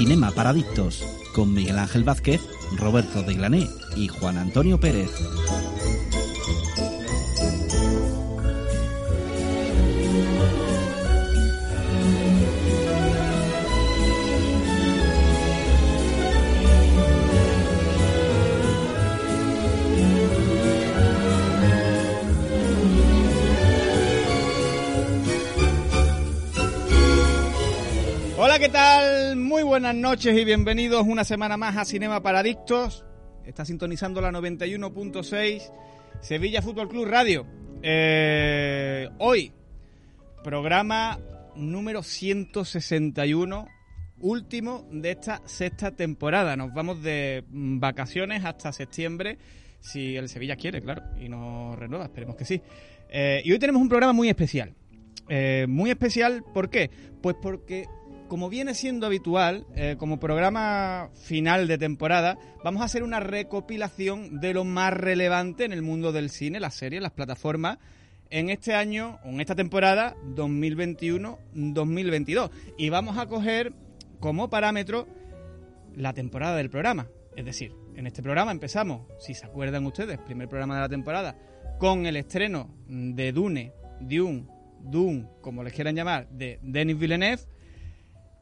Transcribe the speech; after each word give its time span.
Cinema 0.00 0.30
para 0.30 0.48
Adictos, 0.48 1.04
con 1.34 1.52
Miguel 1.52 1.78
Ángel 1.78 2.04
Vázquez, 2.04 2.40
Roberto 2.78 3.22
de 3.22 3.34
Glané 3.34 3.68
y 3.96 4.08
Juan 4.08 4.38
Antonio 4.38 4.80
Pérez. 4.80 5.10
Hola, 28.50 28.58
¿qué 28.58 28.68
tal? 28.68 29.36
Muy 29.36 29.62
buenas 29.62 29.94
noches 29.94 30.36
y 30.36 30.44
bienvenidos 30.44 31.06
una 31.06 31.22
semana 31.22 31.56
más 31.56 31.76
a 31.76 31.84
Cinema 31.84 32.20
para 32.20 32.40
Adictos. 32.40 33.04
Está 33.46 33.64
sintonizando 33.64 34.20
la 34.20 34.32
91.6 34.32 35.70
Sevilla 36.20 36.60
Fútbol 36.60 36.88
Club 36.88 37.06
Radio. 37.06 37.46
Eh, 37.80 39.08
hoy, 39.18 39.52
programa 40.42 41.20
número 41.54 42.02
161, 42.02 43.68
último 44.18 44.84
de 44.90 45.12
esta 45.12 45.42
sexta 45.44 45.92
temporada. 45.92 46.56
Nos 46.56 46.74
vamos 46.74 47.04
de 47.04 47.44
vacaciones 47.50 48.44
hasta 48.44 48.72
septiembre, 48.72 49.38
si 49.78 50.16
el 50.16 50.28
Sevilla 50.28 50.56
quiere, 50.56 50.82
claro, 50.82 51.04
y 51.20 51.28
nos 51.28 51.78
renueva, 51.78 52.06
esperemos 52.06 52.34
que 52.34 52.44
sí. 52.44 52.60
Eh, 53.10 53.42
y 53.44 53.52
hoy 53.52 53.60
tenemos 53.60 53.80
un 53.80 53.88
programa 53.88 54.12
muy 54.12 54.28
especial. 54.28 54.74
Eh, 55.28 55.66
muy 55.68 55.90
especial, 55.90 56.42
¿por 56.52 56.68
qué? 56.68 56.90
Pues 57.22 57.36
porque 57.40 57.86
como 58.30 58.48
viene 58.48 58.72
siendo 58.74 59.06
habitual, 59.06 59.66
eh, 59.74 59.96
como 59.98 60.20
programa 60.20 61.10
final 61.14 61.66
de 61.66 61.78
temporada, 61.78 62.38
vamos 62.62 62.80
a 62.80 62.84
hacer 62.84 63.02
una 63.02 63.18
recopilación 63.18 64.38
de 64.38 64.54
lo 64.54 64.62
más 64.62 64.94
relevante 64.94 65.64
en 65.64 65.72
el 65.72 65.82
mundo 65.82 66.12
del 66.12 66.30
cine, 66.30 66.60
las 66.60 66.76
series, 66.76 67.02
las 67.02 67.10
plataformas, 67.10 67.78
en 68.30 68.48
este 68.48 68.72
año, 68.72 69.18
en 69.24 69.40
esta 69.40 69.56
temporada 69.56 70.14
2021-2022. 70.36 72.52
Y 72.78 72.88
vamos 72.88 73.18
a 73.18 73.26
coger 73.26 73.72
como 74.20 74.48
parámetro 74.48 75.08
la 75.96 76.12
temporada 76.12 76.54
del 76.54 76.70
programa. 76.70 77.08
Es 77.34 77.44
decir, 77.44 77.74
en 77.96 78.06
este 78.06 78.22
programa 78.22 78.52
empezamos, 78.52 79.08
si 79.18 79.34
se 79.34 79.44
acuerdan 79.44 79.84
ustedes, 79.86 80.18
primer 80.18 80.48
programa 80.48 80.76
de 80.76 80.82
la 80.82 80.88
temporada, 80.88 81.36
con 81.80 82.06
el 82.06 82.14
estreno 82.14 82.72
de 82.86 83.32
Dune, 83.32 83.72
Dune, 83.98 84.46
Dune, 84.84 85.26
como 85.40 85.64
les 85.64 85.72
quieran 85.72 85.96
llamar, 85.96 86.28
de 86.28 86.60
Denis 86.62 86.96
Villeneuve 86.96 87.42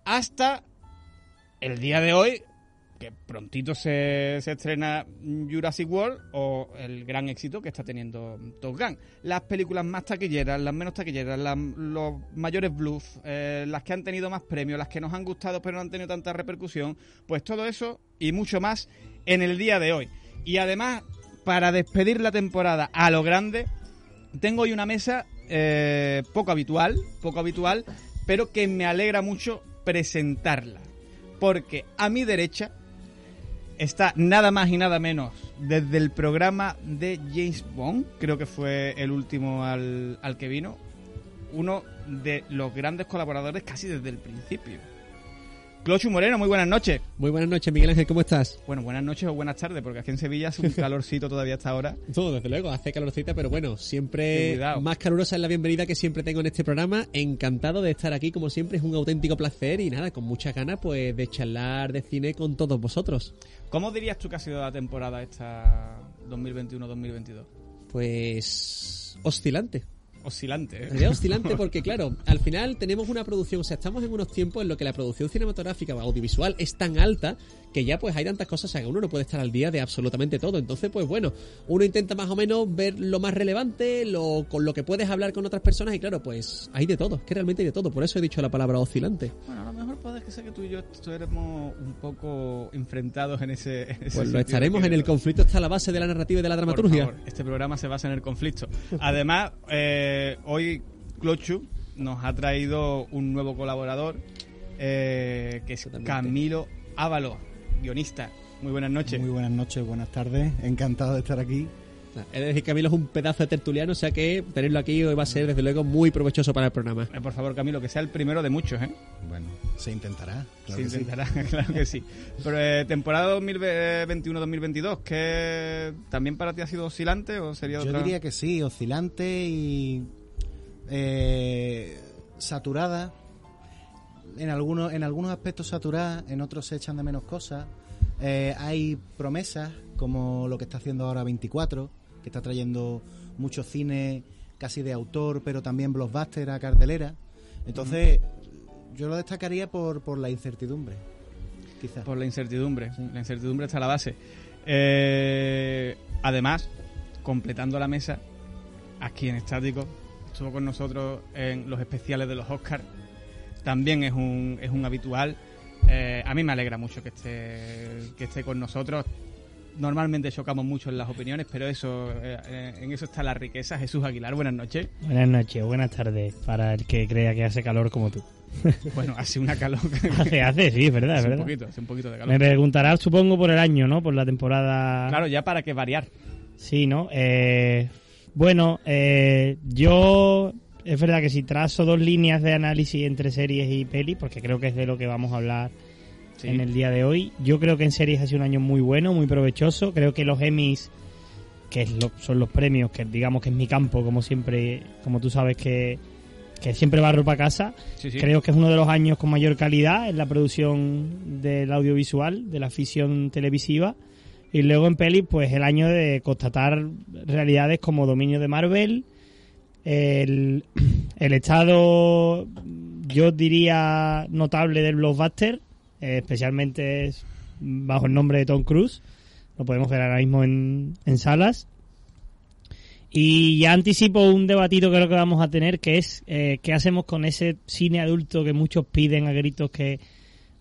hasta 0.08 0.64
el 1.60 1.80
día 1.80 2.00
de 2.00 2.14
hoy, 2.14 2.42
que 2.98 3.12
prontito 3.12 3.74
se, 3.74 4.38
se, 4.40 4.52
estrena 4.52 5.06
Jurassic 5.22 5.88
World 5.88 6.30
o 6.32 6.70
el 6.78 7.04
gran 7.04 7.28
éxito 7.28 7.60
que 7.60 7.68
está 7.68 7.84
teniendo 7.84 8.38
Top 8.58 8.78
Gun. 8.78 8.98
Las 9.22 9.42
películas 9.42 9.84
más 9.84 10.06
taquilleras, 10.06 10.58
las 10.60 10.72
menos 10.72 10.94
taquilleras, 10.94 11.38
los 11.38 12.14
mayores 12.34 12.74
bluffs, 12.74 13.20
eh, 13.22 13.66
las 13.68 13.82
que 13.82 13.92
han 13.92 14.02
tenido 14.02 14.30
más 14.30 14.40
premios, 14.42 14.78
las 14.78 14.88
que 14.88 15.00
nos 15.00 15.12
han 15.12 15.24
gustado 15.24 15.60
pero 15.60 15.76
no 15.76 15.82
han 15.82 15.90
tenido 15.90 16.08
tanta 16.08 16.32
repercusión, 16.32 16.96
pues 17.26 17.44
todo 17.44 17.66
eso 17.66 18.00
y 18.18 18.32
mucho 18.32 18.62
más 18.62 18.88
en 19.26 19.42
el 19.42 19.58
día 19.58 19.78
de 19.78 19.92
hoy. 19.92 20.08
Y 20.46 20.56
además, 20.56 21.02
para 21.44 21.70
despedir 21.70 22.22
la 22.22 22.32
temporada 22.32 22.88
a 22.94 23.10
lo 23.10 23.22
grande, 23.22 23.66
tengo 24.40 24.62
hoy 24.62 24.72
una 24.72 24.86
mesa 24.86 25.26
eh, 25.50 26.22
poco 26.32 26.50
habitual, 26.50 26.96
poco 27.20 27.40
habitual, 27.40 27.84
pero 28.26 28.50
que 28.50 28.66
me 28.68 28.86
alegra 28.86 29.20
mucho 29.20 29.62
presentarla. 29.88 30.80
Porque 31.40 31.86
a 31.96 32.10
mi 32.10 32.24
derecha 32.24 32.72
está 33.78 34.12
nada 34.16 34.50
más 34.50 34.68
y 34.68 34.76
nada 34.76 34.98
menos 34.98 35.32
desde 35.58 35.96
el 35.96 36.10
programa 36.10 36.76
de 36.82 37.18
James 37.32 37.64
Bond, 37.74 38.04
creo 38.18 38.36
que 38.36 38.44
fue 38.44 38.92
el 38.98 39.10
último 39.10 39.64
al, 39.64 40.18
al 40.20 40.36
que 40.36 40.48
vino, 40.48 40.76
uno 41.54 41.84
de 42.06 42.44
los 42.50 42.74
grandes 42.74 43.06
colaboradores 43.06 43.62
casi 43.62 43.88
desde 43.88 44.10
el 44.10 44.18
principio. 44.18 44.78
Clochu 45.84 46.10
Moreno, 46.10 46.36
muy 46.36 46.48
buenas 46.48 46.68
noches. 46.68 47.00
Muy 47.16 47.30
buenas 47.30 47.48
noches, 47.48 47.72
Miguel 47.72 47.90
Ángel, 47.90 48.06
¿cómo 48.06 48.20
estás? 48.20 48.60
Bueno, 48.66 48.82
buenas 48.82 49.02
noches 49.02 49.28
o 49.28 49.32
buenas 49.32 49.56
tardes, 49.56 49.82
porque 49.82 50.00
aquí 50.00 50.10
en 50.10 50.18
Sevilla 50.18 50.48
hace 50.48 50.62
un 50.66 50.72
calorcito 50.76 51.28
todavía 51.28 51.54
hasta 51.54 51.70
ahora. 51.70 51.96
Todo, 52.12 52.34
desde 52.34 52.48
luego, 52.48 52.70
hace 52.70 52.92
calorcita, 52.92 53.32
pero 53.32 53.48
bueno, 53.48 53.76
siempre 53.76 54.58
más 54.80 54.98
calurosa 54.98 55.36
es 55.36 55.42
la 55.42 55.48
bienvenida 55.48 55.86
que 55.86 55.94
siempre 55.94 56.22
tengo 56.22 56.40
en 56.40 56.46
este 56.46 56.64
programa. 56.64 57.06
Encantado 57.12 57.80
de 57.80 57.92
estar 57.92 58.12
aquí, 58.12 58.30
como 58.30 58.50
siempre, 58.50 58.76
es 58.76 58.84
un 58.84 58.94
auténtico 58.94 59.36
placer 59.36 59.80
y 59.80 59.88
nada, 59.88 60.10
con 60.10 60.24
muchas 60.24 60.54
ganas 60.54 60.78
pues 60.82 61.16
de 61.16 61.26
charlar 61.26 61.92
de 61.92 62.02
cine 62.02 62.34
con 62.34 62.56
todos 62.56 62.78
vosotros. 62.78 63.34
¿Cómo 63.70 63.90
dirías 63.90 64.18
tú 64.18 64.28
que 64.28 64.36
ha 64.36 64.40
sido 64.40 64.60
la 64.60 64.72
temporada 64.72 65.22
esta 65.22 66.02
2021-2022? 66.28 67.44
Pues 67.90 69.18
oscilante 69.22 69.84
oscilante. 70.28 70.88
¿eh? 70.90 71.08
oscilante 71.08 71.56
porque, 71.56 71.82
claro, 71.82 72.16
al 72.26 72.40
final 72.40 72.76
tenemos 72.76 73.08
una 73.08 73.24
producción, 73.24 73.60
o 73.60 73.64
sea, 73.64 73.74
estamos 73.74 74.02
en 74.04 74.12
unos 74.12 74.30
tiempos 74.30 74.62
en 74.62 74.68
los 74.68 74.76
que 74.76 74.84
la 74.84 74.92
producción 74.92 75.28
cinematográfica 75.28 75.94
o 75.94 76.00
audiovisual 76.00 76.54
es 76.58 76.76
tan 76.76 76.98
alta 76.98 77.36
que 77.72 77.84
ya 77.84 77.98
pues 77.98 78.16
hay 78.16 78.24
tantas 78.24 78.46
cosas, 78.46 78.70
o 78.70 78.72
sea, 78.72 78.80
que 78.80 78.86
uno 78.86 79.00
no 79.00 79.08
puede 79.08 79.22
estar 79.22 79.40
al 79.40 79.52
día 79.52 79.70
de 79.70 79.80
absolutamente 79.80 80.38
todo. 80.38 80.58
Entonces, 80.58 80.90
pues 80.90 81.06
bueno, 81.06 81.32
uno 81.66 81.84
intenta 81.84 82.14
más 82.14 82.30
o 82.30 82.36
menos 82.36 82.66
ver 82.74 82.98
lo 82.98 83.20
más 83.20 83.34
relevante, 83.34 84.04
lo, 84.04 84.46
con 84.48 84.64
lo 84.64 84.74
que 84.74 84.82
puedes 84.82 85.08
hablar 85.10 85.32
con 85.32 85.46
otras 85.46 85.62
personas 85.62 85.94
y 85.94 86.00
claro, 86.00 86.22
pues 86.22 86.70
hay 86.72 86.86
de 86.86 86.96
todo, 86.96 87.16
es 87.16 87.22
que 87.22 87.34
realmente 87.34 87.62
hay 87.62 87.66
de 87.66 87.72
todo. 87.72 87.90
Por 87.90 88.04
eso 88.04 88.18
he 88.18 88.22
dicho 88.22 88.40
la 88.42 88.50
palabra 88.50 88.78
oscilante. 88.78 89.32
Bueno, 89.46 89.62
a 89.62 89.64
lo 89.64 89.72
mejor 89.72 89.98
puede 89.98 90.22
que 90.22 90.30
sea 90.30 90.44
que 90.44 90.52
tú 90.52 90.62
y 90.62 90.70
yo 90.70 90.80
estuviéramos 90.80 91.74
un 91.78 91.94
poco 91.94 92.70
enfrentados 92.72 93.40
en 93.42 93.50
ese... 93.50 93.82
En 93.82 94.04
ese 94.04 94.18
pues 94.18 94.30
lo 94.30 94.38
estaremos, 94.38 94.84
en 94.84 94.92
el 94.92 95.04
conflicto 95.04 95.42
está 95.42 95.60
la 95.60 95.68
base 95.68 95.92
de 95.92 96.00
la 96.00 96.06
narrativa 96.06 96.40
y 96.40 96.42
de 96.42 96.48
la 96.48 96.56
dramaturgia. 96.56 97.04
Por 97.06 97.14
favor, 97.14 97.28
este 97.28 97.44
programa 97.44 97.76
se 97.76 97.88
basa 97.88 98.08
en 98.08 98.14
el 98.14 98.22
conflicto. 98.22 98.68
Además, 99.00 99.52
eh, 99.68 100.36
hoy 100.44 100.82
Clochu 101.20 101.66
nos 101.96 102.24
ha 102.24 102.34
traído 102.34 103.06
un 103.06 103.32
nuevo 103.32 103.56
colaborador, 103.56 104.16
eh, 104.78 105.62
que 105.66 105.72
es 105.74 105.88
Camilo 106.04 106.68
Ábalos 106.96 107.36
guionista. 107.82 108.30
Muy 108.62 108.72
buenas 108.72 108.90
noches. 108.90 109.20
Muy 109.20 109.30
buenas 109.30 109.50
noches, 109.50 109.86
buenas 109.86 110.10
tardes. 110.10 110.52
Encantado 110.62 111.14
de 111.14 111.20
estar 111.20 111.38
aquí. 111.38 111.68
Es 112.32 112.40
decir, 112.40 112.62
Camilo 112.62 112.88
es 112.88 112.94
un 112.94 113.06
pedazo 113.06 113.44
de 113.44 113.46
tertuliano, 113.46 113.92
o 113.92 113.94
sea 113.94 114.10
que 114.10 114.44
tenerlo 114.52 114.78
aquí 114.78 115.04
hoy 115.04 115.14
va 115.14 115.22
a 115.22 115.26
ser, 115.26 115.46
desde 115.46 115.62
luego, 115.62 115.84
muy 115.84 116.10
provechoso 116.10 116.52
para 116.52 116.66
el 116.66 116.72
programa. 116.72 117.08
Eh, 117.12 117.20
por 117.20 117.32
favor, 117.32 117.54
Camilo, 117.54 117.80
que 117.80 117.88
sea 117.88 118.02
el 118.02 118.08
primero 118.08 118.42
de 118.42 118.50
muchos, 118.50 118.82
¿eh? 118.82 118.90
Bueno, 119.28 119.46
se 119.76 119.92
intentará. 119.92 120.46
Claro 120.66 120.80
se 120.80 120.98
intentará, 120.98 121.26
sí. 121.26 121.40
claro 121.50 121.72
que 121.72 121.86
sí. 121.86 122.02
Pero 122.42 122.58
eh, 122.58 122.84
temporada 122.86 123.38
2021-2022, 123.38 125.02
¿qué 125.04 125.94
también 126.10 126.36
para 126.36 126.52
ti 126.54 126.62
ha 126.62 126.66
sido 126.66 126.86
oscilante 126.86 127.38
o 127.38 127.54
sería 127.54 127.82
Yo 127.84 127.92
diría 127.92 128.20
que 128.20 128.32
sí, 128.32 128.62
oscilante 128.62 129.46
y 129.46 130.04
eh, 130.90 132.00
saturada. 132.38 133.12
En 134.36 134.50
algunos, 134.50 134.92
en 134.92 135.02
algunos 135.02 135.32
aspectos 135.32 135.68
saturada, 135.68 136.24
en 136.28 136.40
otros 136.40 136.66
se 136.66 136.76
echan 136.76 136.96
de 136.96 137.02
menos 137.02 137.24
cosas. 137.24 137.66
Eh, 138.20 138.54
hay 138.58 138.98
promesas, 139.16 139.70
como 139.96 140.48
lo 140.48 140.58
que 140.58 140.64
está 140.64 140.78
haciendo 140.78 141.06
ahora 141.06 141.24
24, 141.24 141.90
que 142.22 142.28
está 142.28 142.42
trayendo 142.42 143.02
mucho 143.38 143.62
cine 143.62 144.24
casi 144.58 144.82
de 144.82 144.92
autor, 144.92 145.42
pero 145.44 145.62
también 145.62 145.92
blockbuster 145.92 146.50
a 146.50 146.58
cartelera. 146.58 147.14
Entonces, 147.66 148.20
yo 148.94 149.08
lo 149.08 149.16
destacaría 149.16 149.70
por, 149.70 150.00
por 150.00 150.18
la 150.18 150.30
incertidumbre, 150.30 150.96
quizás. 151.80 152.04
Por 152.04 152.18
la 152.18 152.24
incertidumbre, 152.24 152.92
sí. 152.94 153.08
la 153.12 153.20
incertidumbre 153.20 153.66
está 153.66 153.78
a 153.78 153.80
la 153.80 153.86
base. 153.86 154.16
Eh, 154.66 155.96
además, 156.22 156.68
completando 157.22 157.78
la 157.78 157.88
mesa, 157.88 158.18
aquí 159.00 159.28
en 159.28 159.36
Estático, 159.36 159.86
estuvo 160.32 160.52
con 160.52 160.64
nosotros 160.64 161.20
en 161.34 161.70
los 161.70 161.80
especiales 161.80 162.28
de 162.28 162.34
los 162.34 162.50
Oscars. 162.50 162.84
También 163.64 164.02
es 164.02 164.12
un, 164.12 164.58
es 164.60 164.70
un 164.70 164.84
habitual. 164.84 165.36
Eh, 165.88 166.22
a 166.24 166.34
mí 166.34 166.42
me 166.42 166.52
alegra 166.52 166.76
mucho 166.78 167.02
que 167.02 167.10
esté, 167.10 168.00
que 168.16 168.24
esté 168.24 168.42
con 168.42 168.58
nosotros. 168.58 169.04
Normalmente 169.78 170.32
chocamos 170.32 170.64
mucho 170.64 170.90
en 170.90 170.98
las 170.98 171.08
opiniones, 171.08 171.46
pero 171.52 171.68
eso 171.68 172.10
eh, 172.20 172.36
eh, 172.48 172.74
en 172.80 172.90
eso 172.92 173.04
está 173.04 173.22
la 173.22 173.32
riqueza. 173.34 173.78
Jesús 173.78 174.02
Aguilar, 174.02 174.34
buenas 174.34 174.52
noches. 174.54 174.88
Buenas 175.02 175.28
noches, 175.28 175.64
buenas 175.64 175.90
tardes, 175.92 176.34
para 176.44 176.74
el 176.74 176.84
que 176.84 177.06
crea 177.06 177.32
que 177.34 177.44
hace 177.44 177.62
calor 177.62 177.90
como 177.90 178.10
tú. 178.10 178.22
Bueno, 178.94 179.14
hace 179.16 179.38
una 179.38 179.54
calor. 179.56 179.78
Hace, 180.18 180.42
hace, 180.42 180.70
sí, 180.72 180.86
es 180.86 180.92
verdad, 180.92 181.16
es 181.16 181.18
Hace 181.20 181.26
un 181.26 181.30
verdad. 181.30 181.44
poquito, 181.44 181.66
hace 181.66 181.80
un 181.80 181.86
poquito 181.86 182.10
de 182.10 182.16
Me 182.16 182.24
calor. 182.24 182.38
preguntarás, 182.38 182.98
supongo, 183.00 183.36
por 183.36 183.50
el 183.50 183.58
año, 183.58 183.86
¿no? 183.86 184.02
Por 184.02 184.14
la 184.14 184.24
temporada. 184.24 185.08
Claro, 185.10 185.26
ya 185.28 185.42
para 185.42 185.62
que 185.62 185.74
variar. 185.74 186.06
Sí, 186.56 186.86
¿no? 186.86 187.08
Eh, 187.12 187.88
bueno, 188.34 188.80
eh, 188.84 189.58
yo 189.64 190.54
es 190.92 191.00
verdad 191.00 191.20
que 191.20 191.30
si 191.30 191.42
trazo 191.42 191.84
dos 191.84 192.00
líneas 192.00 192.42
de 192.42 192.52
análisis 192.54 193.04
entre 193.04 193.30
series 193.30 193.70
y 193.70 193.84
pelis, 193.84 194.16
porque 194.16 194.40
creo 194.40 194.58
que 194.58 194.68
es 194.68 194.74
de 194.76 194.86
lo 194.86 194.96
que 194.98 195.06
vamos 195.06 195.32
a 195.32 195.36
hablar 195.36 195.70
Sí. 196.36 196.48
en 196.48 196.60
el 196.60 196.72
día 196.72 196.90
de 196.90 197.02
hoy, 197.04 197.32
yo 197.42 197.58
creo 197.58 197.76
que 197.76 197.84
en 197.84 197.90
series 197.92 198.20
ha 198.20 198.26
sido 198.26 198.38
un 198.38 198.44
año 198.44 198.60
muy 198.60 198.80
bueno, 198.80 199.12
muy 199.12 199.26
provechoso. 199.26 199.92
Creo 199.92 200.14
que 200.14 200.24
los 200.24 200.40
Emmys, 200.40 200.90
que 201.68 201.82
es 201.82 201.90
lo- 202.00 202.12
son 202.18 202.38
los 202.38 202.48
premios, 202.48 202.90
que 202.92 203.04
digamos 203.04 203.42
que 203.42 203.48
es 203.48 203.54
mi 203.56 203.66
campo, 203.66 204.04
como 204.04 204.22
siempre, 204.22 204.82
como 205.02 205.18
tú 205.20 205.30
sabes 205.30 205.56
que, 205.56 205.98
que 206.62 206.74
siempre 206.74 207.00
barro 207.00 207.24
para 207.24 207.36
casa, 207.38 207.74
Sí, 207.96 208.10
sí. 208.12 208.18
Creo 208.18 208.40
que 208.40 208.52
es 208.52 208.56
uno 208.56 208.68
de 208.70 208.76
los 208.76 208.88
años 208.88 209.18
con 209.18 209.30
mayor 209.30 209.56
calidad 209.56 210.08
en 210.08 210.16
la 210.16 210.26
producción 210.26 211.40
del 211.42 211.72
audiovisual, 211.72 212.50
de 212.50 212.60
la 212.60 212.70
ficción 212.70 213.30
televisiva. 213.30 213.96
Y 214.52 214.62
luego 214.62 214.86
en 214.86 214.94
peli, 214.96 215.22
pues 215.22 215.52
el 215.52 215.62
año 215.62 215.88
de 215.88 216.20
constatar 216.22 216.84
realidades 217.26 217.80
como 217.80 218.06
dominio 218.06 218.40
de 218.40 218.48
Marvel, 218.48 219.04
el, 219.88 220.64
el 221.18 221.32
estado, 221.32 222.46
yo 223.06 223.32
diría, 223.32 224.26
notable 224.28 224.82
del 224.82 224.96
blockbuster, 224.96 225.60
eh, 226.00 226.18
especialmente 226.18 227.06
es 227.06 227.24
bajo 227.60 228.06
el 228.06 228.12
nombre 228.12 228.38
de 228.38 228.46
Tom 228.46 228.64
Cruise. 228.64 229.02
Lo 229.56 229.64
podemos 229.64 229.88
ver 229.88 230.02
ahora 230.02 230.18
mismo 230.18 230.44
en, 230.44 230.94
en 231.06 231.18
salas. 231.18 231.66
Y 233.10 233.58
ya 233.58 233.72
anticipo 233.72 234.20
un 234.20 234.46
debatito 234.46 234.90
que 234.90 234.96
creo 234.96 235.08
que 235.08 235.14
vamos 235.14 235.42
a 235.42 235.48
tener, 235.48 235.80
que 235.80 235.96
es 235.96 236.22
eh, 236.26 236.58
qué 236.62 236.74
hacemos 236.74 237.06
con 237.06 237.24
ese 237.24 237.56
cine 237.64 238.00
adulto 238.00 238.44
que 238.44 238.52
muchos 238.52 238.84
piden 238.84 239.26
a 239.26 239.32
gritos 239.32 239.70
que 239.70 239.98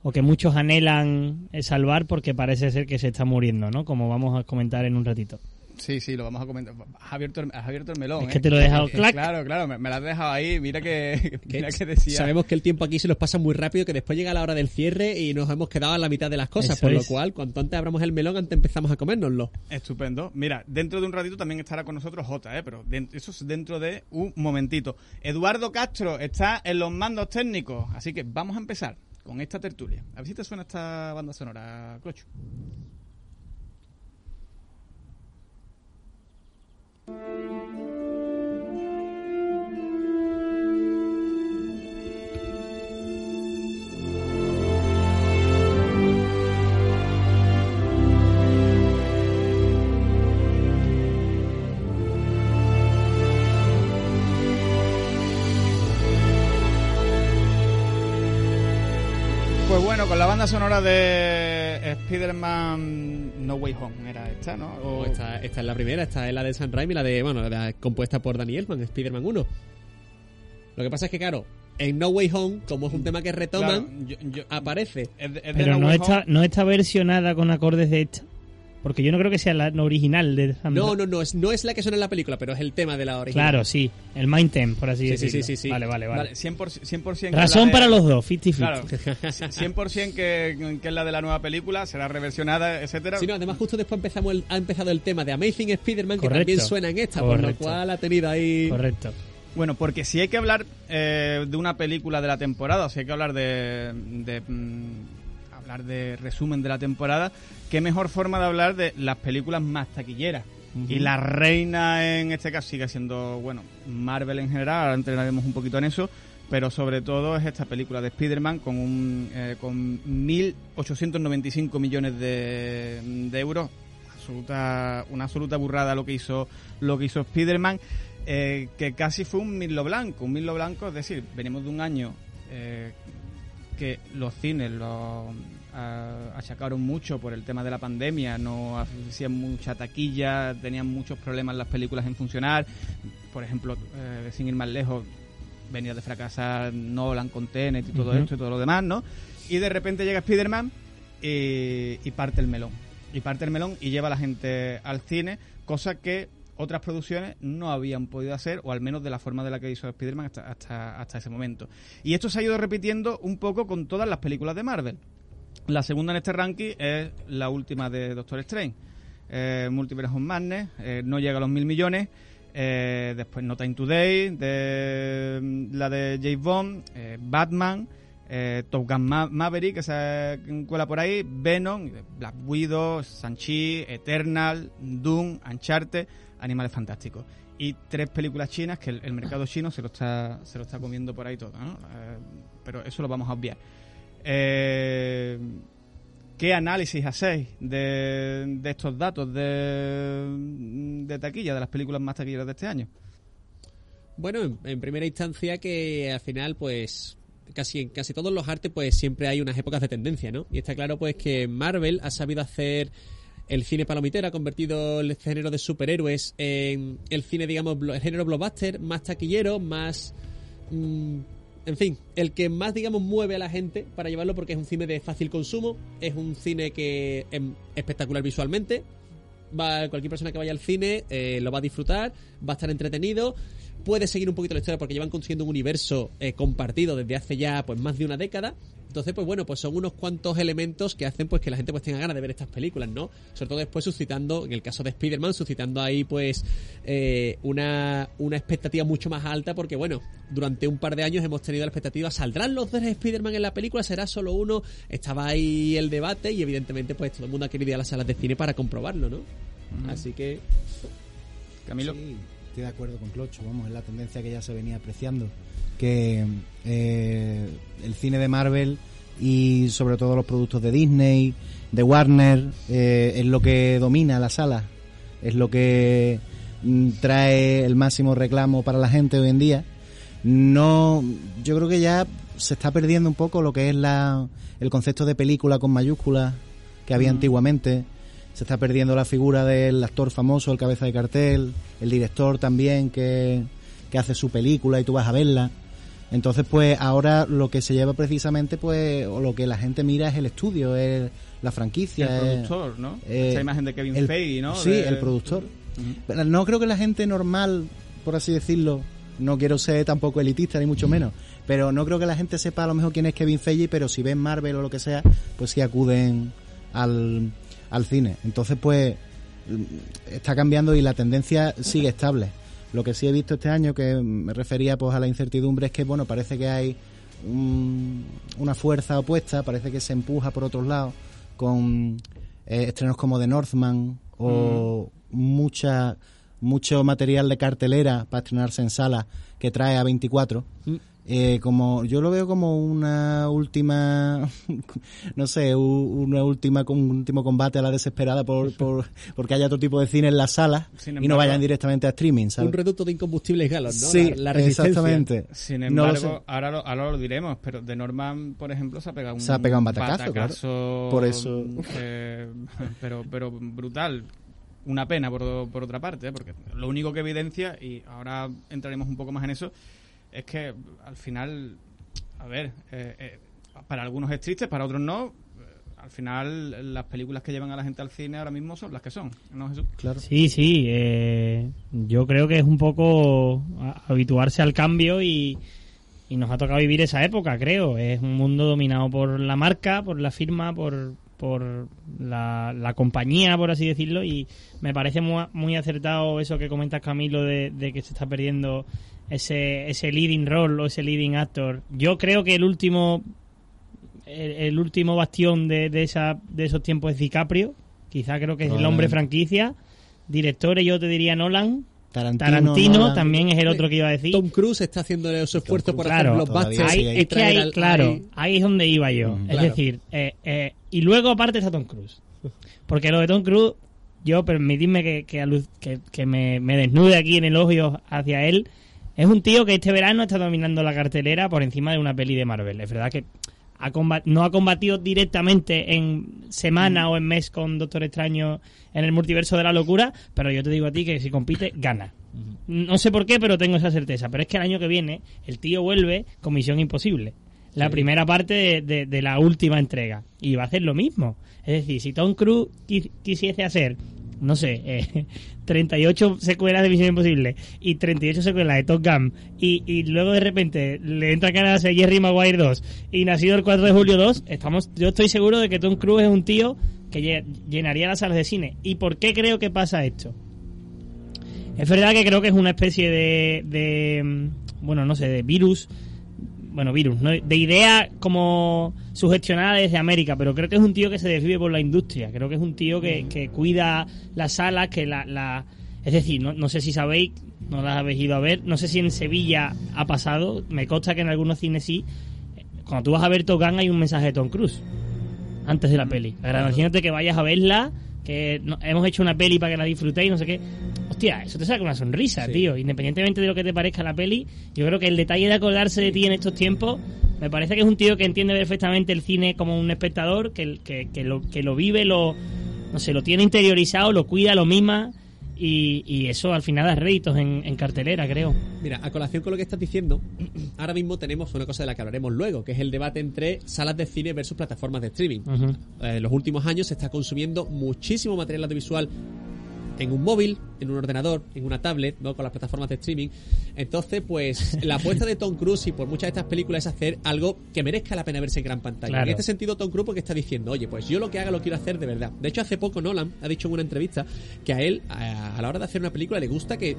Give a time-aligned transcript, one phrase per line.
[0.04, 3.84] o que muchos anhelan eh, salvar porque parece ser que se está muriendo, ¿no?
[3.84, 5.42] Como vamos a comentar en un ratito.
[5.78, 6.74] Sí, sí, lo vamos a comentar.
[7.00, 8.24] Has abierto el, has abierto el melón.
[8.24, 8.34] Es ¿eh?
[8.34, 9.14] que te lo he dejado Eh, clac.
[9.14, 10.60] Claro, claro, me, me lo has dejado ahí.
[10.60, 12.18] Mira que, mira que decía.
[12.18, 14.56] Sabemos que el tiempo aquí se nos pasa muy rápido, que después llega la hora
[14.56, 17.04] del cierre y nos hemos quedado a la mitad de las cosas, Eso por lo
[17.04, 19.52] cual, cuanto antes abramos el melón, antes empezamos a comérnoslo.
[19.70, 20.32] Estupendo.
[20.34, 22.64] Mira, dentro de un ratito también estará con nosotros Jota, ¿eh?
[22.64, 24.98] pero eso es dentro de un momentito.
[25.22, 30.04] Eduardo Castro está en los mandos técnicos, así que vamos a empezar con esta tertulia.
[30.14, 32.26] A ver si te suena esta banda sonora, Clocho.
[37.08, 37.20] Pues
[59.82, 61.57] bueno, con la banda sonora de
[61.94, 64.74] Spider-Man No Way Home era esta, ¿no?
[64.84, 67.48] O- Esta, esta es la primera, esta es la de San Raimi, la de, bueno,
[67.50, 69.46] la compuesta por Danny Elfman, Spider-Man 1.
[70.76, 71.46] Lo que pasa es que, claro,
[71.80, 75.10] en No Way Home, como es un tema que retoman, Claro, yo- yo- aparece.
[75.18, 78.22] es de- es de Pero No no está, no está versionada con acordes de esta.
[78.84, 81.52] Porque yo no creo que sea la original de Sam No, no, no, es, no
[81.52, 83.50] es la que suena en la película, pero es el tema de la original.
[83.50, 83.92] Claro, sí.
[84.16, 85.46] El Mind Theme, por así Sí, sí, decirlo.
[85.46, 85.70] sí, sí, sí.
[85.70, 86.18] Vale, vale, vale.
[86.24, 88.56] Vale, 100%, 100% que Razón de- para los dos, 50-50.
[88.56, 93.18] Claro, 100% que, que es la de la nueva película, será reversionada, etcétera.
[93.18, 96.30] Sí, no, además justo después empezamos el- ha empezado el tema de Amazing Spider-Man, que
[96.30, 98.70] también suena en esta, por lo cual ha tenido ahí...
[98.70, 99.12] Correcto.
[99.56, 103.00] Bueno, porque si hay que hablar eh, de una película de la temporada, o si
[103.00, 104.92] hay que hablar de, de, mm,
[105.68, 107.32] hablar de resumen de la temporada,
[107.70, 110.46] qué mejor forma de hablar de las películas más taquilleras.
[110.88, 115.52] Y la reina en este caso sigue siendo, bueno, Marvel en general, ahora entrenaremos un
[115.52, 116.08] poquito en eso,
[116.52, 123.02] pero sobre todo es esta película de Spider-Man con, un, eh, con 1.895 millones de,
[123.04, 123.70] de euros.
[124.14, 126.48] Absoluta, una absoluta burrada lo que hizo,
[126.80, 127.80] lo que hizo Spider-Man,
[128.28, 130.26] eh, que casi fue un Mirlo Blanco.
[130.26, 132.14] Un Mirlo Blanco, es decir, venimos de un año
[132.52, 132.92] eh,
[133.78, 135.34] que los cines lo ah,
[135.78, 141.56] achacaron mucho por el tema de la pandemia, no hacían mucha taquilla, tenían muchos problemas
[141.56, 142.66] las películas en funcionar.
[143.32, 145.04] Por ejemplo, eh, sin ir más lejos,
[145.72, 149.04] venía de fracasar Nolan con Tenet y todo esto y todo lo demás, ¿no?
[149.50, 150.72] Y de repente llega Spider-Man
[151.22, 152.72] y, y parte el melón.
[153.14, 157.36] Y parte el melón y lleva a la gente al cine, cosa que otras producciones
[157.40, 160.26] no habían podido hacer, o al menos de la forma de la que hizo Spider-Man
[160.26, 161.70] hasta, hasta, hasta ese momento.
[162.04, 164.98] Y esto se ha ido repitiendo un poco con todas las películas de Marvel.
[165.66, 168.76] La segunda en este ranking es la última de Doctor Strange.
[169.30, 172.08] Eh, Multiverse of Madness, eh, no llega a los mil millones.
[172.54, 177.88] Eh, después No Time Today, de, mm, la de James Bond, eh, Batman,
[178.30, 184.72] eh, Top Gun Ma- Maverick, que se cuela por ahí, Venom, Black Widow, Sanchi, Eternal,
[184.80, 186.08] Doom, Uncharted,
[186.40, 187.26] Animales Fantásticos.
[187.60, 190.80] Y tres películas chinas que el, el mercado chino se lo está se lo está
[190.80, 191.74] comiendo por ahí todo, ¿no?
[191.74, 192.18] Eh,
[192.64, 193.58] pero eso lo vamos a obviar.
[194.30, 195.40] Eh,
[196.38, 202.52] ¿Qué análisis hacéis de, de estos datos de, taquilla, de las películas más taquilleras de
[202.52, 202.90] este año?
[204.18, 207.18] Bueno, en, primera instancia que al final, pues,
[207.54, 210.46] casi en casi todos los artes, pues siempre hay unas épocas de tendencia, ¿no?
[210.52, 212.92] Y está claro, pues, que Marvel ha sabido hacer
[213.48, 218.26] el cine palomitero, ha convertido el género de superhéroes en el cine, digamos, el género
[218.26, 220.14] blockbuster, más taquillero, más
[220.70, 221.20] mm,
[221.68, 224.64] en fin, el que más, digamos, mueve a la gente para llevarlo porque es un
[224.64, 227.42] cine de fácil consumo, es un cine que es
[227.76, 228.84] espectacular visualmente,
[229.58, 232.14] va cualquier persona que vaya al cine eh, lo va a disfrutar,
[232.48, 233.36] va a estar entretenido,
[233.84, 237.38] puede seguir un poquito la historia porque llevan consiguiendo un universo eh, compartido desde hace
[237.38, 238.56] ya pues más de una década.
[238.88, 241.84] Entonces, pues bueno, pues son unos cuantos elementos que hacen pues que la gente pues
[241.84, 243.12] tenga ganas de ver estas películas, ¿no?
[243.34, 246.44] Sobre todo después suscitando, en el caso de Spider-Man, suscitando ahí pues
[246.86, 251.42] eh, una, una expectativa mucho más alta porque bueno, durante un par de años hemos
[251.42, 253.84] tenido la expectativa, ¿saldrán los tres Spider-Man en la película?
[253.84, 254.64] ¿Será solo uno?
[254.90, 257.90] Estaba ahí el debate y evidentemente pues todo el mundo ha querido ir a las
[257.90, 259.20] salas de cine para comprobarlo, ¿no?
[259.90, 260.40] Así que...
[261.68, 261.94] Camilo.
[261.94, 262.16] Sí,
[262.58, 265.28] estoy de acuerdo con Clocho, vamos, es la tendencia que ya se venía apreciando.
[265.78, 266.26] Que
[266.66, 267.48] eh,
[267.84, 268.80] el cine de Marvel
[269.22, 271.36] y sobre todo los productos de Disney,
[271.72, 274.64] de Warner, eh, es lo que domina la sala,
[275.22, 276.20] es lo que
[276.64, 279.64] mm, trae el máximo reclamo para la gente hoy en día.
[280.24, 281.04] No,
[281.44, 284.28] yo creo que ya se está perdiendo un poco lo que es la,
[284.60, 286.34] el concepto de película con mayúsculas
[286.88, 287.86] que había antiguamente.
[288.38, 292.92] Se está perdiendo la figura del actor famoso, el cabeza de cartel, el director también
[292.92, 293.42] que,
[293.90, 295.50] que hace su película y tú vas a verla.
[296.12, 300.08] Entonces, pues ahora lo que se lleva precisamente, pues, o lo que la gente mira
[300.10, 301.10] es el estudio, es
[301.42, 302.06] la franquicia.
[302.06, 303.00] el es- productor, ¿no?
[303.08, 304.56] eh, Esa imagen de Kevin el- Feige, ¿no?
[304.56, 305.42] Sí, De- el productor.
[306.08, 307.66] No creo que la gente normal,
[308.06, 308.82] por así decirlo,
[309.18, 311.12] no quiero ser tampoco elitista ni mucho menos,
[311.48, 313.90] pero no creo que la gente sepa a lo mejor quién es Kevin Feige, pero
[313.90, 315.02] si ven Marvel o lo que sea,
[315.40, 316.32] pues sí acuden
[316.74, 317.32] al,
[317.70, 318.18] al cine.
[318.24, 318.96] Entonces, pues
[319.50, 319.64] mm,
[320.14, 322.30] está cambiando y la tendencia sigue estable.
[322.74, 325.72] Lo que sí he visto este año, que me refería pues a la incertidumbre, es
[325.72, 326.76] que bueno, parece que hay
[327.26, 328.06] un-
[328.38, 330.94] una fuerza opuesta, parece que se empuja por otros lados
[331.36, 331.98] con
[332.46, 335.98] eh, estrenos como The Northman o mucha
[336.40, 339.08] mucho material de cartelera para estrenarse en sala
[339.40, 340.44] que trae a 24
[341.10, 344.28] eh, como yo lo veo como una última
[345.16, 348.86] no sé una última un último combate a la desesperada por, por
[349.16, 351.92] porque haya otro tipo de cine en las salas Sin y no vayan directamente a
[351.92, 352.48] streaming ¿sabes?
[352.48, 353.88] Un reducto de incombustibles galos, ¿no?
[353.88, 354.68] sí la, la resistencia.
[354.70, 356.24] exactamente Sin No lo embargo, sé.
[356.28, 359.32] ahora, lo, ahora lo diremos, pero de Norman, por ejemplo, se ha pegado un, Se
[359.32, 361.46] ha pegado un batacazo, batacazo, Por eso-
[361.76, 362.28] eh,
[362.82, 364.04] pero, pero brutal.
[364.66, 366.12] Una pena, por, por otra parte, ¿eh?
[366.12, 369.54] porque lo único que evidencia, y ahora entraremos un poco más en eso,
[370.12, 370.54] es que
[370.86, 371.58] al final,
[372.20, 373.20] a ver, eh, eh,
[373.68, 375.08] para algunos es triste, para otros no.
[375.40, 378.72] eh, Al final, las películas que llevan a la gente al cine ahora mismo son
[378.74, 379.66] las que son, ¿no, Jesús?
[379.78, 380.66] claro Sí, sí.
[380.68, 385.38] eh, yo creo que es un poco a- habituarse al cambio y,
[386.10, 387.78] y nos ha tocado vivir esa época, creo.
[387.78, 391.68] Es un mundo dominado por la marca, por la firma, por, por
[392.00, 394.04] la, la compañía, por así decirlo.
[394.04, 394.28] Y
[394.62, 398.66] me parece muy, muy acertado eso que comentas, Camilo, de, de que se está perdiendo
[399.10, 401.62] ese, ese leading role o ese leading actor.
[401.70, 403.04] Yo creo que el último
[404.06, 407.54] el, el último bastión de, de, esa, de esos tiempos es DiCaprio.
[407.90, 409.54] Quizá creo que es el hombre franquicia.
[410.08, 411.66] Directores, yo te diría Nolan.
[411.92, 412.96] Tarantino, Tarantino Nolan.
[412.96, 414.12] también es el otro que iba a decir.
[414.12, 417.86] Tom Cruise está haciendo su esfuerzo por Claro, hacer blockbusters es que ahí, al- claro,
[417.86, 419.14] ahí- ahí es donde iba yo.
[419.14, 419.22] Ujú.
[419.24, 419.42] Es Claro.
[419.48, 422.02] decir, eh, eh, y luego aparte está Tom Cruise.
[422.66, 423.54] Porque lo de Tom Cruise,
[424.06, 428.26] yo permitidme que, que, alu- que- que me, me desnude aquí en el ojo hacia
[428.26, 428.48] él.
[428.98, 432.16] Es un tío que este verano está dominando la cartelera por encima de una peli
[432.16, 432.60] de Marvel.
[432.60, 433.06] Es verdad que
[433.60, 433.72] ha
[434.06, 438.40] no ha combatido directamente en semana o en mes con Doctor Extraño
[438.74, 441.54] en el multiverso de la locura, pero yo te digo a ti que si compite,
[441.56, 441.94] gana.
[442.48, 444.10] No sé por qué, pero tengo esa certeza.
[444.10, 447.14] Pero es que el año que viene el tío vuelve con Misión Imposible.
[447.56, 450.04] La primera parte de, de- de la última entrega.
[450.22, 451.16] Y va a hacer lo mismo.
[451.46, 453.78] Es decir, si Tom Cruise qui- quisiese hacer,
[454.22, 455.06] no sé, eh,
[455.46, 460.20] 38 secuelas de Misión Imposible y 38 secuelas de Top Gun y, y luego de
[460.20, 464.24] repente le entra ganas a Jerry Maguire 2 y nacido el 4 de julio 2,
[464.28, 466.58] estamos, yo estoy seguro de que Tom Cruise es un tío
[466.92, 468.56] que lle- llenaría las salas de cine.
[468.64, 470.14] ¿Y por qué creo que pasa esto?
[471.58, 475.24] Es verdad que creo que es una especie de, de mm, bueno, no sé, de
[475.24, 475.68] virus,
[476.58, 477.12] bueno, virus, ¿no?
[477.12, 481.38] de idea como sugestionada desde América, pero creo que es un tío que se desvive
[481.38, 483.86] por la industria, creo que es un tío que, que cuida
[484.16, 485.06] las salas, que la...
[485.06, 485.46] la
[485.86, 487.12] es decir, no, no sé si sabéis,
[487.48, 490.96] no las habéis ido a ver, no sé si en Sevilla ha pasado, me consta
[490.96, 491.86] que en algunos cines sí,
[492.66, 494.60] cuando tú vas a ver Top Gun hay un mensaje de Tom Cruise
[495.46, 496.16] antes de la peli.
[496.24, 497.72] Ahora, imagínate que vayas a verla,
[498.04, 500.40] que hemos hecho una peli para que la disfrutéis, no sé qué.
[500.98, 502.58] Hostia, eso te saca una sonrisa, tío.
[502.58, 504.26] Independientemente de lo que te parezca la peli,
[504.56, 506.80] yo creo que el detalle de acordarse de ti en estos tiempos,
[507.22, 510.58] me parece que es un tío que entiende perfectamente el cine como un espectador, que,
[510.64, 512.16] que, que lo, que lo vive, lo,
[512.74, 514.92] no sé, lo tiene interiorizado, lo cuida, lo mima.
[515.38, 518.34] y, y eso al final da réditos en, en cartelera, creo.
[518.64, 520.02] Mira, a colación con lo que estás diciendo,
[520.58, 523.42] ahora mismo tenemos una cosa de la que hablaremos luego, que es el debate entre
[523.46, 525.20] salas de cine versus plataformas de streaming.
[525.80, 528.90] Eh, en los últimos años se está consumiendo muchísimo material audiovisual
[529.80, 532.16] en un móvil, en un ordenador, en una tablet, ¿no?
[532.16, 533.10] Con las plataformas de streaming.
[533.56, 537.00] Entonces, pues, la apuesta de Tom Cruise y por muchas de estas películas es hacer
[537.04, 538.92] algo que merezca la pena verse en gran pantalla.
[538.92, 539.06] Claro.
[539.06, 541.42] En este sentido, Tom Cruise porque está diciendo, oye, pues yo lo que haga lo
[541.42, 542.12] quiero hacer de verdad.
[542.12, 544.06] De hecho, hace poco Nolan ha dicho en una entrevista
[544.44, 546.76] que a él, a, a la hora de hacer una película, le gusta que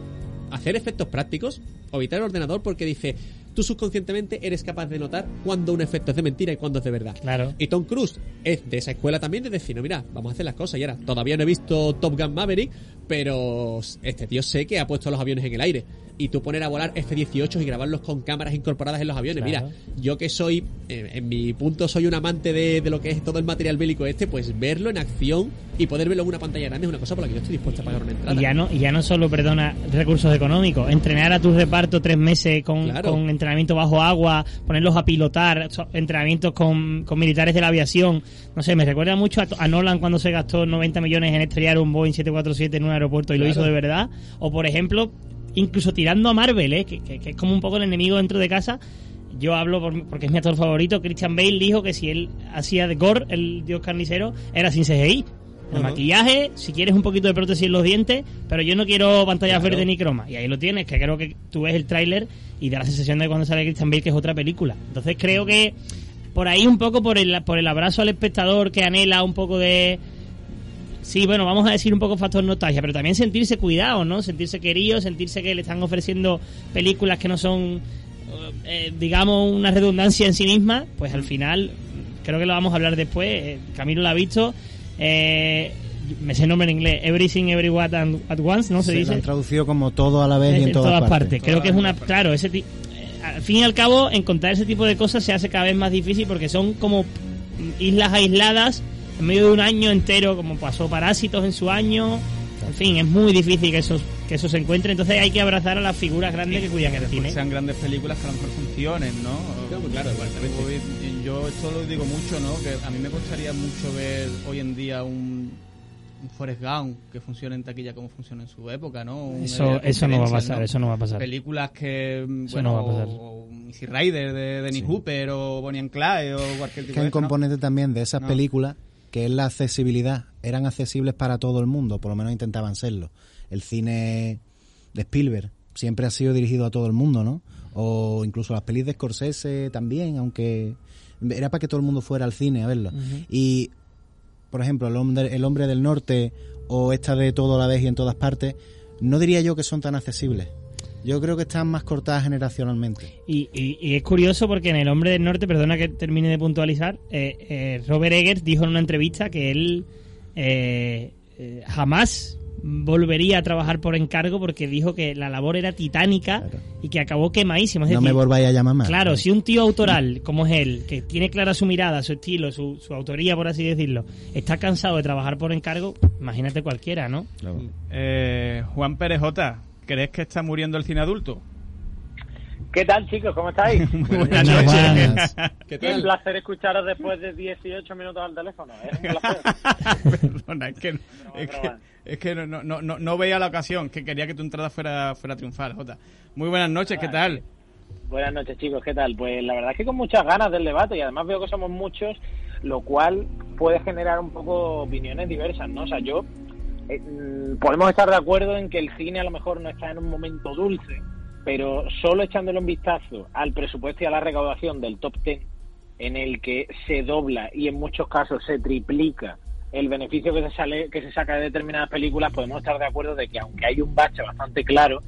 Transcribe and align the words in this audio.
hacer 0.51 0.77
efectos 0.77 1.09
prácticos 1.09 1.61
evitar 1.93 2.19
el 2.19 2.25
ordenador 2.25 2.63
porque 2.63 2.85
dice, 2.85 3.15
tú 3.59 3.65
subconscientemente 3.65 4.47
eres 4.47 4.63
capaz 4.63 4.87
de 4.87 5.01
notar 5.01 5.27
cuando 5.43 5.73
un 5.73 5.81
efecto 5.81 6.13
es 6.13 6.17
de 6.17 6.23
mentira 6.23 6.53
y 6.53 6.57
cuando 6.57 6.79
es 6.79 6.85
de 6.85 6.93
verdad. 6.93 7.17
Claro. 7.21 7.55
Y 7.59 7.67
Tom 7.67 7.83
Cruise 7.83 8.21
es 8.45 8.71
de 8.71 8.79
esa 8.79 8.93
escuela 8.93 9.19
también 9.19 9.43
de 9.43 9.51
decir, 9.51 9.75
no, 9.75 9.83
mira, 9.83 10.05
vamos 10.13 10.31
a 10.31 10.35
hacer 10.35 10.45
las 10.45 10.55
cosas 10.55 10.79
y 10.79 10.85
ahora, 10.85 10.97
todavía 11.05 11.37
no 11.37 11.43
he 11.43 11.47
visto 11.47 11.93
Top 11.97 12.17
Gun 12.17 12.35
Maverick, 12.35 12.71
pero 13.09 13.81
este 14.03 14.27
tío 14.27 14.43
sé 14.43 14.67
que 14.67 14.79
ha 14.79 14.87
puesto 14.87 15.11
los 15.11 15.19
aviones 15.21 15.45
en 15.45 15.55
el 15.55 15.61
aire. 15.61 15.85
Y 16.21 16.31
tú 16.31 16.43
poner 16.43 16.65
a 16.65 16.69
volar 16.69 16.91
F-18 16.97 17.63
y 17.63 17.65
grabarlos 17.65 18.01
con 18.01 18.23
cámaras 18.23 18.53
incorporadas 18.53 19.01
en 19.01 19.07
los 19.07 19.17
aviones. 19.17 19.45
Claro. 19.45 19.69
Mira, 19.69 19.79
yo 20.03 20.19
que 20.19 20.29
soy, 20.29 20.65
eh, 20.89 21.11
en 21.15 21.29
mi 21.29 21.53
punto 21.53 21.87
soy 21.87 22.07
un 22.07 22.15
amante 22.15 22.53
de, 22.53 22.81
de 22.81 22.91
lo 22.91 23.01
que 23.01 23.11
es 23.11 23.23
todo 23.23 23.39
el 23.39 23.45
material 23.45 23.77
bélico 23.77 24.05
este, 24.05 24.27
pues 24.27 24.59
verlo 24.59 24.91
en 24.91 24.99
acción 24.99 25.49
y 25.79 25.87
poder 25.87 26.09
verlo 26.09 26.25
en 26.25 26.29
una 26.31 26.41
pantalla 26.41 26.67
grande 26.71 26.89
es 26.89 26.89
una 26.89 26.99
cosa 26.99 27.15
por 27.15 27.23
la 27.23 27.29
que 27.29 27.35
yo 27.35 27.39
estoy 27.41 27.53
dispuesto 27.53 27.83
a 27.83 27.85
pagar 27.85 28.03
una 28.03 28.11
entrada. 28.11 28.35
Y 28.37 28.43
ya 28.43 28.53
no, 28.53 28.69
y 28.69 28.79
ya 28.81 28.91
no 28.91 29.01
solo, 29.01 29.31
perdona, 29.31 29.77
recursos 29.93 30.35
económicos. 30.35 30.91
Entrenar 30.91 31.33
a 31.33 31.39
tu 31.39 31.53
reparto 31.55 32.03
tres 32.03 32.19
meses 32.19 32.65
con, 32.65 32.89
Claro. 32.91 33.13
con 33.13 33.31
entrenamiento 33.31 33.77
bajo 33.77 34.03
agua, 34.03 34.45
ponerlos 34.67 34.97
a 34.97 35.05
pilotar, 35.05 35.69
entrenamientos 35.93 36.53
con, 36.53 37.05
con 37.05 37.17
militares 37.21 37.55
de 37.55 37.61
la 37.61 37.69
aviación. 37.69 38.25
No 38.57 38.65
sé, 38.65 38.75
me 38.75 38.85
recuerda 38.85 39.15
mucho 39.15 39.41
a, 39.41 39.47
a 39.57 39.69
Nolan 39.69 40.01
cuando 40.01 40.19
se 40.19 40.33
gastó 40.33 40.67
90 40.67 41.01
millones 41.01 41.33
en 41.33 41.43
estrellar 41.43 41.79
un 41.79 41.93
Boeing 41.93 42.13
747 42.13 42.77
en 42.77 42.83
un 42.83 42.91
aeropuerto 42.99 43.35
y 43.35 43.39
lo 43.39 43.49
hizo 43.49 43.63
de 43.63 43.71
verdad. 43.71 44.09
O, 44.39 44.51
por 44.53 44.67
ejemplo, 44.67 45.11
incluso 45.55 45.93
tirando 45.93 46.29
a 46.29 46.35
Marvel, 46.35 46.73
¿eh? 46.73 46.85
que, 46.85 47.01
que- 47.01 47.19
que 47.19 47.31
es 47.31 47.37
como 47.37 47.53
un 47.53 47.61
poco 47.61 47.77
el 47.79 47.83
enemigo 47.85 48.17
dentro 48.17 48.39
de 48.39 48.49
casa. 48.49 48.79
Yo 49.41 49.55
hablo 49.55 49.81
por- 49.81 50.05
porque 50.07 50.27
es 50.27 50.33
mi 50.33 50.39
actor 50.39 50.57
favorito. 50.57 51.01
Christian 51.01 51.37
Bale 51.37 51.59
dijo 51.59 51.83
que 51.83 51.93
si 51.95 52.11
él 52.11 52.29
hacía 52.55 52.89
de 52.89 52.95
Gore, 52.97 53.27
el 53.29 53.65
dios 53.65 53.81
carnicero, 53.81 54.35
era 54.55 54.71
sin 54.73 54.85
CGI. 54.85 55.25
El 55.75 55.83
maquillaje, 55.83 56.51
si 56.55 56.73
quieres 56.73 56.95
un 56.95 57.03
poquito 57.03 57.29
de 57.29 57.35
prótesis 57.35 57.67
en 57.67 57.73
los 57.73 57.83
dientes, 57.83 58.25
pero 58.49 58.63
yo 58.63 58.75
no 58.75 58.87
quiero 58.87 59.27
pantallas 59.27 59.59
Claro. 59.61 59.71
verdes 59.77 59.87
ni 59.87 59.99
croma. 59.99 60.25
Y 60.29 60.37
ahí 60.37 60.49
lo 60.49 60.59
tienes, 60.59 60.87
que 60.87 60.99
creo 60.99 61.19
que 61.19 61.37
tú 61.51 61.61
ves 61.63 61.75
el 61.75 61.85
tráiler 61.85 62.27
y 62.59 62.71
da 62.71 62.79
la 62.79 62.87
sensación 62.87 63.19
de 63.19 63.29
cuando 63.29 63.45
sale 63.45 63.65
Christian 63.65 63.91
Bale 63.91 64.01
que 64.03 64.09
es 64.09 64.15
otra 64.15 64.33
película. 64.35 64.75
Entonces 64.89 65.17
creo 65.19 65.45
que 65.45 65.75
por 66.33 66.49
ahí 66.49 66.67
un 66.67 66.79
poco 66.79 67.03
por 67.03 67.19
el, 67.19 67.43
por 67.43 67.59
el 67.59 67.67
abrazo 67.67 68.01
al 68.01 68.09
espectador 68.09 68.73
que 68.73 68.83
anhela 68.83 69.23
un 69.23 69.35
poco 69.35 69.59
de... 69.59 69.99
Sí, 71.03 71.27
bueno, 71.27 71.47
vamos 71.47 71.67
a 71.67 71.73
decir 71.73 71.93
un 71.95 72.01
poco 72.01 72.17
factor 72.17 72.45
nostalgia, 72.45 72.81
pero 72.81 72.93
también 72.93 73.15
sentirse 73.15 73.57
cuidado, 73.57 74.05
¿no? 74.05 74.21
Sentirse 74.23 74.61
querido, 74.61 75.01
sentirse 75.01 75.43
que 75.43 75.55
le 75.55 75.63
están 75.63 75.83
ofreciendo 75.83 76.41
películas 76.75 77.19
que 77.19 77.29
no 77.29 77.39
son, 77.39 77.81
eh, 78.65 78.93
digamos, 78.99 79.53
una 79.55 79.71
redundancia 79.71 80.27
en 80.27 80.35
sí 80.35 80.45
misma, 80.45 80.85
pues 80.99 81.15
al 81.15 81.25
final, 81.25 81.71
creo 82.25 82.39
que 82.39 82.47
lo 82.47 82.53
vamos 82.53 82.73
a 82.73 82.77
hablar 82.77 82.97
después, 82.97 83.29
eh, 83.31 83.59
Camilo 83.77 84.03
lo 84.03 84.09
ha 84.09 84.15
visto, 84.15 84.53
eh, 84.99 85.73
me 86.23 86.35
sé 86.35 86.43
el 86.43 86.49
nombre 86.51 86.71
en 86.71 86.77
inglés, 86.79 87.01
Everything 87.05 87.45
Everywhere 87.49 87.97
at, 87.97 88.09
at 88.29 88.41
Once, 88.41 88.73
¿no? 88.73 88.83
Se, 88.83 88.93
Se 88.93 88.99
dice 88.99 89.15
han 89.15 89.23
traducido 89.23 89.65
como 89.67 89.91
todo 89.93 90.23
a 90.23 90.29
la 90.29 90.37
vez 90.39 90.61
y 90.61 90.65
en 90.65 90.73
todas, 90.73 91.09
partes. 91.09 91.43
Creo 91.43 91.63
que 91.63 91.69
es 91.71 91.75
una, 91.75 91.95
claro, 91.95 92.33
ese 92.35 92.51
ti- 92.51 92.65
eh, 92.95 93.25
al 93.25 93.41
fin 93.43 93.57
y 93.59 93.63
al 93.63 93.73
cabo, 93.75 94.11
encontrar 94.11 94.53
ese 94.55 94.67
tipo 94.67 94.85
de 94.85 94.97
cosas 94.97 95.25
se 95.25 95.33
hace 95.33 95.49
cada 95.49 95.65
vez 95.65 95.77
más 95.77 95.91
difícil 95.93 96.27
porque 96.27 96.49
son 96.51 96.75
como 96.75 97.05
islas 97.79 98.13
aisladas 98.13 98.83
en 99.19 99.27
medio 99.27 99.47
de 99.49 99.53
un 99.53 99.61
año 99.61 99.91
entero, 99.91 100.37
como 100.37 100.57
pasó 100.57 100.89
Parásitos 100.89 101.45
en 101.45 101.53
su 101.53 101.71
año. 101.71 102.19
En 102.67 102.75
fin, 102.75 102.97
es 102.99 103.07
muy 103.07 103.33
difícil 103.33 103.71
que 103.71 103.79
eso, 103.79 103.99
que 104.29 104.35
eso 104.35 104.49
se 104.49 104.59
encuentre. 104.59 104.93
Entonces 104.93 105.19
hay 105.21 105.31
que 105.31 105.41
abrazar 105.41 105.79
a 105.79 105.81
las 105.81 105.97
figuras 105.97 106.33
grandes 106.33 106.63
que 106.63 106.69
cuidan 106.69 106.95
el 106.95 107.07
cine. 107.07 107.31
sean 107.31 107.49
grandes 107.49 107.77
películas 107.77 108.19
que 108.19 108.25
a 108.25 108.27
lo 108.29 108.33
mejor 108.35 108.51
funcionen, 108.51 109.23
¿no? 109.23 109.31
Claro, 109.69 109.85
claro, 109.91 110.11
exactamente. 110.11 110.57
Hoy- 110.65 111.25
Yo 111.25 111.47
esto 111.49 111.71
lo 111.71 111.85
digo 111.87 112.05
mucho, 112.05 112.41
¿no? 112.41 112.55
Que 112.63 112.75
a 112.87 112.91
mí 112.91 112.99
me 112.99 113.11
costaría 113.11 113.53
mucho 113.53 113.93
ver 113.95 114.29
hoy 114.49 114.61
en 114.61 114.75
día 114.75 115.03
un, 115.05 115.51
un 116.23 116.31
Forrest 116.37 116.61
Gump 116.63 116.97
que 117.13 117.21
funcione 117.21 117.55
en 117.55 117.63
taquilla 117.65 117.95
como 117.95 118.09
funciona 118.09 118.43
en 118.45 118.49
su 118.49 118.69
época, 118.71 119.05
¿no? 119.05 119.25
Un 119.27 119.45
Eso, 119.45 119.65
Area 119.65 119.81
eso 119.91 120.09
no 120.09 120.21
va 120.21 120.27
a 120.27 120.31
pasar, 120.31 120.59
¿no? 120.59 120.65
eso 120.65 120.79
no 120.79 120.89
va 120.89 120.95
a 120.95 120.99
pasar. 120.99 121.19
Películas 121.19 121.71
que, 121.71 122.25
mm, 122.27 122.45
Eso 122.47 122.57
bueno, 122.57 122.71
no 122.73 122.77
va 122.77 122.83
a 122.83 122.95
pasar. 122.95 123.09
o, 123.09 123.13
o 123.45 123.49
Easy 123.69 123.87
Rider 123.87 124.33
de 124.33 124.63
Dennis 124.63 124.85
Hooper 124.87 125.31
o 125.31 125.61
Bonnie 125.61 125.81
and 125.81 125.91
Clyde 125.91 126.35
o 126.35 126.39
cualquier 126.59 126.87
tipo 126.87 126.95
que 126.95 127.01
hay 127.01 127.01
de 127.01 127.01
un 127.01 127.07
esto, 127.09 127.21
¿no? 127.21 127.29
componente 127.29 127.59
también 127.59 127.93
de 127.95 128.03
esas 128.03 128.23
No. 128.23 128.29
películas 128.29 128.77
que 129.11 129.25
es 129.25 129.31
la 129.31 129.47
accesibilidad. 129.47 130.27
Eran 130.43 130.67
accesibles 130.67 131.15
para 131.15 131.39
todo 131.39 131.61
el 131.61 131.67
mundo, 131.67 132.01
por 132.01 132.11
lo 132.11 132.17
menos 132.17 132.33
intentaban 132.33 132.75
serlo. 132.75 133.11
El 133.51 133.63
cine 133.63 134.41
de 134.95 135.03
Spielberg 135.03 135.51
siempre 135.75 136.07
ha 136.07 136.11
sido 136.11 136.33
dirigido 136.33 136.67
a 136.67 136.71
todo 136.71 136.87
el 136.87 136.93
mundo, 136.93 137.25
¿no? 137.25 137.43
O 137.73 138.25
incluso 138.25 138.53
las 138.53 138.63
pelis 138.63 138.85
de 138.87 138.93
Scorsese 138.93 139.71
también, 139.71 140.19
aunque 140.19 140.75
era 141.31 141.51
para 141.51 141.61
que 141.61 141.69
todo 141.69 141.81
el 141.81 141.87
mundo 141.87 142.01
fuera 142.01 142.25
al 142.25 142.33
cine 142.33 142.65
a 142.65 142.67
verlo. 142.67 142.91
Y, 143.29 143.71
por 144.51 144.61
ejemplo, 144.61 144.89
el 144.89 144.97
hombre, 144.97 145.35
el 145.35 145.45
hombre 145.45 145.67
del 145.67 145.83
norte 145.83 146.33
o 146.69 146.93
esta 146.93 147.15
de 147.15 147.33
todo 147.33 147.57
a 147.57 147.59
la 147.59 147.67
vez 147.67 147.83
y 147.83 147.87
en 147.87 147.95
todas 147.95 148.15
partes, 148.15 148.57
no 149.01 149.19
diría 149.19 149.41
yo 149.41 149.57
que 149.57 149.63
son 149.63 149.81
tan 149.81 149.95
accesibles. 149.95 150.49
Yo 151.05 151.21
creo 151.21 151.37
que 151.37 151.43
están 151.43 151.69
más 151.69 151.85
cortadas 151.85 152.25
generacionalmente. 152.25 153.21
Y, 153.27 153.49
y- 153.53 153.79
y 153.81 153.95
es 153.95 154.03
curioso 154.03 154.49
porque 154.49 154.71
en 154.71 154.77
El 154.77 154.89
Hombre 154.89 155.11
del 155.13 155.23
Norte, 155.25 155.47
perdona 155.47 155.77
que 155.77 155.89
termine 155.89 156.29
de 156.29 156.39
puntualizar, 156.39 156.99
eh, 157.11 157.37
eh, 157.49 157.83
Robert 157.87 158.13
Eggers 158.15 158.45
dijo 158.45 158.65
en 158.65 158.71
una 158.71 158.81
entrevista 158.81 159.31
que 159.31 159.51
él 159.51 159.85
eh, 160.37 161.13
eh, 161.39 161.63
jamás 161.67 162.35
volvería 162.61 163.39
a 163.39 163.43
trabajar 163.43 163.81
por 163.81 163.95
encargo 163.95 164.41
porque 164.41 164.67
dijo 164.67 164.93
que 164.95 165.15
la 165.15 165.29
labor 165.29 165.57
era 165.57 165.71
titánica 165.73 166.41
Claro. 166.41 166.59
y 166.83 166.89
que 166.89 166.99
acabó 166.99 167.31
quemadísimo. 167.31 167.85
Es 167.85 167.93
no 167.93 167.99
decir, 168.01 168.09
me 168.09 168.13
volváis 168.13 168.47
a 168.49 168.53
llamar 168.53 168.75
más. 168.75 168.89
Claro, 168.89 169.17
si 169.17 169.31
un 169.31 169.43
tío 169.43 169.63
autoral 169.63 170.21
como 170.25 170.45
es 170.47 170.53
él, 170.53 170.83
que 170.89 171.01
tiene 171.03 171.31
clara 171.31 171.55
su 171.55 171.67
mirada, 171.67 172.03
su 172.03 172.15
estilo, 172.15 172.51
su, 172.51 172.79
su 172.81 172.93
autoría, 172.95 173.37
por 173.37 173.47
así 173.47 173.63
decirlo, 173.65 174.05
está 174.35 174.57
cansado 174.57 174.97
de 174.97 175.05
trabajar 175.05 175.39
por 175.39 175.53
encargo, 175.53 175.95
imagínate 176.21 176.63
cualquiera, 176.65 177.09
¿no? 177.09 177.27
Claro. 177.39 177.63
Eh, 177.93 178.65
Juan 178.75 178.97
Pérez 178.99 179.21
J, 179.21 179.63
¿crees 179.89 180.11
que 180.11 180.23
está 180.23 180.43
muriendo 180.43 180.77
el 180.77 180.85
cine 180.85 181.01
adulto? 181.01 181.41
¿Qué 182.73 182.85
tal, 182.85 183.09
chicos? 183.09 183.35
¿Cómo 183.35 183.49
estáis? 183.49 183.91
Buenas 184.09 184.47
noches. 184.47 184.65
buenas. 184.67 185.37
¿Qué 185.67 185.79
placer 185.79 186.37
escucharos 186.37 186.85
después 186.85 187.19
de 187.21 187.33
18 187.33 187.95
minutos 187.97 188.23
al 188.23 188.35
teléfono. 188.35 188.75
Es 188.85 188.93
un 188.99 189.19
placer. 189.21 190.21
Perdona, 190.21 190.69
es 190.69 190.79
que, 190.79 190.89
es 191.35 191.51
que, 191.51 191.71
es 192.05 192.19
que 192.19 192.35
no, 192.35 192.47
no, 192.47 192.63
no, 192.63 192.83
no- 192.83 192.99
no 192.99 193.17
veía 193.17 193.39
la 193.39 193.47
ocasión, 193.47 193.89
que 193.89 194.05
quería 194.05 194.27
que 194.27 194.35
tu 194.35 194.43
entrada 194.43 194.69
fuera, 194.69 195.15
fuera 195.15 195.35
triunfal, 195.37 195.73
Jota. 195.73 195.97
Muy 196.37 196.51
buenas 196.51 196.69
noches, 196.69 196.99
¿qué 196.99 197.09
tal? 197.09 197.43
Buenas 198.11 198.35
noches, 198.35 198.59
chicos. 198.59 198.83
¿Qué 198.85 198.93
tal? 198.93 199.17
Pues 199.17 199.43
la 199.43 199.55
verdad 199.55 199.71
es 199.71 199.77
que 199.79 199.85
con 199.87 199.97
muchas 199.97 200.25
ganas 200.25 200.51
del 200.51 200.65
debate 200.65 200.99
y 200.99 201.01
además 201.01 201.27
veo 201.27 201.41
que 201.41 201.49
somos 201.49 201.71
muchos, 201.71 202.17
lo 202.63 202.81
cual 202.83 203.27
puede 203.57 203.81
generar 203.81 204.21
un 204.21 204.31
poco 204.31 204.83
opiniones 204.83 205.27
diversas, 205.29 205.71
¿no? 205.71 205.85
O 205.85 205.87
sea, 205.87 206.01
yo 206.01 206.23
eh, 206.89 207.01
mm, 207.01 207.59
podemos 207.59 207.91
estar 207.91 208.09
de 208.09 208.17
acuerdo 208.17 208.57
en 208.57 208.71
que 208.71 208.79
el 208.79 208.95
cine 208.97 209.21
a 209.21 209.25
lo 209.25 209.31
mejor 209.31 209.61
no 209.61 209.69
está 209.69 209.91
en 209.91 209.99
un 209.99 210.09
momento 210.09 210.55
dulce, 210.55 211.03
pero 211.45 211.85
solo 212.03 212.23
echándole 212.23 212.59
un 212.59 212.67
vistazo 212.67 213.29
al 213.33 213.53
presupuesto 213.53 214.05
y 214.05 214.07
a 214.07 214.11
la 214.11 214.21
recaudación 214.21 214.81
del 214.81 214.99
top 214.99 215.17
10, 215.23 215.41
en 215.99 216.17
el 216.17 216.41
que 216.41 216.69
se 216.87 217.03
dobla 217.03 217.51
y 217.53 217.69
en 217.69 217.75
muchos 217.75 218.09
casos 218.09 218.45
se 218.45 218.59
triplica 218.59 219.39
el 219.73 219.89
beneficio 219.89 220.33
que 220.33 220.43
se 220.43 220.51
sale 220.57 220.89
que 220.91 221.03
se 221.03 221.13
saca 221.13 221.37
de 221.37 221.43
determinadas 221.43 221.91
películas, 221.91 222.33
podemos 222.33 222.59
estar 222.59 222.79
de 222.79 222.87
acuerdo 222.87 223.15
de 223.15 223.29
que 223.29 223.39
aunque 223.39 223.67
hay 223.67 223.81
un 223.81 223.95
bache 223.95 224.23
bastante 224.23 224.65
claro, 224.65 225.01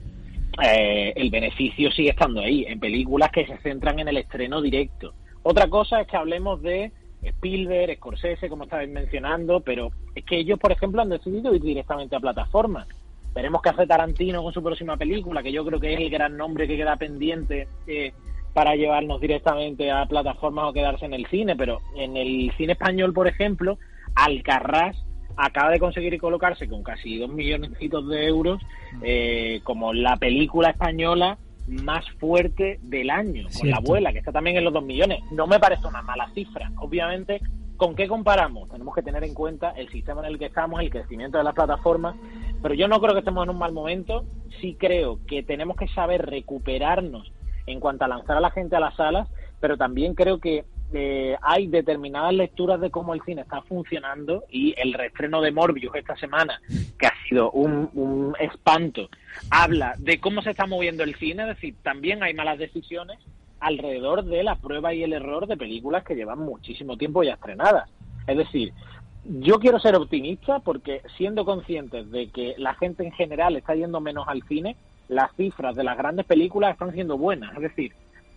eh, 0.63 1.13
el 1.17 1.31
beneficio 1.31 1.91
sigue 1.93 2.11
estando 2.11 2.41
ahí, 2.41 2.65
en 2.69 2.79
películas 2.79 3.31
que 3.31 3.47
se 3.47 3.57
centran 3.59 3.99
en 3.99 4.09
el 4.09 4.19
estreno 4.19 4.61
directo. 4.61 5.15
Otra 5.43 5.69
cosa 5.69 6.03
es 6.03 6.07
que 6.07 6.17
hablemos 6.17 6.61
de 6.61 6.93
Spielberg, 7.23 7.97
Scorsese, 7.97 8.49
como 8.49 8.65
estabais 8.65 8.91
mencionando, 8.91 9.61
pero 9.61 9.91
es 10.15 10.25
que 10.25 10.39
ellos, 10.39 10.59
por 10.59 10.73
ejemplo, 10.73 11.03
han 11.03 11.11
decidido 11.11 11.55
ir 11.55 11.63
directamente 11.63 12.17
a 12.17 12.21
plataformas. 12.21 12.87
Veremos 13.35 13.63
qué 13.63 13.69
hace 13.69 13.87
Tarantino 13.87 14.43
con 14.43 14.53
su 14.53 14.63
próxima 14.63 14.97
película, 14.97 15.43
que 15.43 15.53
yo 15.53 15.65
creo 15.65 15.79
que 15.79 15.95
es 15.95 16.01
el 16.01 16.11
gran 16.11 16.37
nombre 16.37 16.67
que 16.67 16.77
queda 16.77 16.97
pendiente 16.97 17.69
eh, 17.87 18.13
para 18.53 18.75
llevarnos 18.75 19.21
directamente 19.21 19.91
a 19.91 20.07
plataformas 20.07 20.69
o 20.69 20.73
quedarse 20.73 21.07
en 21.07 21.15
el 21.15 21.27
cine, 21.27 21.55
pero 21.55 21.79
en 21.97 22.17
el 22.17 22.53
cine 22.57 22.73
español, 22.73 23.13
por 23.13 23.29
ejemplo, 23.29 23.79
Alcarrás 24.15 24.97
acaba 25.37 25.71
de 25.71 25.79
conseguir 25.79 26.19
colocarse 26.19 26.69
con 26.69 26.83
casi 26.83 27.19
dos 27.19 27.31
millones 27.31 27.71
de 27.79 28.27
euros 28.27 28.61
eh, 29.03 29.61
como 29.63 29.93
la 29.93 30.17
película 30.17 30.71
española 30.71 31.39
más 31.67 32.05
fuerte 32.19 32.79
del 32.83 33.11
año, 33.11 33.49
con 33.59 33.71
la 33.71 33.77
abuela, 33.77 34.13
que 34.13 34.19
está 34.19 34.33
también 34.33 34.57
en 34.57 34.65
los 34.65 34.73
dos 34.73 34.85
millones. 34.85 35.21
No 35.31 35.47
me 35.47 35.59
parece 35.59 35.87
una 35.87 36.03
mala 36.03 36.29
cifra. 36.35 36.71
Obviamente, 36.79 37.41
¿con 37.77 37.95
qué 37.95 38.09
comparamos? 38.09 38.69
Tenemos 38.69 38.95
que 38.95 39.03
tener 39.03 39.25
en 39.25 39.35
cuenta 39.35 39.71
el 39.71 39.89
sistema 39.91 40.21
en 40.21 40.33
el 40.33 40.39
que 40.39 40.47
estamos, 40.47 40.81
el 40.81 40.91
crecimiento 40.91 41.39
de 41.39 41.45
las 41.45 41.55
plataformas 41.55 42.17
Pero 42.63 42.75
yo 42.75 42.89
no 42.89 43.01
creo 43.01 43.13
que 43.13 43.21
estemos 43.21 43.45
en 43.45 43.51
un 43.51 43.59
mal 43.59 43.73
momento. 43.73 44.25
Sí 44.61 44.77
creo 44.79 45.21
que 45.27 45.43
tenemos 45.43 45.77
que 45.77 45.89
saber 45.89 46.27
recuperarnos 46.27 47.33
en 47.67 47.81
cuanto 47.81 48.05
a 48.05 48.09
lanzar 48.09 48.37
a 48.37 48.41
la 48.41 48.51
gente 48.51 48.77
a 48.77 48.81
las 48.81 48.97
salas, 48.97 49.29
pero 49.61 49.77
también 49.77 50.15
creo 50.15 50.41
que 50.41 50.65
eh, 50.93 51.37
hay 51.43 51.69
determinadas 51.69 52.35
lecturas 52.35 52.81
de 52.81 52.91
cómo 52.91 53.15
el 53.15 53.23
cine 53.23 53.43
está 53.43 53.63
funcionando 53.63 54.45
y 54.51 54.75
el 54.77 54.93
reestreno 54.93 55.41
de 55.41 55.53
Morbius 55.53 55.95
esta 55.95 56.17
semana, 56.17 56.61
que 56.99 57.07
ha 57.07 57.15
sido 57.29 57.51
un, 57.53 57.91
un 57.95 58.35
espanto, 58.41 59.09
habla 59.51 59.95
de 59.99 60.19
cómo 60.21 60.43
se 60.43 60.51
está 60.51 60.67
moviendo 60.67 61.05
el 61.05 61.15
cine, 61.17 61.43
es 61.43 61.49
decir, 61.51 61.75
también 61.83 62.23
hay 62.23 62.35
malas 62.35 62.59
decisiones 62.59 63.19
alrededor 63.61 64.25
de 64.25 64.43
la 64.43 64.57
prueba 64.57 64.93
y 64.95 65.03
el 65.03 65.13
error 65.13 65.47
de 65.47 65.57
películas 65.57 66.05
que 66.05 66.15
llevan 66.15 66.41
muchísimo 66.41 66.97
tiempo 66.97 67.23
ya 67.23 67.35
estrenadas. 67.35 67.89
Es 68.27 68.37
decir, 68.37 68.73
yo 69.25 69.59
quiero 69.61 69.79
ser 69.79 69.95
optimista 69.95 70.61
porque 70.61 71.03
siendo 71.17 71.45
conscientes 71.45 72.11
de 72.11 72.29
que 72.31 72.55
la 72.59 72.75
gente 72.75 73.05
en 73.05 73.13
general 73.13 73.57
está 73.57 73.75
yendo 73.75 74.01
menos 74.01 74.27
al 74.29 74.43
cine, 74.45 74.77
las 75.09 75.35
cifras 75.37 75.77
de 75.77 75.85
las 75.85 75.99
grandes 75.99 76.27
películas 76.27 76.73
están 76.73 76.93
siendo 76.93 77.19
buenas. 77.19 77.55
Es 77.55 77.63
decir, 77.63 77.93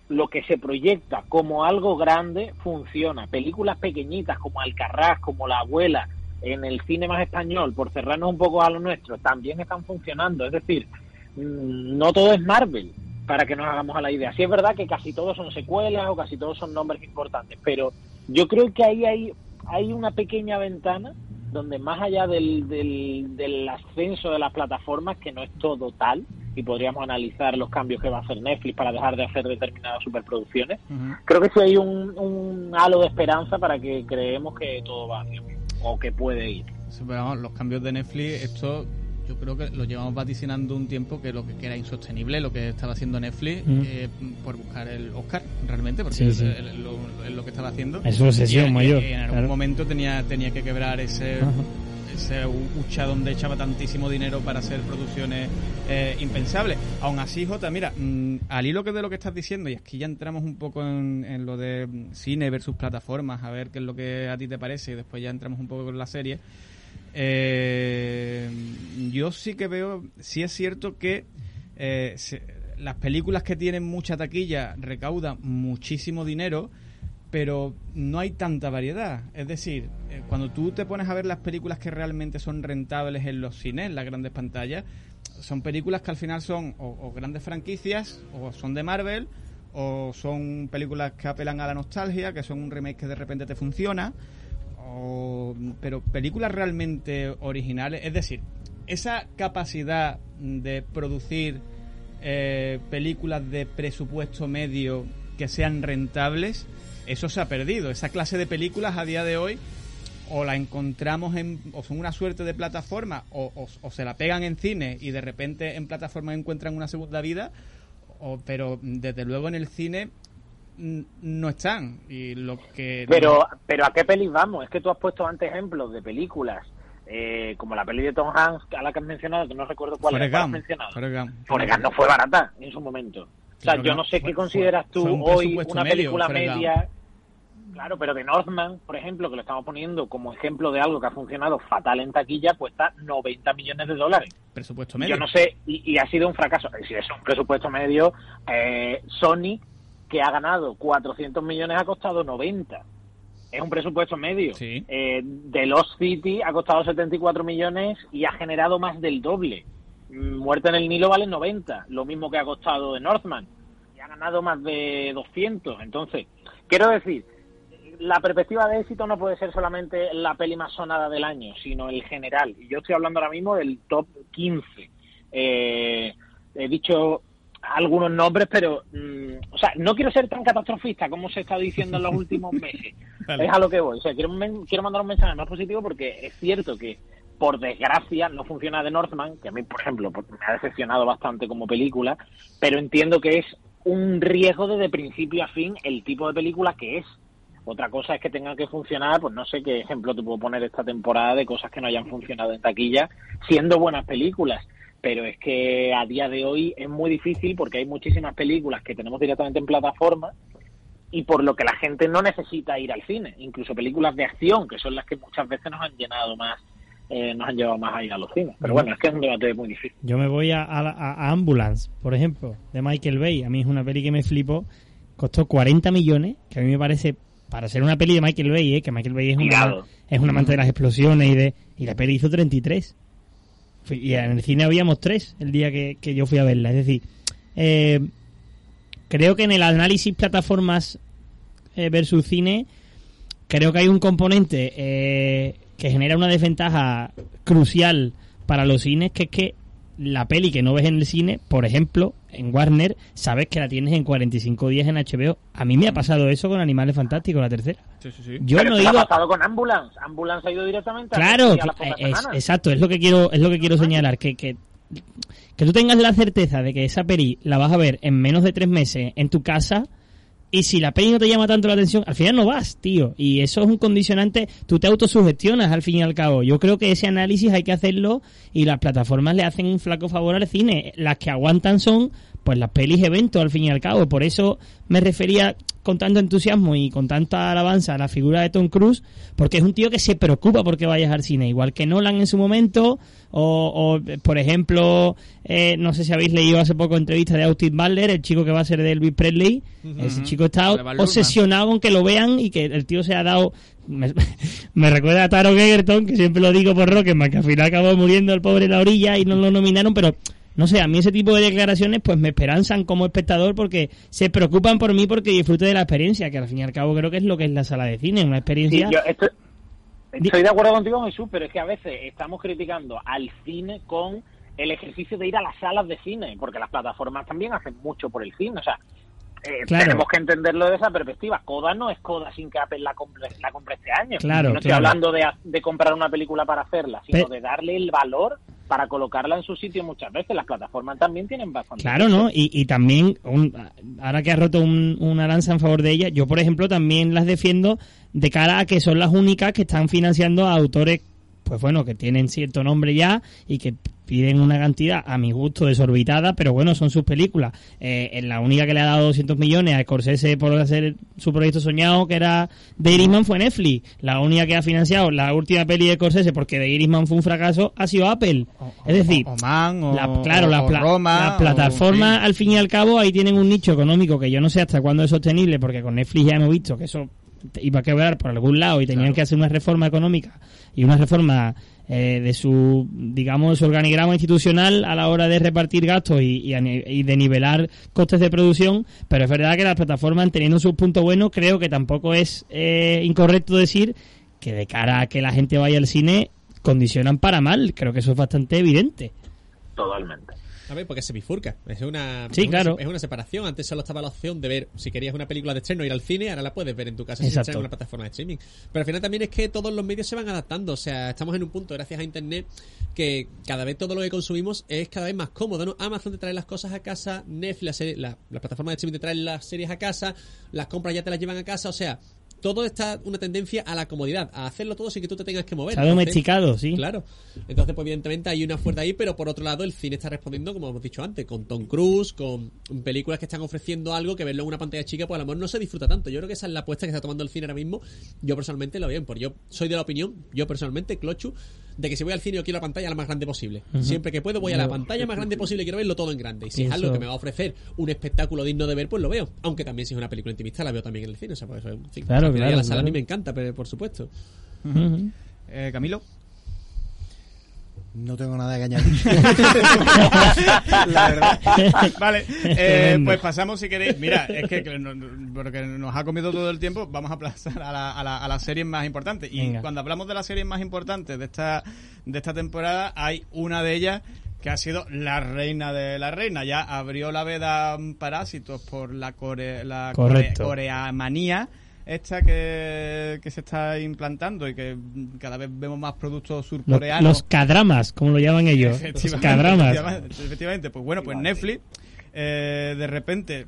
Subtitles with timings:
[0.10, 3.28] lo que se proyecta como algo grande funciona.
[3.28, 6.08] Películas pequeñitas como Alcarrás, como La Abuela,
[6.42, 10.46] en el cine más español, por cerrarnos un poco a lo nuestro, también están funcionando.
[10.46, 10.88] Es decir,
[11.36, 12.92] mm, no todo es Marvel,
[13.26, 14.34] para que nos hagamos a la idea.
[14.34, 17.94] Sí es verdad que casi todos son secuelas o casi todos son nombres importantes, pero
[18.28, 19.34] yo creo que ahí hay,
[19.66, 21.14] hay una pequeña ventana
[21.54, 26.26] donde más allá del, del, del ascenso de las plataformas, que no es todo tal,
[26.56, 30.04] y podríamos analizar los cambios que va a hacer Netflix para dejar de hacer determinadas
[30.04, 30.80] superproducciones,
[31.26, 35.24] creo que sí hay un, un halo de esperanza para que creemos que todo va
[35.24, 35.44] bien,
[35.82, 36.66] o que puede ir.
[36.90, 38.86] Sí, pero vamos, los cambios de Netflix, esto
[39.28, 42.52] yo creo que lo llevamos vaticinando un tiempo que lo que, que era insostenible, lo
[42.52, 43.82] que estaba haciendo Netflix Mm.
[43.86, 44.10] eh,
[44.44, 46.46] por buscar el Oscar, realmente, porque Sí, es, sí.
[46.78, 48.02] lo, es lo que estaba haciendo.
[48.04, 49.48] Es su obsesión mayor, en algún claro.
[49.48, 51.52] momento tenía, tenía que quebrar ese, Ajá.
[52.14, 55.50] ese hucha donde echaba tantísimo dinero para hacer producciones
[55.90, 56.78] eh, impensables.
[57.02, 59.98] Aún así, Jota, mira, mm, al hilo que de lo que estás diciendo, y aquí
[59.98, 63.80] ya entramos un poco en, en lo de mm, cine versus plataformas, a ver qué
[63.80, 66.06] es lo que a ti te parece, y después ya entramos un poco con la
[66.06, 66.40] serie.
[67.14, 68.50] Eh,
[69.12, 71.26] yo sí que veo, sí es cierto que
[71.76, 72.42] eh, se-
[72.78, 76.70] las películas que tienen mucha taquilla recaudan muchísimo dinero,
[77.32, 79.24] pero no hay tanta variedad.
[79.34, 83.26] Es decir, eh, cuando tú te pones a ver las películas que realmente son rentables
[83.26, 84.84] en los cines, en las grandes pantallas,
[85.40, 89.28] son películas que al final son o, o grandes franquicias, o son de Marvel,
[89.74, 93.46] o son películas que apelan a la nostalgia, que son un remake que de repente
[93.46, 94.14] te funciona,
[95.82, 98.42] pero películas realmente originales, es decir,
[98.88, 101.60] esa capacidad de producir
[102.22, 105.06] eh, películas de presupuesto medio
[105.38, 106.66] que sean rentables,
[107.08, 107.90] eso se ha perdido.
[107.90, 109.58] Esa clase de películas a día de hoy
[110.30, 114.16] o la encontramos en, o son una suerte de plataforma, o, o- o se la
[114.16, 117.52] pegan en cine y de repente en plataforma encuentran una segunda vida,
[118.20, 120.10] o, pero desde luego en el cine
[120.78, 122.00] no están.
[122.10, 123.06] Y lo que.
[123.10, 124.64] Pero, pero ¿a qué pelis vamos?
[124.64, 126.66] Es que tú has puesto antes ejemplos de películas
[127.06, 129.98] eh, como la peli de Tom Hanks, a la que has mencionado, que no recuerdo
[129.98, 130.92] cuál Forrest era, ¿cuál has mencionado.
[131.46, 133.24] Forrest no fue barata en su momento.
[133.58, 134.04] O sea, yo no.
[134.04, 136.90] sé Fue- qué fue- consideras tú fue un hoy una medio, película media.
[137.74, 141.08] Claro, pero de Northman, por ejemplo, que lo estamos poniendo como ejemplo de algo que
[141.08, 144.30] ha funcionado fatal en taquilla, cuesta 90 millones de dólares.
[144.54, 145.16] Presupuesto medio.
[145.16, 146.70] Yo no sé, y, y ha sido un fracaso.
[146.88, 148.14] Si es un presupuesto medio,
[148.48, 149.60] eh, Sony,
[150.14, 152.84] que ha ganado 400 millones, ha costado 90.
[153.52, 154.54] Es un presupuesto medio.
[154.54, 154.86] Sí.
[154.88, 159.66] Eh, The Lost City ha costado 74 millones y ha generado más del doble.
[160.12, 163.48] Mm, Muerte en el Nilo vale 90, lo mismo que ha costado de Northman.
[163.98, 165.82] Y ha ganado más de 200.
[165.82, 166.28] Entonces,
[166.68, 167.26] quiero decir,
[167.98, 171.90] la perspectiva de éxito no puede ser solamente la peli más sonada del año, sino
[171.90, 172.56] el general.
[172.60, 174.92] Y yo estoy hablando ahora mismo del top 15.
[175.32, 176.14] Eh,
[176.54, 177.24] he dicho
[177.64, 181.98] algunos nombres, pero, mm, o sea, no quiero ser tan catastrofista como se está diciendo
[181.98, 182.94] en los últimos meses.
[183.28, 183.46] Vale.
[183.46, 183.98] Es a lo que voy.
[183.98, 184.30] O sea, quiero,
[184.68, 187.00] quiero mandar un mensaje más positivo porque es cierto que,
[187.38, 191.48] por desgracia, no funciona de Northman, que a mí, por ejemplo, me ha decepcionado bastante
[191.48, 192.18] como película,
[192.60, 193.46] pero entiendo que es
[193.86, 197.06] un riesgo desde principio a fin el tipo de película que es.
[197.66, 200.64] Otra cosa es que tenga que funcionar, pues no sé qué ejemplo te puedo poner
[200.64, 203.10] esta temporada de cosas que no hayan funcionado en taquilla,
[203.48, 204.66] siendo buenas películas.
[205.04, 208.96] Pero es que a día de hoy es muy difícil porque hay muchísimas películas que
[208.96, 210.32] tenemos directamente en plataforma
[211.12, 213.36] y por lo que la gente no necesita ir al cine.
[213.38, 216.58] Incluso películas de acción, que son las que muchas veces nos han llenado más,
[217.10, 218.56] eh, nos han llevado más a ir a los cines.
[218.62, 219.92] Pero bueno, es que es un debate muy difícil.
[220.04, 223.44] Yo me voy a, a- a Ambulance, por ejemplo, de Michael Bay.
[223.44, 224.64] A mí es una peli que me flipó.
[225.18, 227.16] Costó 40 millones, que a mí me parece,
[227.50, 228.82] para ser una peli de Michael Bay, ¿eh?
[228.82, 229.46] que Michael Bay es una,
[230.10, 232.96] es un amante de las explosiones y de y la peli hizo 33.
[233.90, 236.70] Y en el cine habíamos tres el día que, que yo fui a verla.
[236.70, 237.02] Es decir,
[237.56, 238.00] eh,
[239.10, 241.00] creo que en el análisis plataformas
[241.76, 242.66] eh, versus cine,
[243.48, 247.12] creo que hay un componente eh, que genera una desventaja
[247.44, 248.14] crucial
[248.46, 249.56] para los cines, que es que
[249.98, 253.68] la peli que no ves en el cine, por ejemplo, en Warner, sabes que la
[253.68, 255.38] tienes en 45 días en HBO.
[255.54, 257.80] A mí me ha pasado eso con Animales Fantásticos, la tercera.
[258.00, 258.38] Sí, sí, sí.
[258.42, 259.00] Yo Pero no he ¿qué ido...
[259.00, 259.96] ha pasado con Ambulance?
[260.04, 262.28] Ambulance ha ido directamente a Claro, a es- semanas.
[262.34, 264.58] exacto, es lo que quiero, es lo que quiero señalar, que, que,
[265.56, 268.44] que tú tengas la certeza de que esa peli la vas a ver en menos
[268.44, 269.86] de tres meses en tu casa,
[270.54, 273.16] y si la peli no te llama tanto la atención, al final no vas, tío.
[273.18, 276.44] Y eso es un condicionante, tú te autosugestionas al fin y al cabo.
[276.44, 278.22] Yo creo que ese análisis hay que hacerlo
[278.54, 280.94] y las plataformas le hacen un flaco favor al cine.
[280.96, 282.12] Las que aguantan son
[282.44, 284.08] pues las pelis eventos al fin y al cabo.
[284.08, 288.50] Por eso me refería con tanto entusiasmo y con tanta alabanza a la figura de
[288.50, 289.04] Tom Cruise,
[289.36, 292.28] porque es un tío que se preocupa porque vayas al cine, igual que Nolan en
[292.28, 293.00] su momento,
[293.32, 297.76] o, o, por ejemplo, eh, no sé si habéis leído hace poco entrevista de Austin
[297.76, 299.62] Butler, el chico que va a ser de Elvis Presley,
[300.00, 303.54] ese chico está obsesionado con que lo vean y que el tío se ha dado...
[303.86, 304.14] Me,
[304.74, 307.98] me recuerda a Taro Egerton, que siempre lo digo por Rocketman, que al final acabó
[307.98, 310.16] muriendo el pobre en la orilla y no lo nominaron, pero
[310.56, 314.30] no sé, a mí ese tipo de declaraciones pues me esperanzan como espectador porque se
[314.30, 317.10] preocupan por mí porque disfrute de la experiencia, que al fin y al cabo creo
[317.12, 318.90] que es lo que es la sala de cine, una Sí, experiencia...
[318.92, 319.30] yo estoy,
[320.12, 324.24] estoy de acuerdo contigo, Jesús, pero es que a veces estamos criticando al cine con
[324.58, 328.10] el ejercicio de ir a las salas de cine, porque las plataformas también hacen mucho
[328.12, 328.60] por el cine.
[328.60, 328.78] O sea,
[329.44, 329.86] eh, Claro.
[329.86, 331.42] tenemos que entenderlo de esa perspectiva.
[331.44, 334.20] Coda no es Coda sin que Apple la compre, la compre este año.
[334.20, 334.88] Claro, no estoy claro.
[334.88, 338.38] hablando de, de comprar una película para hacerla, sino Pe- de darle el valor
[338.74, 340.36] para colocarla en su sitio muchas veces.
[340.36, 341.84] Las plataformas también tienen bastante.
[341.84, 342.30] Claro, ¿no?
[342.32, 343.54] Y, y también, un-
[344.02, 347.14] ahora que has roto un- una lanza en favor de ella, yo, por ejemplo, también
[347.14, 347.78] las defiendo
[348.14, 351.02] de cara a que son las únicas que están financiando a autores,
[351.44, 355.66] pues bueno, que tienen cierto nombre ya y que piden una cantidad, a mi gusto,
[355.66, 357.54] desorbitada, pero bueno, son sus películas.
[357.80, 361.32] Eh, en la única que le ha dado 200 millones a Scorsese por hacer su
[361.32, 362.50] proyecto soñado, que era
[362.82, 363.88] The Irishman, fue Netflix.
[364.02, 367.24] La única que ha financiado la última peli de Scorsese, porque The Irishman fue un
[367.24, 368.46] fracaso, ha sido Apple.
[368.86, 370.80] es decir, o, o Man, o, la- claro, las pla-
[371.38, 372.26] plataformas, sí.
[372.26, 374.82] al fin y al cabo, ahí tienen un nicho económico que yo no sé hasta
[374.82, 377.08] cuándo es sostenible, porque con Netflix ya hemos visto que eso
[377.62, 380.40] iba a quebrar por algún lado y tenían que hacer una reforma económica
[380.76, 381.56] y una reforma
[381.88, 386.56] eh, de su, digamos, su organigrama institucional a la hora de repartir gastos y, y,
[386.56, 391.04] y de nivelar costes de producción, pero es verdad que las plataformas, teniendo sus puntos
[391.04, 393.96] buenos, creo que tampoco es eh, incorrecto decir
[394.40, 397.74] que de cara a que la gente vaya al cine, condicionan para mal.
[397.76, 399.12] Creo que eso es bastante evidente.
[399.76, 400.43] Totalmente.
[400.70, 401.58] A ver, porque se bifurca.
[401.68, 402.80] Es una, Sí, es una- claro.
[402.80, 403.46] es una separación.
[403.46, 406.02] Antes solo estaba la opción de ver, si querías una película de estreno, ir al
[406.02, 407.42] cine, ahora la puedes ver en tu casa Exacto.
[407.42, 408.38] estar en una plataforma de streaming.
[408.72, 410.74] Pero al final también es que todos los medios se van adaptando.
[410.74, 412.46] O sea, estamos en un punto, gracias a Internet,
[412.96, 415.76] que cada vez todo lo que consumimos es cada vez más cómodo, ¿no?
[415.80, 418.94] Amazon te trae las cosas a casa, Netflix, la serie- la, la plataforma de streaming
[418.94, 420.16] te trae las series a casa,
[420.52, 422.00] las compras ya te las llevan a casa, o sea...
[422.44, 425.46] Todo está una tendencia a la comodidad, a hacerlo todo sin que tú te tengas
[425.46, 425.76] que mover.
[425.76, 426.76] Entonces- domesticado, sí.
[426.76, 427.06] Claro.
[427.48, 430.54] Entonces, pues evidentemente hay una fuerza ahí, pero por otro lado el cine está respondiendo,
[430.54, 432.52] como hemos dicho antes, con Tom Cruise, con
[432.84, 435.38] películas que están ofreciendo algo que verlo en una pantalla chica, pues a lo mejor
[435.38, 436.10] no se disfruta tanto.
[436.10, 437.80] Yo creo que esa es la apuesta que está tomando el cine ahora mismo.
[438.22, 441.34] Yo personalmente lo veo bien, porque yo soy de la opinión, yo personalmente, Clochu,
[441.78, 443.64] de que si voy al cine yo quiero la pantalla la más grande posible.
[443.82, 446.18] Siempre que puedo voy a la pantalla más grande posible y quiero verlo todo en
[446.18, 446.48] grande.
[446.48, 449.02] Y si es algo que me va a ofrecer un espectáculo digno de ver, pues
[449.02, 449.30] lo veo.
[449.42, 451.34] Aunque también si es una película intimista la veo también en el cine.
[451.34, 453.68] O sea, por eso, en fin, Claro, la sala a mí me encanta, pero por
[453.68, 454.10] supuesto.
[455.50, 456.02] Eh, Camilo.
[457.94, 459.02] No tengo nada que añadir.
[460.88, 461.40] La verdad.
[462.00, 464.00] Vale, eh, pues pasamos si queréis.
[464.00, 464.62] Mira, es que,
[465.34, 468.28] porque nos ha comido todo el tiempo, vamos a pasar a, la, a, la- a
[468.28, 469.32] las series más importantes.
[469.32, 469.62] Y Venga.
[469.62, 471.64] cuando hablamos de las series más importantes de esta,
[472.06, 474.02] de esta temporada, hay una de ellas
[474.42, 476.44] que ha sido la reina de la reina.
[476.44, 481.48] Ya abrió la veda Parásitos por la, core, la core- coreamanía
[481.86, 484.78] esta que, que se está implantando y que
[485.20, 487.04] cada vez vemos más productos surcoreanos.
[487.04, 488.80] los cadramas, como lo llaman ellos.
[488.82, 489.72] Los cadramas.
[489.76, 490.70] efectivamente, efectivamente.
[490.70, 491.60] pues bueno, pues Netflix
[492.16, 493.46] eh, de repente eh,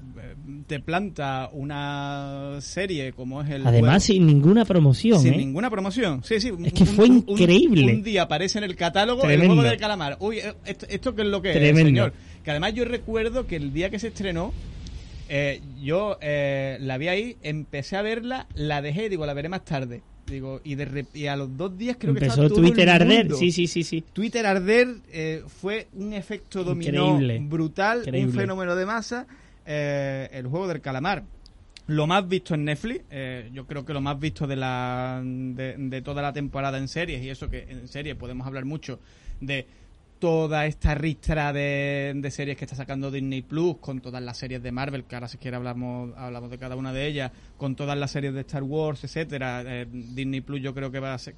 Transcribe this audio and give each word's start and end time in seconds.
te 0.66 0.80
planta 0.80 1.50
una 1.54 2.58
serie 2.62 3.14
como 3.14 3.44
es 3.44 3.50
el 3.52 3.66
Además, 3.68 4.04
sin 4.04 4.26
ninguna 4.26 4.66
promoción, 4.66 5.20
sin 5.22 5.36
¿eh? 5.36 5.38
ninguna 5.38 5.70
promoción. 5.70 6.24
Sí, 6.24 6.40
sí. 6.42 6.52
Es 6.64 6.74
que 6.74 6.82
un- 6.84 6.88
fue 6.90 7.06
un- 7.10 7.24
increíble. 7.28 7.86
Un, 7.94 8.02
día 8.02 8.24
aparece 8.24 8.58
en 8.58 8.64
el 8.64 8.76
catálogo 8.76 9.22
Tremendo. 9.22 9.44
el 9.44 9.50
juego 9.60 9.70
del 9.70 9.80
calamar. 9.80 10.18
Uy, 10.20 10.40
eh, 10.40 10.54
esto, 10.66 10.88
esto 10.90 11.14
qué 11.16 11.22
es 11.22 11.28
lo 11.28 11.42
que 11.44 11.52
Tremendo. 11.54 11.80
es, 11.82 11.86
señor. 11.86 12.14
Que 12.44 12.52
además 12.52 12.74
yo 12.74 12.86
recuerdo 12.86 13.46
que 13.46 13.56
el 13.56 13.72
día 13.72 13.92
que 13.92 14.00
se 14.00 14.08
estrenó 14.08 14.52
eh, 15.30 15.62
yo 15.82 16.18
eh, 16.22 16.78
la 16.82 16.98
vi 16.98 17.08
ahí, 17.08 17.38
empecé 17.44 17.98
a 17.98 18.02
verla, 18.02 18.48
la 18.56 18.82
dejé, 18.82 19.10
digo, 19.10 19.26
la 19.26 19.34
veré 19.34 19.50
más 19.50 19.66
tarde. 19.66 20.02
Digo, 20.28 20.60
y, 20.64 20.74
de 20.74 21.06
y 21.14 21.28
a 21.28 21.36
los 21.36 21.56
dos 21.56 21.78
días 21.78 21.98
creo 22.00 22.14
que 22.16 22.20
Empezó 22.26 22.44
estaba 22.44 22.50
todo 22.50 22.62
Twitter 22.62 22.84
el 22.84 22.90
arder. 22.90 23.32
Sí, 23.36 23.52
sí, 23.52 23.68
sí, 23.68 23.84
sí. 23.84 24.04
Twitter 24.12 24.44
arder 24.46 24.88
eh, 25.12 25.44
fue 25.46 25.88
un 25.94 26.14
efecto 26.14 26.64
dominó 26.64 27.12
Increíble. 27.14 27.40
brutal, 27.48 28.00
Increíble. 28.00 28.32
un 28.32 28.34
fenómeno 28.34 28.76
de 28.76 28.86
masa. 28.88 29.28
eh, 29.66 30.30
el 30.32 30.48
juego 30.48 30.68
del 30.68 30.82
calamar. 30.82 31.24
Lo 31.88 32.08
más 32.08 32.28
visto 32.28 32.56
en 32.56 32.66
Netflix, 32.66 33.04
eh, 33.12 33.50
yo 33.54 33.68
creo 33.68 33.86
que 33.86 33.94
lo 33.94 34.02
más 34.02 34.20
visto 34.20 34.48
de, 34.48 34.56
la, 34.56 35.22
de, 35.24 35.76
de 35.78 36.02
toda 36.02 36.22
la 36.24 36.34
temporada 36.34 36.80
en 36.80 36.88
series, 36.88 37.24
y 37.24 37.30
eso 37.30 37.50
que 37.50 37.68
en 37.70 37.88
series 37.88 38.16
podemos 38.16 38.48
hablar 38.48 38.66
mucho 38.66 39.00
de 39.40 39.68
toda 40.26 40.66
esta 40.66 40.96
ristra 40.96 41.54
de, 41.54 42.12
de 42.16 42.32
series 42.32 42.58
que 42.58 42.66
está 42.66 42.76
sacando 42.76 43.12
Disney 43.12 43.44
Plus, 43.44 43.78
con 43.78 44.02
todas 44.02 44.24
las 44.24 44.36
series 44.36 44.64
de 44.64 44.72
Marvel, 44.72 45.04
que 45.04 45.14
ahora 45.14 45.28
si 45.28 45.38
quiere 45.38 45.56
hablamos, 45.56 46.18
hablamos 46.18 46.50
de 46.50 46.58
cada 46.58 46.76
una 46.76 46.92
de 46.92 47.06
ellas, 47.06 47.32
con 47.58 47.76
todas 47.76 47.96
las 47.96 48.10
series 48.10 48.34
de 48.34 48.42
Star 48.42 48.64
Wars, 48.64 49.04
etcétera. 49.04 49.62
Eh, 49.64 49.86
Disney 49.88 50.42
Plus 50.42 50.64
yo 50.64 50.74
creo 50.74 50.90
que 50.90 51.00
va 51.00 51.14
a 51.14 51.18
ser 51.20 51.36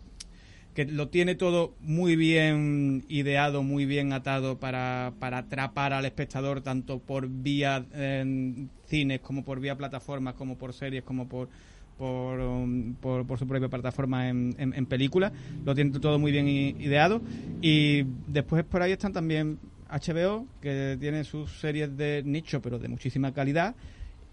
que 0.73 0.85
lo 0.85 1.09
tiene 1.09 1.35
todo 1.35 1.75
muy 1.81 2.15
bien 2.15 3.03
ideado, 3.09 3.61
muy 3.61 3.85
bien 3.85 4.13
atado 4.13 4.57
para, 4.57 5.11
para 5.19 5.39
atrapar 5.39 5.91
al 5.91 6.05
espectador 6.05 6.61
tanto 6.61 6.99
por 6.99 7.27
vía 7.27 7.85
eh, 7.93 8.67
cines 8.85 9.19
como 9.19 9.43
por 9.43 9.59
vía 9.59 9.75
plataformas, 9.75 10.35
como 10.35 10.57
por 10.57 10.71
series, 10.71 11.03
como 11.03 11.27
por 11.27 11.49
por, 11.97 12.39
um, 12.39 12.93
por, 12.95 13.25
por 13.25 13.39
su 13.39 13.47
propia 13.47 13.69
plataforma 13.69 14.29
en, 14.29 14.55
en, 14.57 14.73
en 14.73 14.85
películas. 14.85 15.31
Lo 15.65 15.73
tiene 15.75 15.99
todo 15.99 16.19
muy 16.19 16.31
bien 16.31 16.47
i- 16.47 16.75
ideado. 16.79 17.21
Y 17.61 18.03
después 18.27 18.63
por 18.65 18.81
ahí 18.81 18.91
están 18.91 19.13
también 19.13 19.57
HBO, 19.89 20.45
que 20.61 20.97
tiene 20.99 21.23
sus 21.23 21.59
series 21.59 21.95
de 21.97 22.21
nicho, 22.25 22.61
pero 22.61 22.77
de 22.79 22.87
muchísima 22.87 23.33
calidad. 23.33 23.75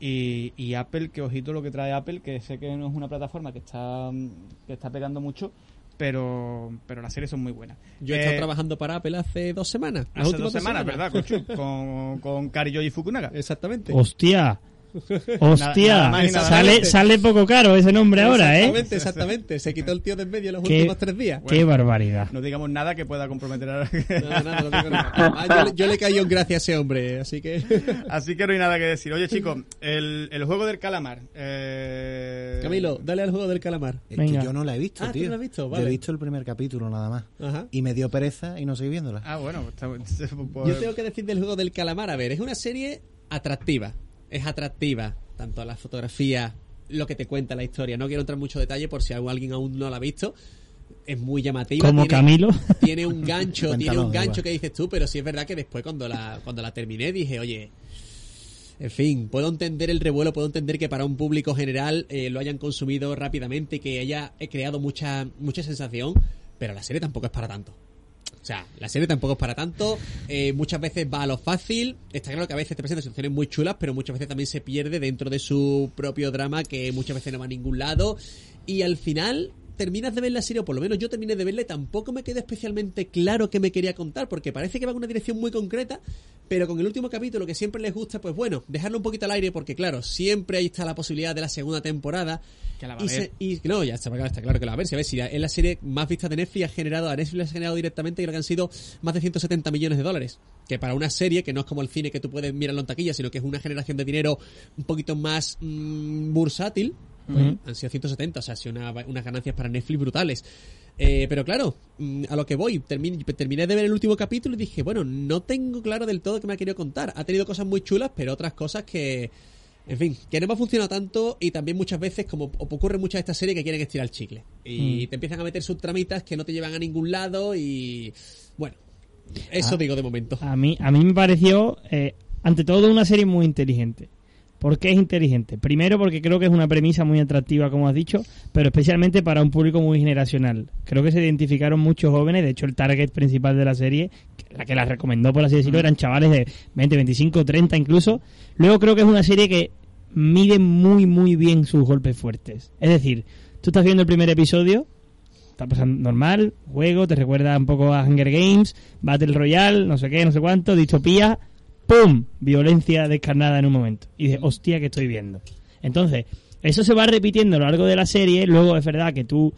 Y, 0.00 0.52
y 0.56 0.74
Apple, 0.74 1.08
que 1.10 1.22
ojito 1.22 1.52
lo 1.52 1.62
que 1.62 1.70
trae 1.70 1.92
Apple, 1.92 2.20
que 2.20 2.40
sé 2.40 2.58
que 2.58 2.76
no 2.76 2.88
es 2.88 2.94
una 2.94 3.08
plataforma 3.08 3.52
que 3.52 3.60
está, 3.60 4.10
mm, 4.12 4.28
que 4.66 4.72
está 4.74 4.90
pegando 4.90 5.20
mucho, 5.20 5.52
pero, 5.96 6.72
pero 6.86 7.00
las 7.00 7.12
series 7.14 7.30
son 7.30 7.40
muy 7.42 7.52
buenas. 7.52 7.78
Yo 8.00 8.14
he 8.14 8.18
estado 8.18 8.34
Eh, 8.34 8.38
trabajando 8.38 8.76
para 8.76 8.96
Apple 8.96 9.16
hace 9.16 9.52
dos 9.54 9.68
semanas. 9.68 10.06
Hace 10.12 10.36
dos 10.36 10.52
semanas, 10.52 10.84
¿verdad, 10.84 11.12
Conchu? 11.12 11.44
Con, 11.56 12.18
con 12.18 12.48
Kariyoshi 12.50 12.90
Fukunaga. 12.90 13.30
Exactamente. 13.32 13.92
Hostia. 13.94 14.60
Hostia. 15.40 16.08
nada 16.10 16.22
nada 16.22 16.48
sale, 16.48 16.84
sale 16.84 17.18
poco 17.18 17.44
caro 17.46 17.76
ese 17.76 17.92
nombre 17.92 18.22
ahora, 18.22 18.58
¿eh? 18.58 18.64
Exactamente, 18.66 18.96
exactamente. 18.96 19.58
Se 19.58 19.74
quitó 19.74 19.92
el 19.92 20.00
tío 20.02 20.16
de 20.16 20.22
en 20.24 20.30
medio 20.30 20.52
los 20.52 20.62
Qué- 20.62 20.76
últimos 20.78 20.98
tres 20.98 21.18
días. 21.18 21.42
Qué 21.48 21.64
barbaridad. 21.64 22.28
No 22.32 22.40
digamos 22.40 22.70
nada 22.70 22.94
que 22.94 23.04
pueda 23.06 23.28
comprometer 23.28 23.68
a... 23.68 23.84
No, 23.84 24.42
no 24.62 24.70
digo 24.70 24.90
nada. 24.90 25.12
Además, 25.14 25.48
yo, 25.48 25.64
le- 25.64 25.72
yo 25.74 25.86
le 25.86 25.98
caí 25.98 26.18
en 26.18 26.28
gracia 26.28 26.56
a 26.56 26.58
ese 26.58 26.76
hombre, 26.76 27.20
así 27.20 27.40
que... 27.40 27.62
Así 28.08 28.36
que 28.36 28.46
no 28.46 28.52
hay 28.52 28.58
nada 28.58 28.78
que 28.78 28.84
decir. 28.84 29.12
Oye, 29.12 29.28
chicos, 29.28 29.58
el, 29.80 30.28
el 30.32 30.44
juego 30.44 30.66
del 30.66 30.78
calamar. 30.78 31.20
Eh... 31.34 32.60
Camilo, 32.62 33.00
dale 33.02 33.22
al 33.22 33.30
juego 33.30 33.48
del 33.48 33.60
calamar. 33.60 34.00
Es 34.08 34.16
Venga. 34.16 34.40
que 34.40 34.44
yo 34.46 34.52
no 34.52 34.64
la 34.64 34.76
he 34.76 34.78
visto, 34.78 35.04
Ah, 35.04 35.08
¿tú 35.08 35.12
tío. 35.14 35.24
no 35.24 35.28
la 35.30 35.34
has 35.36 35.40
visto? 35.40 35.62
Yo 35.64 35.68
Vale. 35.70 35.86
he 35.86 35.90
visto 35.90 36.12
el 36.12 36.18
primer 36.18 36.44
capítulo 36.44 36.88
nada 36.90 37.08
más. 37.10 37.24
Ajá. 37.40 37.66
Y 37.70 37.82
me 37.82 37.94
dio 37.94 38.08
pereza 38.10 38.58
y 38.60 38.64
no 38.66 38.76
seguí 38.76 38.90
viéndola. 38.90 39.22
Ah, 39.24 39.36
bueno, 39.36 39.64
está, 39.68 39.88
pues- 39.88 40.18
Yo 40.18 40.74
tengo 40.76 40.94
que 40.94 41.02
decir 41.02 41.24
del 41.24 41.38
juego 41.38 41.56
del 41.56 41.72
calamar, 41.72 42.10
a 42.10 42.16
ver, 42.16 42.32
es 42.32 42.40
una 42.40 42.54
serie 42.54 43.02
atractiva, 43.30 43.92
es 44.34 44.46
atractiva, 44.46 45.16
tanto 45.36 45.64
la 45.64 45.76
fotografía, 45.76 46.54
lo 46.88 47.06
que 47.06 47.14
te 47.14 47.26
cuenta 47.26 47.54
la 47.54 47.62
historia, 47.62 47.96
no 47.96 48.08
quiero 48.08 48.20
entrar 48.20 48.34
en 48.34 48.40
mucho 48.40 48.58
detalle 48.58 48.88
por 48.88 49.02
si 49.02 49.14
alguien 49.14 49.52
aún 49.52 49.78
no 49.78 49.88
la 49.88 49.96
ha 49.96 50.00
visto, 50.00 50.34
es 51.06 51.18
muy 51.18 51.40
llamativa. 51.40 51.86
Como 51.86 52.06
Camilo. 52.06 52.48
Tiene 52.80 53.06
un 53.06 53.22
gancho, 53.22 53.74
tiene 53.78 53.98
un 53.98 54.10
gancho 54.10 54.42
que 54.42 54.50
dices 54.50 54.72
tú, 54.72 54.88
pero 54.88 55.06
sí 55.06 55.18
es 55.18 55.24
verdad 55.24 55.46
que 55.46 55.54
después 55.54 55.84
cuando 55.84 56.08
la, 56.08 56.40
cuando 56.42 56.62
la 56.62 56.74
terminé 56.74 57.12
dije, 57.12 57.38
oye, 57.38 57.70
en 58.80 58.90
fin, 58.90 59.28
puedo 59.28 59.48
entender 59.48 59.88
el 59.88 60.00
revuelo, 60.00 60.32
puedo 60.32 60.48
entender 60.48 60.78
que 60.78 60.88
para 60.88 61.04
un 61.04 61.16
público 61.16 61.54
general 61.54 62.06
eh, 62.08 62.28
lo 62.28 62.40
hayan 62.40 62.58
consumido 62.58 63.14
rápidamente, 63.14 63.78
que 63.78 64.00
haya 64.00 64.32
creado 64.50 64.80
mucha, 64.80 65.28
mucha 65.38 65.62
sensación, 65.62 66.14
pero 66.58 66.74
la 66.74 66.82
serie 66.82 67.00
tampoco 67.00 67.26
es 67.26 67.32
para 67.32 67.46
tanto. 67.46 67.72
O 68.44 68.46
sea, 68.46 68.66
la 68.78 68.90
serie 68.90 69.08
tampoco 69.08 69.32
es 69.32 69.38
para 69.38 69.54
tanto. 69.54 69.98
eh, 70.28 70.52
muchas 70.52 70.78
veces 70.78 71.06
va 71.10 71.22
a 71.22 71.26
lo 71.26 71.38
fácil. 71.38 71.96
Está 72.12 72.30
claro 72.30 72.46
que 72.46 72.52
a 72.52 72.56
veces 72.56 72.76
te 72.76 72.82
presenta 72.82 73.00
situaciones 73.00 73.32
muy 73.32 73.46
chulas, 73.46 73.76
pero 73.80 73.94
muchas 73.94 74.12
veces 74.12 74.28
también 74.28 74.46
se 74.46 74.60
pierde 74.60 75.00
dentro 75.00 75.30
de 75.30 75.38
su 75.38 75.90
propio 75.96 76.30
drama, 76.30 76.62
que 76.62 76.92
muchas 76.92 77.14
veces 77.14 77.32
no 77.32 77.38
va 77.38 77.46
a 77.46 77.48
ningún 77.48 77.78
lado. 77.78 78.18
Y 78.66 78.82
al 78.82 78.98
final 78.98 79.50
terminas 79.76 80.14
de 80.14 80.20
ver 80.20 80.32
la 80.32 80.42
serie, 80.42 80.60
o 80.60 80.64
por 80.64 80.74
lo 80.74 80.80
menos 80.80 80.98
yo 80.98 81.08
terminé 81.08 81.36
de 81.36 81.44
verla, 81.44 81.62
y 81.62 81.64
tampoco 81.64 82.12
me 82.12 82.22
queda 82.22 82.40
especialmente 82.40 83.08
claro 83.08 83.50
qué 83.50 83.60
me 83.60 83.72
quería 83.72 83.94
contar, 83.94 84.28
porque 84.28 84.52
parece 84.52 84.78
que 84.80 84.86
va 84.86 84.92
en 84.92 84.96
una 84.98 85.06
dirección 85.06 85.38
muy 85.38 85.50
concreta, 85.50 86.00
pero 86.48 86.66
con 86.66 86.78
el 86.78 86.86
último 86.86 87.08
capítulo 87.10 87.46
que 87.46 87.54
siempre 87.54 87.80
les 87.82 87.92
gusta, 87.94 88.20
pues 88.20 88.34
bueno, 88.34 88.62
dejarlo 88.68 88.98
un 88.98 89.02
poquito 89.02 89.24
al 89.24 89.32
aire, 89.32 89.50
porque 89.52 89.74
claro, 89.74 90.02
siempre 90.02 90.58
ahí 90.58 90.66
está 90.66 90.84
la 90.84 90.94
posibilidad 90.94 91.34
de 91.34 91.40
la 91.40 91.48
segunda 91.48 91.80
temporada. 91.80 92.40
Que 92.78 92.86
la 92.86 92.96
va 92.96 93.02
a 93.02 93.04
y, 93.04 93.08
ver. 93.08 93.16
se- 93.16 93.32
y 93.38 93.60
no, 93.64 93.82
ya 93.84 93.94
está, 93.94 94.14
está 94.26 94.42
claro 94.42 94.58
que 94.60 94.66
la 94.66 94.72
va 94.72 94.74
a 94.74 94.78
ver. 94.78 94.86
Si, 94.86 94.94
a 94.94 94.98
ver, 94.98 95.04
si 95.04 95.20
es 95.20 95.40
la 95.40 95.48
serie 95.48 95.78
más 95.82 96.08
vista 96.08 96.28
de 96.28 96.36
Netflix, 96.36 96.64
ha 96.66 96.68
generado, 96.68 97.08
a 97.08 97.16
Netflix 97.16 97.48
ha 97.50 97.52
generado 97.52 97.76
directamente, 97.76 98.22
creo 98.22 98.32
que 98.32 98.36
han 98.38 98.42
sido 98.42 98.68
más 99.02 99.14
de 99.14 99.20
170 99.20 99.70
millones 99.70 99.96
de 99.98 100.04
dólares. 100.04 100.38
Que 100.68 100.78
para 100.78 100.94
una 100.94 101.08
serie, 101.10 101.42
que 101.44 101.52
no 101.52 101.60
es 101.60 101.66
como 101.66 101.82
el 101.82 101.88
cine 101.88 102.10
que 102.10 102.20
tú 102.20 102.30
puedes 102.30 102.52
mirarlo 102.52 102.80
en 102.80 102.86
taquilla, 102.86 103.14
sino 103.14 103.30
que 103.30 103.38
es 103.38 103.44
una 103.44 103.60
generación 103.60 103.96
de 103.96 104.04
dinero 104.04 104.38
un 104.76 104.84
poquito 104.84 105.14
más 105.16 105.56
mm, 105.60 106.32
bursátil, 106.34 106.94
pues, 107.26 107.54
han 107.66 107.74
sido 107.74 107.90
170, 107.90 108.38
o 108.40 108.42
sea, 108.42 108.54
ha 108.54 108.56
sido 108.56 108.72
una- 108.76 108.92
unas 109.06 109.24
ganancias 109.24 109.54
para 109.54 109.68
Netflix 109.68 110.00
brutales. 110.00 110.44
Eh, 110.96 111.26
pero 111.28 111.44
claro, 111.44 111.74
mm, 111.98 112.24
a 112.28 112.36
lo 112.36 112.46
que 112.46 112.54
voy, 112.54 112.78
termin- 112.78 113.24
terminé 113.34 113.66
de 113.66 113.74
ver 113.74 113.84
el 113.84 113.92
último 113.92 114.16
capítulo 114.16 114.54
y 114.54 114.58
dije, 114.58 114.82
bueno, 114.82 115.02
no 115.04 115.42
tengo 115.42 115.82
claro 115.82 116.06
del 116.06 116.20
todo 116.20 116.40
qué 116.40 116.46
me 116.46 116.52
ha 116.52 116.56
querido 116.56 116.76
contar. 116.76 117.12
Ha 117.16 117.24
tenido 117.24 117.44
cosas 117.46 117.66
muy 117.66 117.80
chulas, 117.80 118.10
pero 118.14 118.32
otras 118.32 118.52
cosas 118.52 118.84
que, 118.84 119.28
en 119.88 119.98
fin, 119.98 120.16
que 120.30 120.40
no 120.40 120.46
me 120.46 120.52
ha 120.52 120.56
funcionado 120.56 120.88
tanto 120.88 121.36
y 121.40 121.50
también 121.50 121.76
muchas 121.76 121.98
veces, 121.98 122.26
como 122.26 122.44
ocurre 122.58 122.96
muchas 122.98 123.18
de 123.18 123.20
estas 123.20 123.38
series, 123.38 123.56
que 123.56 123.64
quieren 123.64 123.80
estirar 123.80 124.04
el 124.04 124.10
chicle. 124.12 124.44
Y 124.64 125.06
Mm. 125.06 125.08
te 125.08 125.14
empiezan 125.16 125.40
a 125.40 125.44
meter 125.44 125.62
sus 125.64 125.78
tramitas 125.78 126.22
que 126.22 126.36
no 126.36 126.44
te 126.44 126.52
llevan 126.52 126.74
a 126.74 126.78
ningún 126.78 127.10
lado 127.10 127.56
y, 127.56 128.14
bueno, 128.56 128.76
eso 129.50 129.74
Ah. 129.74 129.76
digo 129.78 129.96
de 129.96 130.02
momento. 130.02 130.38
A 130.42 130.54
mí, 130.54 130.76
a 130.78 130.92
mí 130.92 131.04
me 131.04 131.12
pareció, 131.12 131.76
eh, 131.90 132.14
ante 132.44 132.62
todo, 132.64 132.88
una 132.88 133.04
serie 133.04 133.26
muy 133.26 133.44
inteligente. 133.46 134.10
¿Por 134.64 134.78
qué 134.78 134.92
es 134.92 134.96
inteligente? 134.96 135.58
Primero 135.58 135.98
porque 135.98 136.22
creo 136.22 136.38
que 136.38 136.46
es 136.46 136.50
una 136.50 136.66
premisa 136.66 137.04
muy 137.04 137.20
atractiva, 137.20 137.68
como 137.68 137.86
has 137.86 137.94
dicho, 137.94 138.24
pero 138.50 138.68
especialmente 138.68 139.22
para 139.22 139.42
un 139.42 139.50
público 139.50 139.78
muy 139.82 139.98
generacional. 139.98 140.70
Creo 140.84 141.02
que 141.02 141.12
se 141.12 141.20
identificaron 141.20 141.78
muchos 141.80 142.10
jóvenes, 142.10 142.44
de 142.44 142.48
hecho 142.48 142.64
el 142.64 142.74
target 142.74 143.10
principal 143.10 143.58
de 143.58 143.66
la 143.66 143.74
serie, 143.74 144.10
la 144.56 144.64
que 144.64 144.74
la 144.74 144.86
recomendó 144.86 145.34
por 145.34 145.44
así 145.44 145.56
decirlo, 145.56 145.80
eran 145.80 145.96
chavales 145.96 146.30
de 146.30 146.48
20, 146.76 146.96
25, 146.96 147.44
30 147.44 147.76
incluso. 147.76 148.22
Luego 148.56 148.78
creo 148.78 148.94
que 148.94 149.02
es 149.02 149.06
una 149.06 149.22
serie 149.22 149.50
que 149.50 149.70
mide 150.14 150.58
muy, 150.58 151.04
muy 151.04 151.36
bien 151.36 151.66
sus 151.66 151.84
golpes 151.84 152.16
fuertes. 152.16 152.72
Es 152.80 152.88
decir, 152.88 153.26
tú 153.60 153.68
estás 153.68 153.84
viendo 153.84 154.00
el 154.00 154.06
primer 154.06 154.30
episodio, 154.30 154.86
está 155.50 155.66
pasando 155.66 156.02
normal, 156.02 156.54
juego, 156.72 157.06
te 157.06 157.16
recuerda 157.16 157.54
un 157.58 157.66
poco 157.66 157.92
a 157.92 158.02
Hunger 158.02 158.30
Games, 158.30 158.74
Battle 159.02 159.34
Royale, 159.34 159.84
no 159.84 159.98
sé 159.98 160.08
qué, 160.08 160.24
no 160.24 160.32
sé 160.32 160.40
cuánto, 160.40 160.74
distopía, 160.74 161.38
¡pum! 161.86 162.24
Violencia 162.40 163.08
descarnada 163.08 163.58
en 163.58 163.66
un 163.66 163.72
momento. 163.72 164.06
Y 164.16 164.26
dices, 164.26 164.40
hostia, 164.42 164.80
que 164.80 164.86
estoy 164.86 165.06
viendo? 165.06 165.40
Entonces, 165.82 166.26
eso 166.62 166.82
se 166.82 166.94
va 166.94 167.06
repitiendo 167.06 167.56
a 167.56 167.58
lo 167.58 167.66
largo 167.66 167.84
de 167.86 167.96
la 167.96 168.06
serie, 168.06 168.46
luego 168.46 168.76
es 168.76 168.84
verdad 168.84 169.12
que 169.12 169.24
tú, 169.24 169.52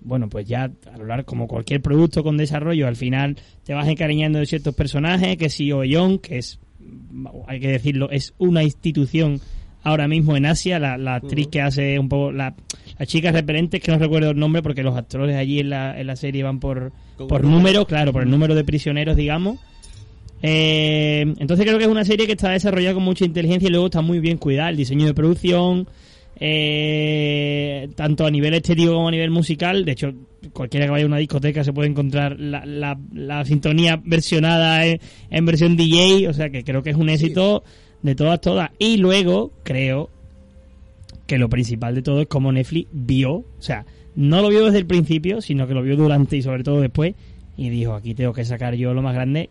bueno, 0.00 0.28
pues 0.28 0.46
ya 0.46 0.70
a 0.92 0.98
lo 0.98 1.06
largo, 1.06 1.24
como 1.24 1.46
cualquier 1.46 1.80
producto 1.80 2.24
con 2.24 2.36
desarrollo, 2.36 2.88
al 2.88 2.96
final 2.96 3.36
te 3.64 3.74
vas 3.74 3.86
encariñando 3.88 4.40
de 4.40 4.46
ciertos 4.46 4.74
personajes, 4.74 5.36
que 5.36 5.50
si 5.50 5.70
Oyeon, 5.72 6.18
que 6.18 6.38
es, 6.38 6.58
hay 7.46 7.60
que 7.60 7.68
decirlo, 7.68 8.10
es 8.10 8.34
una 8.38 8.64
institución 8.64 9.40
ahora 9.84 10.08
mismo 10.08 10.36
en 10.36 10.46
Asia, 10.46 10.78
la, 10.78 10.98
la 10.98 11.14
actriz 11.14 11.46
que 11.46 11.60
hace 11.60 11.98
un 11.98 12.08
poco, 12.08 12.32
la, 12.32 12.54
la 12.98 13.06
chica 13.06 13.30
referente, 13.30 13.80
que 13.80 13.92
no 13.92 13.98
recuerdo 13.98 14.30
el 14.30 14.38
nombre 14.38 14.62
porque 14.62 14.82
los 14.82 14.96
actores 14.96 15.36
allí 15.36 15.60
en 15.60 15.70
la, 15.70 15.98
en 15.98 16.06
la 16.08 16.16
serie 16.16 16.42
van 16.42 16.58
por, 16.58 16.92
por 17.16 17.44
un 17.44 17.52
número. 17.52 17.58
número, 17.58 17.86
claro, 17.86 18.12
por 18.12 18.22
el 18.22 18.30
número 18.30 18.54
de 18.54 18.64
prisioneros, 18.64 19.16
digamos. 19.16 19.60
Eh, 20.42 21.34
entonces 21.38 21.66
creo 21.66 21.78
que 21.78 21.84
es 21.84 21.90
una 21.90 22.04
serie 22.04 22.26
que 22.26 22.32
está 22.32 22.50
desarrollada 22.50 22.94
con 22.94 23.02
mucha 23.02 23.24
inteligencia 23.24 23.68
y 23.68 23.70
luego 23.70 23.86
está 23.86 24.02
muy 24.02 24.20
bien 24.20 24.38
cuidada. 24.38 24.70
El 24.70 24.76
diseño 24.76 25.06
de 25.06 25.14
producción, 25.14 25.88
eh, 26.38 27.88
tanto 27.94 28.24
a 28.26 28.30
nivel 28.30 28.54
estético 28.54 28.92
como 28.92 29.08
a 29.08 29.12
nivel 29.12 29.30
musical. 29.30 29.84
De 29.84 29.92
hecho, 29.92 30.12
cualquiera 30.52 30.86
que 30.86 30.92
vaya 30.92 31.04
a 31.04 31.08
una 31.08 31.18
discoteca 31.18 31.64
se 31.64 31.72
puede 31.72 31.88
encontrar 31.88 32.38
la, 32.38 32.64
la, 32.64 32.98
la 33.12 33.44
sintonía 33.44 34.00
versionada 34.04 34.86
en, 34.86 35.00
en 35.30 35.46
versión 35.46 35.76
DJ. 35.76 36.28
O 36.28 36.32
sea 36.32 36.50
que 36.50 36.64
creo 36.64 36.82
que 36.82 36.90
es 36.90 36.96
un 36.96 37.08
éxito 37.08 37.64
de 38.02 38.14
todas, 38.14 38.40
todas. 38.40 38.70
Y 38.78 38.96
luego 38.98 39.52
creo 39.64 40.10
que 41.28 41.38
lo 41.38 41.48
principal 41.48 41.94
de 41.94 42.02
todo 42.02 42.22
es 42.22 42.26
cómo 42.26 42.50
Netflix 42.50 42.88
vio, 42.90 43.32
o 43.32 43.44
sea, 43.58 43.84
no 44.16 44.40
lo 44.40 44.48
vio 44.48 44.64
desde 44.64 44.78
el 44.78 44.86
principio, 44.86 45.42
sino 45.42 45.68
que 45.68 45.74
lo 45.74 45.82
vio 45.82 45.94
durante 45.94 46.38
y 46.38 46.42
sobre 46.42 46.64
todo 46.64 46.80
después, 46.80 47.14
y 47.56 47.68
dijo, 47.68 47.94
aquí 47.94 48.14
tengo 48.14 48.32
que 48.32 48.46
sacar 48.46 48.74
yo 48.74 48.94
lo 48.94 49.02
más 49.02 49.14
grande, 49.14 49.50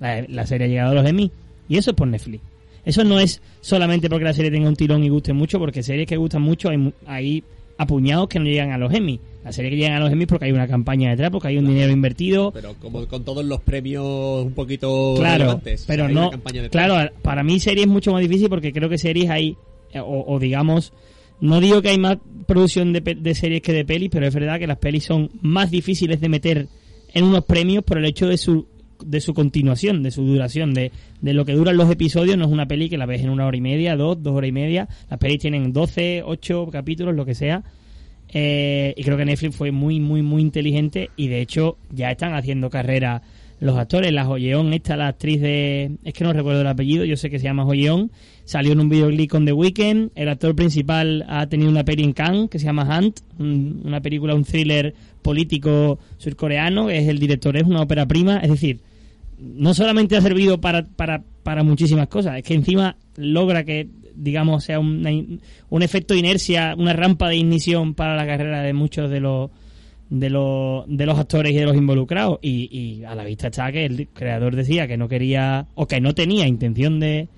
la, 0.00 0.24
la 0.28 0.46
serie 0.46 0.66
ha 0.66 0.70
llegado 0.70 0.92
a 0.92 0.94
los 0.94 1.06
Emmy, 1.06 1.30
y 1.68 1.76
eso 1.76 1.90
es 1.90 1.96
por 1.96 2.08
Netflix. 2.08 2.42
Eso 2.84 3.04
no 3.04 3.20
es 3.20 3.42
solamente 3.60 4.08
porque 4.08 4.24
la 4.24 4.32
serie 4.32 4.50
tenga 4.50 4.68
un 4.68 4.76
tirón 4.76 5.04
y 5.04 5.08
guste 5.08 5.32
mucho, 5.32 5.58
porque 5.58 5.82
series 5.82 6.06
que 6.06 6.16
gustan 6.16 6.42
mucho 6.42 6.70
hay, 6.70 6.92
hay 7.06 7.44
apuñados 7.76 8.28
que 8.28 8.38
no 8.38 8.46
llegan 8.46 8.72
a 8.72 8.78
los 8.78 8.92
Emmy. 8.94 9.20
La 9.44 9.52
serie 9.52 9.70
que 9.70 9.76
llegan 9.76 9.94
a 9.94 10.00
los 10.00 10.10
Emmy 10.10 10.26
porque 10.26 10.46
hay 10.46 10.52
una 10.52 10.66
campaña 10.66 11.10
detrás, 11.10 11.30
porque 11.30 11.48
hay 11.48 11.58
un 11.58 11.66
dinero 11.66 11.92
invertido, 11.92 12.50
Pero 12.50 12.74
como 12.80 13.06
con 13.06 13.24
todos 13.24 13.44
los 13.44 13.60
premios 13.60 14.44
un 14.44 14.52
poquito 14.52 15.14
claro, 15.16 15.38
relevantes. 15.38 15.82
O 15.82 15.84
sea, 15.84 15.86
pero 15.86 16.06
hay 16.06 16.12
una 16.12 16.30
no, 16.30 16.70
claro, 16.70 17.12
para 17.22 17.42
mí 17.42 17.60
series 17.60 17.86
es 17.86 17.92
mucho 17.92 18.12
más 18.12 18.22
difícil 18.22 18.48
porque 18.48 18.72
creo 18.72 18.88
que 18.88 18.98
series 18.98 19.30
hay, 19.30 19.56
o, 19.94 20.24
o 20.26 20.38
digamos, 20.38 20.92
no 21.40 21.60
digo 21.60 21.82
que 21.82 21.90
hay 21.90 21.98
más 21.98 22.18
producción 22.46 22.92
de, 22.92 23.00
de 23.00 23.34
series 23.34 23.62
que 23.62 23.72
de 23.72 23.84
pelis, 23.84 24.10
pero 24.10 24.26
es 24.26 24.34
verdad 24.34 24.58
que 24.58 24.66
las 24.66 24.78
pelis 24.78 25.04
son 25.04 25.30
más 25.40 25.70
difíciles 25.70 26.20
de 26.20 26.28
meter 26.28 26.68
en 27.12 27.24
unos 27.24 27.44
premios 27.44 27.84
por 27.84 27.98
el 27.98 28.06
hecho 28.06 28.26
de 28.26 28.38
su 28.38 28.66
de 29.04 29.20
su 29.20 29.34
continuación, 29.34 30.02
de 30.02 30.10
su 30.10 30.22
duración, 30.24 30.74
de, 30.74 30.92
de 31.20 31.32
lo 31.32 31.44
que 31.44 31.52
duran 31.52 31.76
los 31.76 31.90
episodios, 31.90 32.36
no 32.36 32.44
es 32.44 32.50
una 32.50 32.66
peli 32.66 32.88
que 32.88 32.98
la 32.98 33.06
ves 33.06 33.22
en 33.22 33.30
una 33.30 33.46
hora 33.46 33.56
y 33.56 33.60
media, 33.60 33.96
dos, 33.96 34.22
dos 34.22 34.34
horas 34.34 34.48
y 34.48 34.52
media, 34.52 34.88
las 35.10 35.18
pelis 35.18 35.38
tienen 35.38 35.72
12, 35.72 36.22
8 36.24 36.68
capítulos, 36.70 37.14
lo 37.14 37.24
que 37.24 37.34
sea, 37.34 37.62
eh, 38.30 38.94
y 38.96 39.02
creo 39.02 39.16
que 39.16 39.24
Netflix 39.24 39.56
fue 39.56 39.72
muy, 39.72 40.00
muy, 40.00 40.22
muy 40.22 40.42
inteligente 40.42 41.10
y 41.16 41.28
de 41.28 41.40
hecho 41.40 41.78
ya 41.90 42.10
están 42.10 42.34
haciendo 42.34 42.68
carrera 42.68 43.22
los 43.60 43.76
actores. 43.76 44.12
La 44.12 44.24
Joyeón, 44.24 44.72
esta, 44.72 44.96
la 44.96 45.08
actriz 45.08 45.40
de... 45.40 45.92
Es 46.04 46.14
que 46.14 46.24
no 46.24 46.32
recuerdo 46.32 46.60
el 46.60 46.66
apellido, 46.66 47.04
yo 47.04 47.16
sé 47.16 47.28
que 47.30 47.38
se 47.38 47.44
llama 47.44 47.64
Joyeón. 47.64 48.10
Salió 48.44 48.72
en 48.72 48.80
un 48.80 48.88
videoclip 48.88 49.30
con 49.30 49.44
The 49.44 49.52
Weeknd. 49.52 50.10
El 50.14 50.28
actor 50.28 50.54
principal 50.54 51.24
ha 51.28 51.46
tenido 51.48 51.70
una 51.70 51.84
peli 51.84 52.04
en 52.04 52.12
Cannes 52.12 52.48
que 52.50 52.58
se 52.58 52.66
llama 52.66 52.84
Hunt, 52.98 53.20
un- 53.38 53.82
una 53.84 54.00
película, 54.00 54.34
un 54.34 54.44
thriller 54.44 54.94
político 55.22 55.98
surcoreano. 56.16 56.88
Es 56.90 57.08
el 57.08 57.18
director, 57.18 57.56
es 57.56 57.64
una 57.64 57.82
ópera 57.82 58.06
prima. 58.06 58.38
Es 58.38 58.50
decir, 58.50 58.80
no 59.38 59.74
solamente 59.74 60.16
ha 60.16 60.20
servido 60.20 60.60
para, 60.60 60.84
para, 60.86 61.22
para 61.42 61.62
muchísimas 61.62 62.08
cosas, 62.08 62.38
es 62.38 62.42
que 62.42 62.54
encima 62.54 62.96
logra 63.16 63.64
que, 63.64 63.88
digamos, 64.14 64.64
sea 64.64 64.80
in- 64.80 65.40
un 65.68 65.82
efecto 65.82 66.14
de 66.14 66.20
inercia, 66.20 66.74
una 66.76 66.92
rampa 66.92 67.28
de 67.28 67.36
ignición 67.36 67.94
para 67.94 68.16
la 68.16 68.26
carrera 68.26 68.62
de 68.62 68.72
muchos 68.72 69.10
de 69.10 69.20
los 69.20 69.50
de 70.10 70.30
los, 70.30 70.84
de 70.88 71.06
los 71.06 71.18
actores 71.18 71.52
y 71.52 71.56
de 71.56 71.64
los 71.66 71.76
involucrados. 71.76 72.38
Y, 72.42 72.68
y 72.70 73.04
a 73.04 73.14
la 73.14 73.24
vista 73.24 73.48
está 73.48 73.70
que 73.72 73.86
el 73.86 74.08
creador 74.08 74.56
decía 74.56 74.86
que 74.86 74.96
no 74.96 75.08
quería, 75.08 75.66
o 75.74 75.86
que 75.86 76.00
no 76.00 76.14
tenía 76.14 76.46
intención 76.46 77.00
de, 77.00 77.28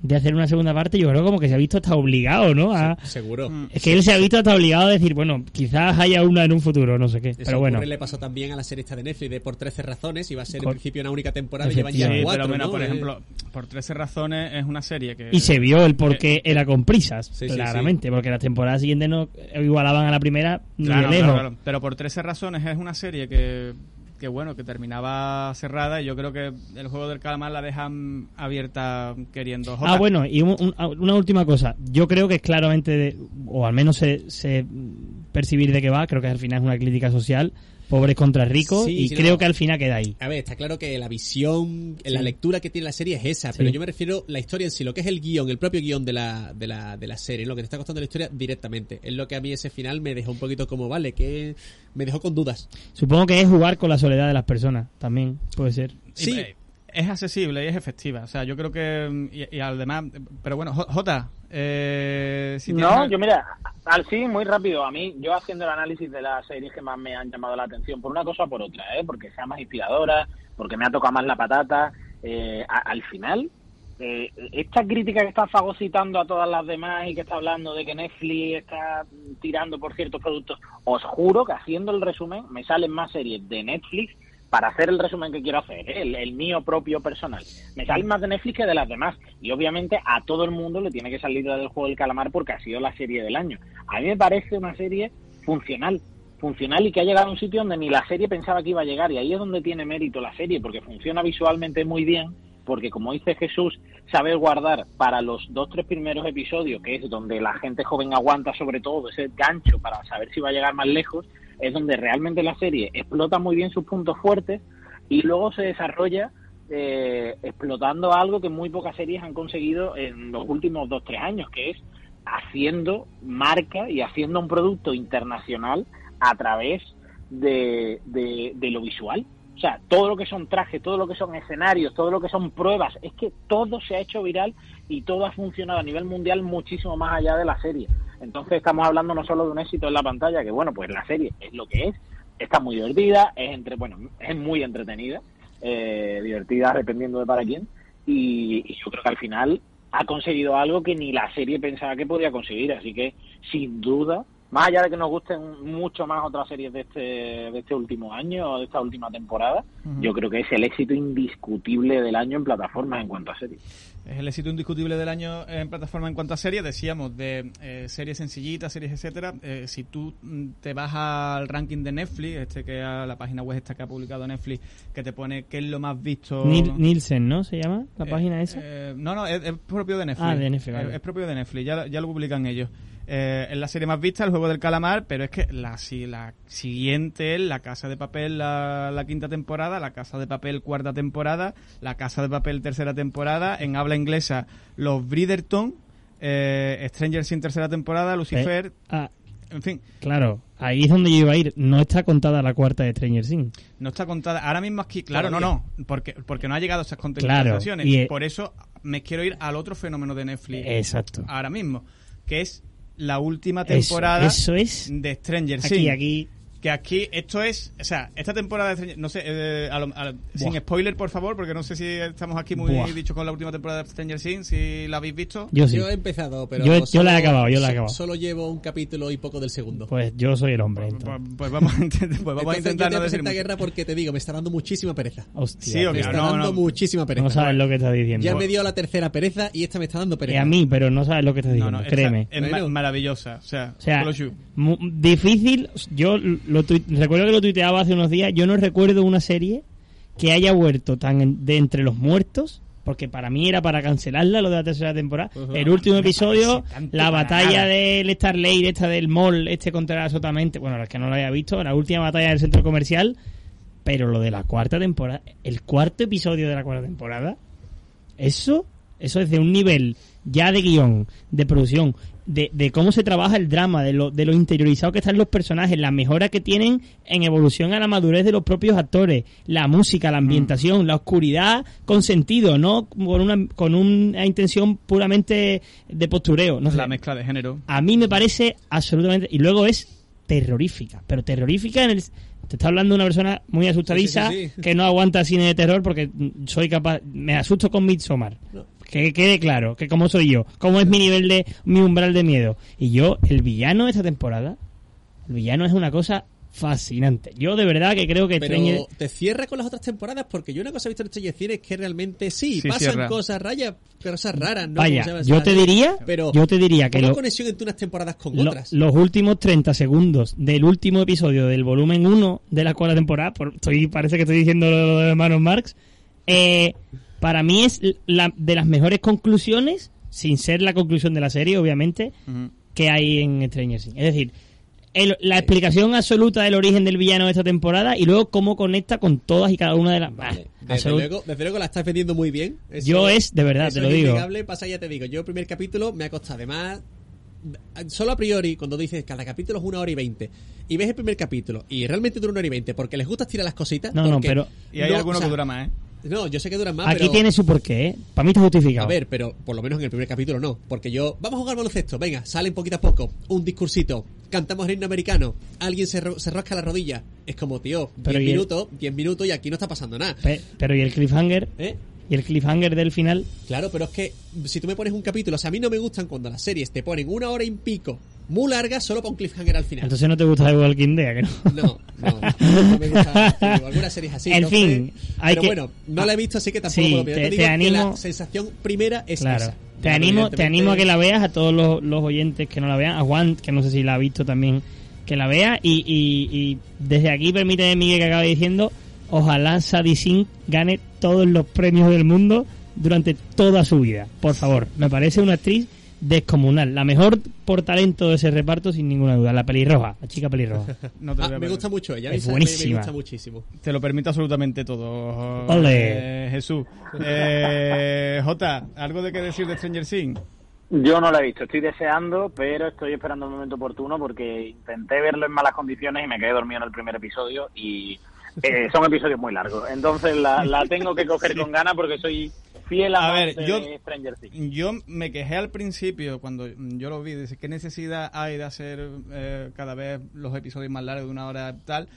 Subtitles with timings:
[0.00, 0.98] de hacer una segunda parte.
[0.98, 2.72] Yo creo como que se ha visto hasta obligado, ¿no?
[2.72, 3.50] A- Seguro.
[3.72, 6.52] es que él se ha visto hasta obligado a decir, bueno, quizás haya una en
[6.52, 7.30] un futuro, no sé qué.
[7.30, 7.80] Eso Pero bueno.
[7.82, 10.30] le pasó también a la serie esta de Netflix de por 13 razones.
[10.30, 12.08] Iba a ser en principio una única temporada y llevan ya.
[12.08, 12.44] Sí, cuatro.
[12.44, 12.70] pero bueno, ¿no?
[12.70, 13.20] por Eh, ejemplo,
[13.52, 15.30] por 13 razones es una serie que...
[15.32, 18.80] Y se vio el por qué era con prisas, Sí, sí, claramente, porque las temporadas
[18.80, 19.28] siguientes no
[19.60, 21.08] igualaban a la primera ni de lejos.
[21.10, 21.54] claro, claro.
[21.64, 23.72] Pero por 13 razones es una serie que,
[24.18, 28.28] que bueno, que terminaba cerrada y yo creo que el juego del calamar la dejan
[28.36, 29.76] abierta queriendo.
[29.76, 29.92] Jota.
[29.92, 31.76] Ah, bueno, y un- un- una última cosa.
[31.90, 33.16] Yo creo que es claramente, de-
[33.46, 34.66] o al menos se, se
[35.32, 37.52] percibir de qué va, creo que al final es una crítica social,
[37.88, 39.38] pobres contra ricos, Sí, y sí, creo no.
[39.38, 40.14] que al final queda ahí.
[40.20, 43.52] A ver, está claro que la visión, la lectura que tiene la serie es esa,
[43.52, 45.80] pero yo me refiero la historia en sí, lo que es el guion, el propio
[45.80, 48.28] guion de la, de la, de la serie, lo que te está costando la historia
[48.32, 49.00] directamente.
[49.02, 51.56] Es lo que a mí ese final me dejó un poquito como, vale, que
[51.94, 52.68] me dejó con dudas.
[52.92, 55.94] Supongo que es jugar con la soledad de las personas, también puede ser.
[56.14, 56.34] Sí.
[56.92, 58.22] Es accesible y es efectiva.
[58.22, 59.08] O sea, yo creo que.
[59.10, 60.04] mm, Y, y además.
[60.42, 61.28] Pero bueno, J- Jota.
[61.50, 63.46] Eh, si No, yo mira,
[63.84, 64.84] al sí, muy rápido.
[64.84, 67.64] A mí, yo haciendo el análisis de las series que más me han llamado la
[67.64, 69.04] atención, por una cosa o por otra, ¿eh?
[69.04, 73.50] porque sea más inspiradora, porque me ha tocado más la patata, eh, a- al final,
[73.98, 77.84] eh, esta crítica que está fagocitando a todas las demás y que está hablando de
[77.84, 79.04] que Netflix está
[79.40, 83.64] tirando por ciertos productos, os juro que haciendo el resumen me salen más series de
[83.64, 84.12] Netflix
[84.50, 86.02] para hacer el resumen que quiero hacer, ¿eh?
[86.02, 87.44] el, el mío propio personal.
[87.76, 89.16] Me salen más de Netflix que de las demás.
[89.40, 92.30] Y obviamente a todo el mundo le tiene que salir la del juego del calamar
[92.30, 93.58] porque ha sido la serie del año.
[93.86, 95.12] A mí me parece una serie
[95.44, 96.00] funcional,
[96.38, 98.80] funcional y que ha llegado a un sitio donde ni la serie pensaba que iba
[98.80, 99.12] a llegar.
[99.12, 102.34] Y ahí es donde tiene mérito la serie, porque funciona visualmente muy bien,
[102.64, 103.78] porque como dice Jesús,
[104.10, 108.54] sabe guardar para los dos, tres primeros episodios, que es donde la gente joven aguanta
[108.54, 111.26] sobre todo ese gancho para saber si va a llegar más lejos,
[111.60, 114.60] es donde realmente la serie explota muy bien sus puntos fuertes
[115.08, 116.30] y luego se desarrolla
[116.70, 121.48] eh, explotando algo que muy pocas series han conseguido en los últimos dos, tres años,
[121.50, 121.78] que es
[122.26, 125.86] haciendo marca y haciendo un producto internacional
[126.20, 126.82] a través
[127.30, 129.24] de, de, de lo visual.
[129.56, 132.28] O sea, todo lo que son trajes, todo lo que son escenarios, todo lo que
[132.28, 134.54] son pruebas, es que todo se ha hecho viral
[134.88, 137.88] y todo ha funcionado a nivel mundial muchísimo más allá de la serie.
[138.20, 141.06] Entonces estamos hablando no solo de un éxito en la pantalla, que bueno, pues la
[141.06, 141.96] serie es lo que es,
[142.38, 145.20] está muy divertida, es entre, bueno, es muy entretenida,
[145.60, 147.68] eh, divertida dependiendo de para quién,
[148.06, 149.60] y, y yo creo que al final
[149.90, 153.14] ha conseguido algo que ni la serie pensaba que podía conseguir, así que
[153.50, 157.58] sin duda, más allá de que nos gusten mucho más otras series de este, de
[157.58, 159.64] este último año o de esta última temporada,
[160.00, 163.60] yo creo que es el éxito indiscutible del año en plataformas en cuanto a series.
[164.08, 166.64] Es el éxito indiscutible del año en plataforma en cuanto a series.
[166.64, 169.34] Decíamos de eh, series sencillitas, series etcétera.
[169.42, 173.42] Eh, si tú mm, te vas al ranking de Netflix, este que a la página
[173.42, 176.42] web esta que ha publicado Netflix, que te pone qué es lo más visto.
[176.46, 177.44] Nil- Nielsen, ¿no?
[177.44, 178.58] ¿Se llama la Eh, página esa?
[178.62, 180.26] eh, no, no, es, es propio de Netflix.
[180.26, 180.94] Ah, de Netflix, Es- vale.
[180.96, 182.70] Es, propio de Netflix, ya, ya lo publican ellos.
[183.10, 186.06] Eh, es la serie más vista, el juego del calamar, pero es que la, si-
[186.06, 190.60] la siguiente es La Casa de Papel, la, la quinta temporada, La Casa de Papel,
[190.60, 194.46] cuarta temporada, La Casa de Papel, tercera temporada, en habla inglesa,
[194.76, 195.74] Los Bridgerton,
[196.20, 199.10] eh, Stranger Things, tercera temporada, Lucifer, Eh, ah,
[199.50, 201.54] en fin, claro, ahí es donde yo iba a ir.
[201.56, 203.52] No está contada la cuarta de Stranger Things.
[203.78, 204.40] no está contada.
[204.40, 207.86] Ahora mismo aquí, claro, no, no, porque, porque no ha llegado a esas Claro, contextualizaciones.
[207.86, 208.52] y, Por eso
[208.82, 210.66] me quiero ir al otro fenómeno de Netflix.
[210.66, 211.24] Exacto.
[211.26, 211.84] ahora mismo,
[212.26, 212.62] que es
[212.98, 214.88] la última temporada Eso, es.
[214.90, 215.90] de Stranger Aquí, Things.
[215.90, 216.28] aquí.
[216.60, 219.94] Que aquí, esto es, o sea, esta temporada de Stranger no sé, eh, a lo-
[219.94, 222.88] a sin spoiler, por favor, porque no sé si estamos aquí muy Buah.
[222.92, 225.48] dichos con la última temporada de Stranger Things, si la habéis visto.
[225.52, 225.76] Yo sí.
[225.76, 226.64] Yo he empezado, pero.
[226.64, 227.94] Yo- la he acabado, yo la he acabado.
[227.94, 229.86] Solo llevo un capítulo y poco del segundo.
[229.86, 230.88] Pues yo soy el hombre.
[230.88, 231.34] Pues, entonces.
[231.38, 233.36] pues vamos a intentar, pues vamos a intentar yo no decir esta mucho.
[233.36, 235.26] guerra porque te digo, me está dando muchísima pereza.
[235.34, 235.72] Hostia.
[235.72, 236.52] Sí, o Me está no, dando no.
[236.54, 237.22] muchísima pereza.
[237.24, 238.24] No sabes lo que estás diciendo.
[238.24, 240.42] Ya me dio la tercera pereza y esta me está dando pereza.
[240.42, 241.78] a mí, pero no sabes lo que estás diciendo.
[241.78, 242.26] esta créeme.
[242.32, 242.68] Es Bueno.
[242.68, 244.04] maravillosa, o sea, O sea,
[244.94, 245.70] difícil.
[245.90, 246.18] Yo
[246.48, 248.32] lo recuerdo que lo tuiteaba hace unos días.
[248.34, 249.62] Yo no recuerdo una serie
[250.18, 252.60] que haya vuelto tan en- de entre los muertos.
[252.84, 255.30] Porque para mí era para cancelarla lo de la tercera temporada.
[255.52, 257.66] El último episodio, la batalla nada.
[257.66, 260.58] del Starlight, esta del mall, este contra la Sotamente.
[260.58, 263.14] Bueno, la que no lo haya visto, la última batalla del centro comercial.
[263.84, 267.36] Pero lo de la cuarta temporada, el cuarto episodio de la cuarta temporada,
[268.16, 268.64] eso,
[268.98, 271.94] eso es de un nivel ya de guion, de producción,
[272.28, 275.28] de, de cómo se trabaja el drama, de lo, de lo interiorizado que están los
[275.28, 279.66] personajes, la mejora que tienen en evolución a la madurez de los propios actores, la
[279.66, 286.08] música, la ambientación, la oscuridad con sentido, no con una, con una intención puramente de
[286.08, 286.60] postureo.
[286.60, 286.76] No sé.
[286.76, 287.60] La mezcla de género.
[287.66, 289.26] A mí me parece absolutamente.
[289.30, 292.02] Y luego es terrorífica, pero terrorífica en el.
[292.48, 294.60] Te está hablando una persona muy asustadiza Sí, sí, sí.
[294.62, 296.10] que no aguanta cine de terror porque
[296.46, 297.00] soy capaz.
[297.04, 298.38] Me asusto con Midsommar.
[298.88, 301.44] Que quede claro, que como soy yo, cómo es mi nivel de.
[301.64, 302.56] mi umbral de miedo.
[302.78, 304.56] Y yo, el villano de esta temporada,
[305.28, 307.32] el villano es una cosa fascinante.
[307.36, 310.52] Yo de verdad que creo que Pero Stranger- te cierra con las otras temporadas porque
[310.54, 313.08] yo una cosa he visto en Stranger Things es que realmente sí, Sí, pasan cierra.
[313.08, 314.76] cosas rayas, cosas raras, ¿no?
[314.76, 318.34] Vaya, yo te diría, pero yo te diría que lo- conexión entre unas temporadas con
[318.34, 318.72] Lo- otras.
[318.72, 323.54] los últimos 30 segundos del último episodio del volumen 1 de la cuarta temporada, por,
[323.54, 325.76] estoy, parece que estoy diciendo lo de los hermanos Marx,
[326.26, 326.72] eh,
[327.20, 331.58] para mí es la, de las mejores conclusiones, sin ser la conclusión de la serie,
[331.58, 332.12] obviamente,
[332.74, 333.96] que hay en Stranger Things.
[333.96, 334.32] Es decir,
[334.94, 338.98] el- la explicación absoluta del origen del villano de esta temporada y luego cómo conecta
[338.98, 340.16] con todas y cada una de las...
[340.16, 340.46] Vale.
[340.62, 342.58] Ah, Desde, luego, desde luego la estás vendiendo muy bien.
[342.70, 344.10] Eso- Yo es, de verdad, te lo es digo.
[344.10, 345.06] innegable, pasa ya te digo.
[345.06, 346.34] Yo el primer capítulo me ha costado.
[346.34, 346.82] Además,
[347.88, 350.30] solo a priori, cuando dices cada capítulo es una hora y veinte,
[350.68, 353.26] y ves el primer capítulo, y realmente dura una hora y veinte, porque les gusta
[353.26, 353.94] tirar las cositas.
[353.94, 355.70] No, no, pero- Y hay no, alguno o sea, que dura más, ¿eh?
[356.08, 357.10] No, yo sé que duran más, Aquí pero...
[357.12, 357.96] tiene su porqué, ¿eh?
[358.14, 358.84] Para mí está justificado.
[358.86, 360.58] A ver, pero por lo menos en el primer capítulo no.
[360.68, 364.74] Porque yo, vamos a jugar baloncesto, venga, salen poquito a poco, un discursito, cantamos el
[364.74, 367.02] himno americano, alguien se, ro- se rasca la rodilla.
[367.26, 369.98] Es como, tío, 10 Pero y el- minutos, 10 minutos y aquí no está pasando
[369.98, 370.16] nada.
[370.22, 371.48] Pe- pero ¿y el cliffhanger?
[371.58, 371.76] ¿Eh?
[372.10, 373.26] ¿Y el cliffhanger del final?
[373.46, 374.12] Claro, pero es que
[374.46, 376.40] si tú me pones un capítulo, o sea, a mí no me gustan cuando las
[376.40, 377.98] series te ponen una hora y pico
[378.28, 379.84] muy larga solo para un cliffhanger al final.
[379.84, 381.28] Entonces no te gusta The Walking Dead, que no.
[381.54, 382.20] No, no,
[382.72, 383.36] no me gusta.
[383.54, 384.32] digo, algunas series así.
[384.32, 387.02] En fin, hay pero que- bueno, no la he visto, así que tampoco Sí, puedo
[387.02, 387.16] opinar.
[387.18, 389.44] te- Te, te digo que animo- la sensación primera es Claro.
[389.44, 389.50] esa.
[389.52, 392.60] Te Claro, animo, te animo a que la veas, a todos los, los oyentes que
[392.60, 394.60] no la vean, a Juan, que no sé si la ha visto también,
[395.06, 395.58] que la vea.
[395.62, 398.72] Y, y, y desde aquí, permíteme, Miguel, que acaba diciendo,
[399.08, 404.06] ojalá Sadie Sink gane todos los premios del mundo durante toda su vida.
[404.20, 405.66] Por favor, me parece una actriz
[406.00, 406.74] descomunal.
[406.74, 409.32] La mejor por talento de ese reparto, sin ninguna duda.
[409.32, 410.76] La pelirroja, la chica pelirroja.
[411.00, 412.10] No te Ah, voy a me gusta mucho ella.
[412.10, 412.76] Es esa me- Me, buenísima.
[412.78, 413.44] gusta muchísimo.
[413.62, 415.46] Te lo permito absolutamente todo.
[415.46, 416.26] Ole.
[416.26, 416.64] eh, Jesús.
[417.04, 420.20] Eh, Jota, ¿algo de qué decir de Stranger Things?
[420.70, 425.00] Yo no la he visto, estoy deseando, pero estoy esperando el momento oportuno porque intenté
[425.00, 427.98] verlo en malas condiciones y me quedé dormido en el primer episodio y
[428.42, 429.64] eh, son episodios muy largos.
[429.70, 432.30] Entonces la, la tengo que coger con ganas porque soy
[432.68, 434.50] fiel A ver, yo- de Stranger Things.
[434.54, 438.90] Yo me quejé al principio cuando yo lo vi, dice, ¿qué necesidad hay de hacer
[439.10, 441.88] eh, cada vez los episodios más largos de una hora tal?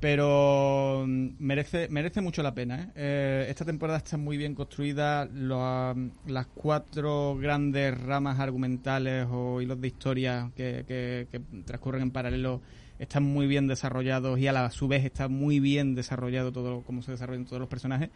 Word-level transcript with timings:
Pero 0.00 1.04
mm, 1.06 1.28
merece 1.38 1.88
merece 1.88 2.20
mucho 2.20 2.42
la 2.42 2.54
pena. 2.54 2.82
¿eh? 2.82 2.88
Eh, 2.96 3.46
esta 3.48 3.64
temporada 3.64 3.98
está 3.98 4.16
muy 4.18 4.36
bien 4.36 4.54
construida. 4.54 5.24
lo- 5.24 5.94
las 6.26 6.46
cuatro 6.54 7.36
grandes 7.40 7.98
ramas 7.98 8.38
argumentales 8.38 9.26
o 9.30 9.60
hilos 9.62 9.80
de 9.80 9.88
historia 9.88 10.50
que, 10.54 10.84
que- 10.86 11.26
que 11.30 11.40
transcurren 11.64 12.02
en 12.02 12.10
paralelo 12.10 12.60
están 12.98 13.22
muy 13.24 13.46
bien 13.46 13.66
desarrollados 13.66 14.38
y 14.38 14.46
a 14.48 14.52
la 14.52 14.66
a 14.66 14.70
su 14.70 14.86
vez 14.88 15.04
está 15.04 15.28
muy 15.28 15.60
bien 15.60 15.94
desarrollado 15.94 16.52
todo 16.52 16.82
cómo 16.82 17.02
se 17.02 17.12
desarrollan 17.12 17.44
todos 17.44 17.60
los 17.60 17.68
personajes 17.68 18.10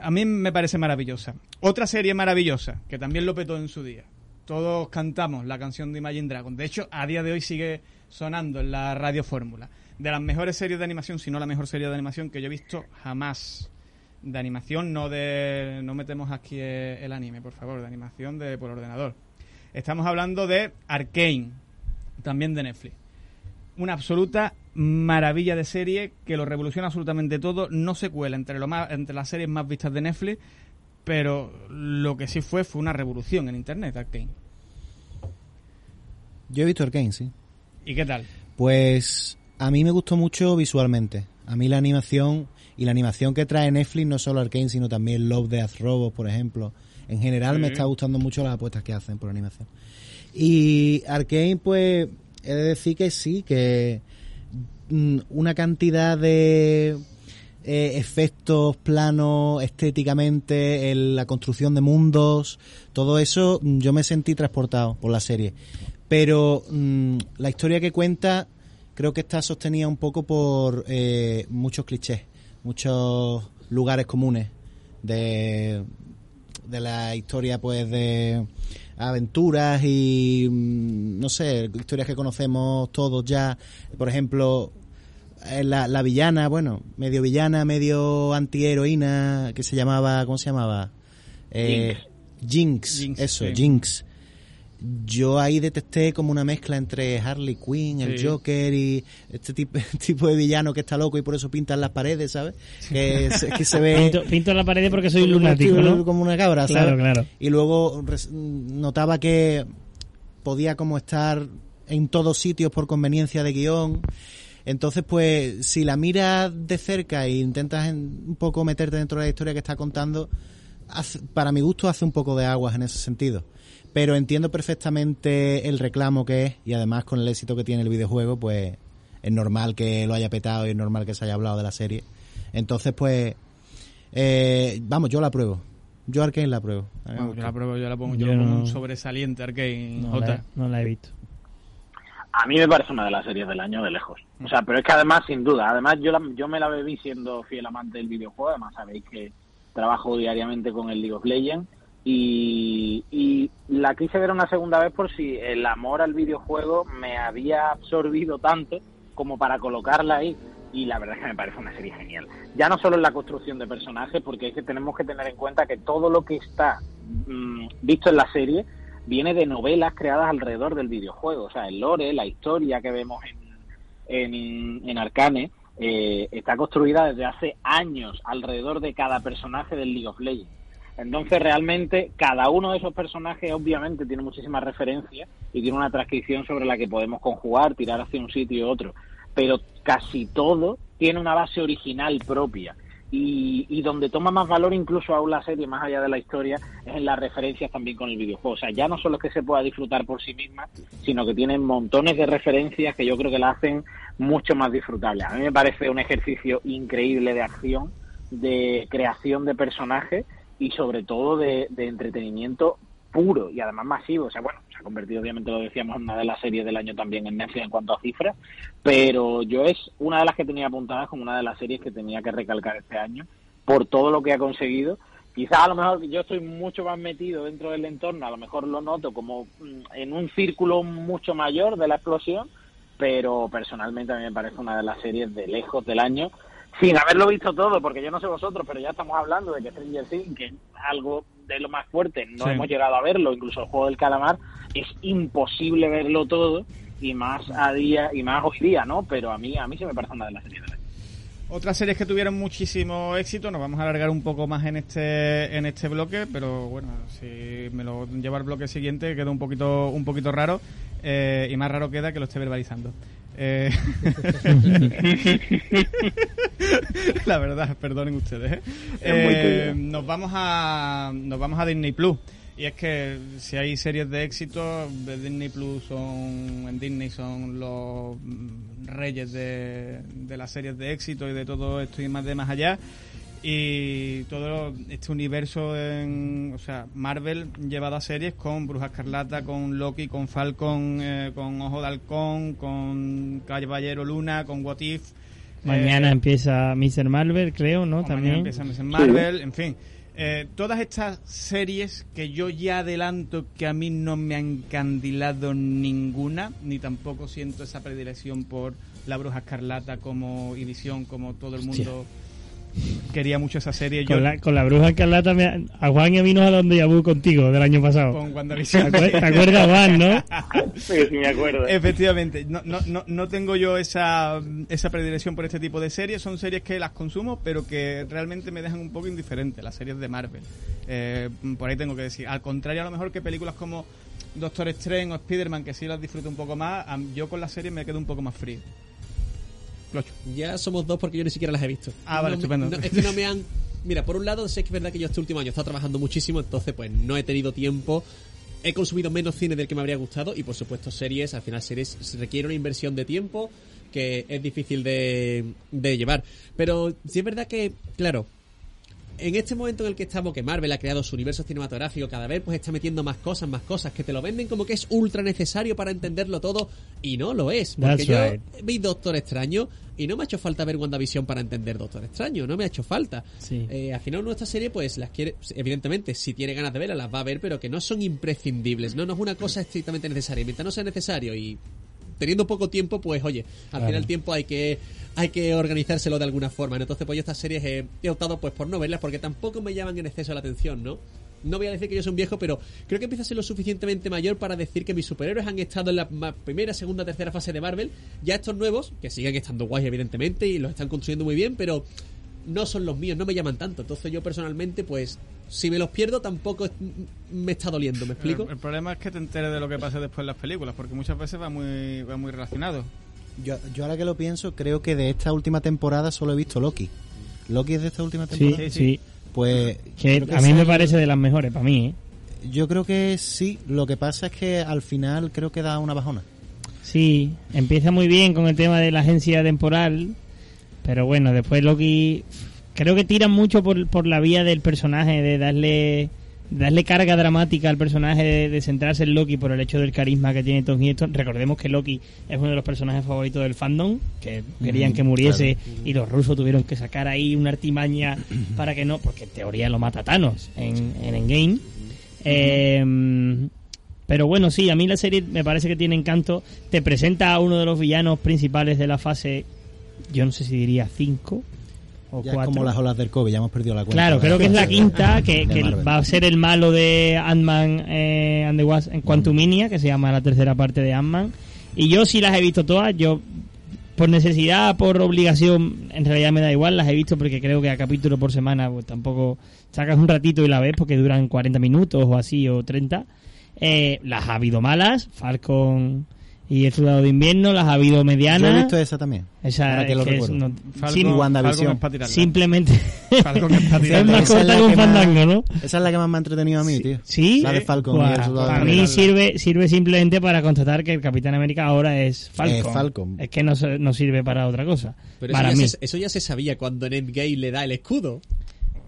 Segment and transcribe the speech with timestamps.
[0.00, 1.34] a mí me parece maravillosa.
[1.60, 4.04] Otra serie maravillosa, que también lo petó en su día.
[4.44, 6.56] Todos cantamos la canción de Imagine Dragon.
[6.56, 9.70] De hecho, a día de hoy sigue sonando en la radio fórmula.
[9.98, 12.46] De las mejores series de animación, si no la mejor serie de animación que yo
[12.46, 13.70] he visto jamás.
[14.22, 15.80] De animación, no de.
[15.82, 19.14] No metemos aquí eh, el anime, por favor, de animación de por ordenador.
[19.72, 21.50] Estamos hablando de Arkane,
[22.22, 23.04] también de Netflix
[23.76, 27.68] una absoluta maravilla de serie que lo revoluciona absolutamente todo.
[27.70, 30.38] No se cuela entre, lo más, entre las series más vistas de Netflix,
[31.04, 34.28] pero lo que sí fue fue una revolución en Internet, Arkane.
[36.48, 37.30] Yo he visto Arkane, sí.
[37.84, 38.24] ¿Y qué tal?
[38.56, 41.26] Pues a mí me gustó mucho visualmente.
[41.46, 45.28] A mí la animación y la animación que trae Netflix, no solo Arkane, sino también
[45.28, 46.72] Love, Death, Robots, por ejemplo.
[47.06, 49.68] En general me está gustando mucho las apuestas que hacen por animación.
[50.32, 52.08] Y Arkane, pues,
[52.42, 54.00] he de decir que sí, que
[54.90, 56.96] una cantidad de
[57.66, 62.58] eh, efectos planos estéticamente, la construcción de mundos,
[62.92, 65.54] todo eso, mm, yo me sentí transportado por la serie.
[66.08, 68.48] Pero mm, la historia que cuenta
[68.94, 72.22] creo que está sostenida un poco por eh, muchos clichés,
[72.62, 74.50] muchos lugares comunes
[75.02, 75.84] de,
[76.66, 78.46] de la historia pues de
[78.96, 83.58] aventuras y mm, no sé, historias que conocemos todos ya,
[83.98, 84.72] por ejemplo,
[85.46, 90.90] eh, la, la villana, bueno, medio villana, medio antiheroína, que se llamaba, ¿cómo se llamaba?
[91.50, 91.96] Eh,
[92.46, 93.52] Jinx, Jinx, eso, sí.
[93.54, 94.04] Jinx.
[95.06, 98.26] Yo ahí detecté como una mezcla entre Harley Quinn, el Sí.
[98.26, 101.90] Joker y este tipo, tipo de villano que está loco y por eso pintan las
[101.90, 102.54] paredes, ¿sabes?
[102.88, 106.04] Que, se- que se ve Pinto, pinto en la pared porque soy lunático, ¿no?
[106.04, 106.82] como una cabra, ¿sabes?
[106.82, 107.26] Claro, claro.
[107.38, 109.64] Y luego notaba que
[110.42, 111.46] podía como estar
[111.88, 114.00] en todos sitios por conveniencia de guion.
[114.66, 119.26] Entonces, pues, si la miras de cerca e intentas en- un poco meterte dentro de
[119.26, 120.28] la historia que está contando,
[120.88, 123.44] hace- para mi gusto hace un poco de aguas en ese sentido.
[123.94, 127.88] Pero entiendo perfectamente el reclamo que es y además con el éxito que tiene el
[127.88, 128.76] videojuego, pues
[129.22, 131.70] es normal que lo haya petado y es normal que se haya hablado de la
[131.70, 132.04] serie.
[132.52, 133.34] Entonces, pues,
[134.12, 135.60] eh, vamos, yo la pruebo.
[136.06, 136.86] Yo Arkane la pruebo.
[137.04, 140.10] Bueno, yo la pruebo, yo la pongo, yo, Yo pongo no- un sobresaliente Arcane No
[140.10, 140.26] J.
[140.26, 141.08] la, no la he visto.
[142.32, 144.20] A mí me parece una de las series del año de lejos.
[144.44, 146.96] O sea, pero es que además, sin duda, además yo, la- yo me la bebí
[146.96, 149.32] siendo fiel amante del videojuego, además sabéis que
[149.72, 151.68] trabajo diariamente con el League of Legends
[152.04, 157.16] y, y la quise ver una segunda vez por si el amor al videojuego me
[157.16, 158.78] había absorbido tanto
[159.14, 160.36] como para colocarla ahí.
[160.72, 162.26] Y la verdad es que me parece una serie genial.
[162.56, 165.36] Ya no solo en la construcción de personajes, porque es que tenemos que tener en
[165.36, 166.80] cuenta que todo lo que está
[167.26, 168.66] mm, visto en la serie
[169.06, 171.44] viene de novelas creadas alrededor del videojuego.
[171.44, 177.06] O sea, el lore, la historia que vemos en, en, en Arcane, eh, está construida
[177.06, 180.63] desde hace años alrededor de cada personaje del League of Legends.
[180.96, 186.46] Entonces, realmente, cada uno de esos personajes, obviamente, tiene muchísimas referencias y tiene una transcripción
[186.46, 188.94] sobre la que podemos conjugar, tirar hacia un sitio u otro.
[189.34, 192.76] Pero casi todo tiene una base original propia.
[193.10, 196.56] Y, y donde toma más valor incluso aún la serie, más allá de la historia,
[196.84, 198.54] es en las referencias también con el videojuego.
[198.54, 200.68] O sea, ya no solo es que se pueda disfrutar por sí misma,
[201.02, 203.84] sino que tienen montones de referencias que yo creo que la hacen
[204.18, 205.24] mucho más disfrutable.
[205.24, 207.92] A mí me parece un ejercicio increíble de acción,
[208.30, 210.24] de creación de personajes
[210.64, 212.78] y sobre todo de, de entretenimiento
[213.12, 214.26] puro y además masivo.
[214.26, 216.78] O sea, bueno, se ha convertido, obviamente lo decíamos, en una de las series del
[216.78, 218.34] año también en Netflix en cuanto a cifras,
[218.82, 221.90] pero yo es una de las que tenía apuntadas como una de las series que
[221.90, 223.26] tenía que recalcar este año
[223.66, 224.98] por todo lo que ha conseguido.
[225.34, 228.66] Quizás a lo mejor yo estoy mucho más metido dentro del entorno, a lo mejor
[228.66, 232.48] lo noto como mm, en un círculo mucho mayor de la explosión,
[232.96, 236.30] pero personalmente a mí me parece una de las series de lejos del año,
[236.80, 239.70] sin haberlo visto todo, porque yo no sé vosotros, pero ya estamos hablando de que
[239.70, 240.54] Stranger Things, que es
[240.88, 242.50] algo de lo más fuerte, no Sí.
[242.50, 244.38] hemos llegado a verlo, incluso el juego del calamar,
[244.74, 246.64] es imposible verlo todo,
[247.00, 249.02] y más a día, y más hoy día, ¿no?
[249.02, 250.80] Pero a mí, a mí se me parece una de las series del año.
[251.50, 255.54] Otras series que tuvieron muchísimo éxito, nos vamos a alargar un poco más en este
[255.56, 259.88] en este bloque, pero bueno, si me lo lleva al bloque siguiente queda un poquito
[259.88, 260.60] un poquito raro
[261.02, 262.92] eh, y más raro queda que lo esté verbalizando.
[263.36, 263.70] Eh,
[267.26, 268.52] La verdad, perdonen ustedes.
[268.52, 268.62] ¿eh?
[269.00, 272.16] Eh, nos vamos a nos vamos a Disney Plus
[272.56, 277.58] y es que si hay series de éxito, de Disney Plus son en Disney son
[277.58, 282.24] los mm, reyes de, de las series de éxito y de todo esto y más
[282.24, 282.78] de más allá.
[283.46, 289.76] Y todo este universo, en, o sea, Marvel llevado a series con Bruja Escarlata, con
[289.78, 295.02] Loki, con Falcon, eh, con Ojo de Halcón, con Caballero Luna, con What If.
[295.62, 297.10] Mañana eh, empieza Mr.
[297.10, 297.98] Marvel, creo, ¿no?
[297.98, 298.36] o mañana También.
[298.36, 299.76] empieza Miss Marvel, en fin.
[300.16, 305.52] Eh, todas estas series que yo ya adelanto que a mí no me han encandilado
[305.52, 308.72] ninguna, ni tampoco siento esa predilección por
[309.06, 312.06] la Bruja Escarlata como y Visión, como todo el mundo
[313.12, 314.02] quería mucho esa serie.
[314.04, 316.44] Yo Con la, con la bruja escarlata, me ha- a Juan y a mí nos
[316.46, 318.12] hablado de Yabu contigo del año pasado.
[318.12, 318.92] con ¿Te, WandaVision.
[318.92, 320.24] acuer- te acuerdas, Juan, no?
[320.76, 321.66] Sí, sí me acuerdo.
[321.66, 326.20] Efectivamente, no, no, no, no tengo yo esa, esa predilección por este tipo de series.
[326.22, 329.98] Son series que las consumo, pero que realmente me dejan un poco indiferente, las series
[329.98, 330.42] de Marvel.
[330.88, 332.26] Eh, por ahí tengo que decir.
[332.28, 333.84] Al contrario, a lo mejor que películas como
[334.34, 337.72] Doctor Strange o Spider-Man, que sí las disfruto un poco más, yo con las series
[337.72, 338.58] me quedo un poco más frío.
[339.94, 340.12] Clocho.
[340.36, 341.92] Ya somos dos porque yo ni siquiera las he visto.
[342.06, 342.68] Ah, vale, No estupendo.
[342.70, 343.42] no, es que no me han...
[343.84, 345.66] Mira, por un lado, sé que es verdad que yo este último año he estado
[345.66, 348.02] trabajando muchísimo, entonces pues no he tenido tiempo.
[348.62, 351.60] He consumido menos cine del que me habría gustado y por supuesto series, al final
[351.62, 353.50] series se requiere una inversión de tiempo
[353.92, 356.24] que es difícil de, de llevar.
[356.56, 358.26] Pero sí es verdad que, claro,
[359.18, 362.26] en este momento en el que estamos, que Marvel ha creado su universo cinematográfico, cada
[362.26, 364.86] vez pues está metiendo más cosas, más cosas, que te lo venden como que es
[364.90, 366.68] ultra necesario para entenderlo todo,
[367.02, 367.76] y no lo es.
[367.76, 368.42] Porque That's yo right.
[368.62, 372.46] vi Doctor Extraño y no me ha hecho falta ver WandaVision para entender Doctor Extraño,
[372.46, 373.24] no me ha hecho falta.
[373.38, 373.66] Sí.
[373.70, 377.12] Eh, al final nuestra serie, pues las quiere, evidentemente, si tiene ganas de verlas, las
[377.12, 380.44] va a ver, pero que no son imprescindibles, no, no es una cosa estrictamente necesaria.
[380.44, 381.58] Mientras no sea necesario y
[382.18, 383.86] teniendo poco tiempo, pues oye, al Claro.
[383.86, 384.78] final el tiempo hay que
[385.16, 386.76] hay que organizárselo de alguna forma.
[386.76, 389.72] Entonces, pues yo estas series he, he optado pues por no verlas porque tampoco me
[389.72, 390.98] llaman en exceso la atención, ¿no?
[391.44, 392.58] no voy a decir que yo soy un viejo, pero
[392.88, 395.90] creo que empieza a ser lo suficientemente mayor para decir que mis superhéroes han estado
[395.90, 397.90] en la primera, segunda, tercera fase de Marvel.
[398.22, 401.84] Ya estos nuevos, que siguen estando guays, evidentemente, y los están construyendo muy bien, pero
[402.46, 403.82] no son los míos, no me llaman tanto.
[403.82, 405.18] Entonces yo personalmente, pues,
[405.48, 406.72] si me los pierdo, tampoco es-
[407.30, 408.44] me está doliendo, ¿me explico?
[408.44, 410.74] El, el problema es que te enteres de lo que pasa después en las películas,
[410.76, 412.84] porque muchas veces va muy, va muy relacionado.
[413.44, 416.60] Yo, yo ahora que lo pienso, creo que de esta última temporada solo he visto
[416.60, 416.88] Loki.
[417.48, 418.70] ¿Loki es de esta última Sí, temporada?
[418.70, 419.00] sí.
[419.32, 421.94] Pues Que a mí me parece de las mejores, para mí, ¿eh?
[422.50, 423.58] Yo creo que sí.
[423.66, 426.22] Lo que pasa es que al final creo que da una bajona.
[426.82, 430.14] Sí, empieza muy bien con el tema de la agencia temporal,
[430.84, 432.24] pero bueno, después Loki
[432.74, 436.10] creo que tiran mucho por, por la vía del personaje, de darle
[436.50, 440.32] darle carga dramática al personaje, de, de centrarse en Loki por el hecho del carisma
[440.32, 441.14] que tiene Tom Hiddleston.
[441.14, 445.56] Recordemos que Loki es uno de los personajes favoritos del fandom, que querían que muriese
[445.84, 448.18] y los rusos tuvieron que sacar ahí una artimaña
[448.56, 451.58] para que no, porque en teoría lo mata Thanos en, en Endgame.
[452.24, 453.48] Eh,
[454.06, 456.42] pero bueno, sí, a mí la serie me parece que tiene encanto.
[456.70, 459.46] Te presenta a uno de los villanos principales de la fase,
[460.12, 461.42] yo no sé si diría 5
[462.10, 462.52] o Ya es 4.
[462.52, 464.02] como las olas del COVID, ya hemos perdido la cuenta.
[464.02, 465.46] Claro, creo que es la quinta, que,
[465.86, 469.88] va a ser el malo de Ant-Man eh, and the Wasp en Quantumania, que se
[469.88, 471.32] llama la tercera parte de Ant-Man.
[471.76, 473.20] Y yo sí las he visto todas, yo
[473.96, 477.70] por necesidad, por obligación, en realidad me da igual, las he visto porque creo que
[477.70, 479.38] a capítulo por semana pues tampoco
[479.70, 483.06] sacas un ratito y la ves porque duran 40 minutos o así o 30.
[483.60, 486.06] Eh, las ha habido malas, Falcon
[486.48, 488.54] y el Soldado de Invierno, las ha habido Yo he medianas.
[488.64, 489.24] visto esa también.
[489.42, 490.48] Esa ahora que es lo que es- recuerdo.
[490.48, 491.78] no- WandaVision.
[492.00, 492.72] Es simplemente
[493.22, 495.44] Falcon es es más Esa es corta la que un que más- fandango, ¿no?
[495.62, 496.98] Esa es la que más me ha entretenido a mí, tío.
[497.02, 500.84] Sí, La de Falcon y el Soldado para de mí sirve sirve simplemente para constatar
[500.84, 502.56] que el Capitán América ahora es Falcon.
[502.58, 503.16] Eh, Falcon.
[503.20, 504.94] Es que no, se- no sirve para otra cosa.
[505.20, 505.68] Pero eso para ya, mí.
[505.68, 508.20] se, eso ya se sabía cuando en Endgame le da el escudo.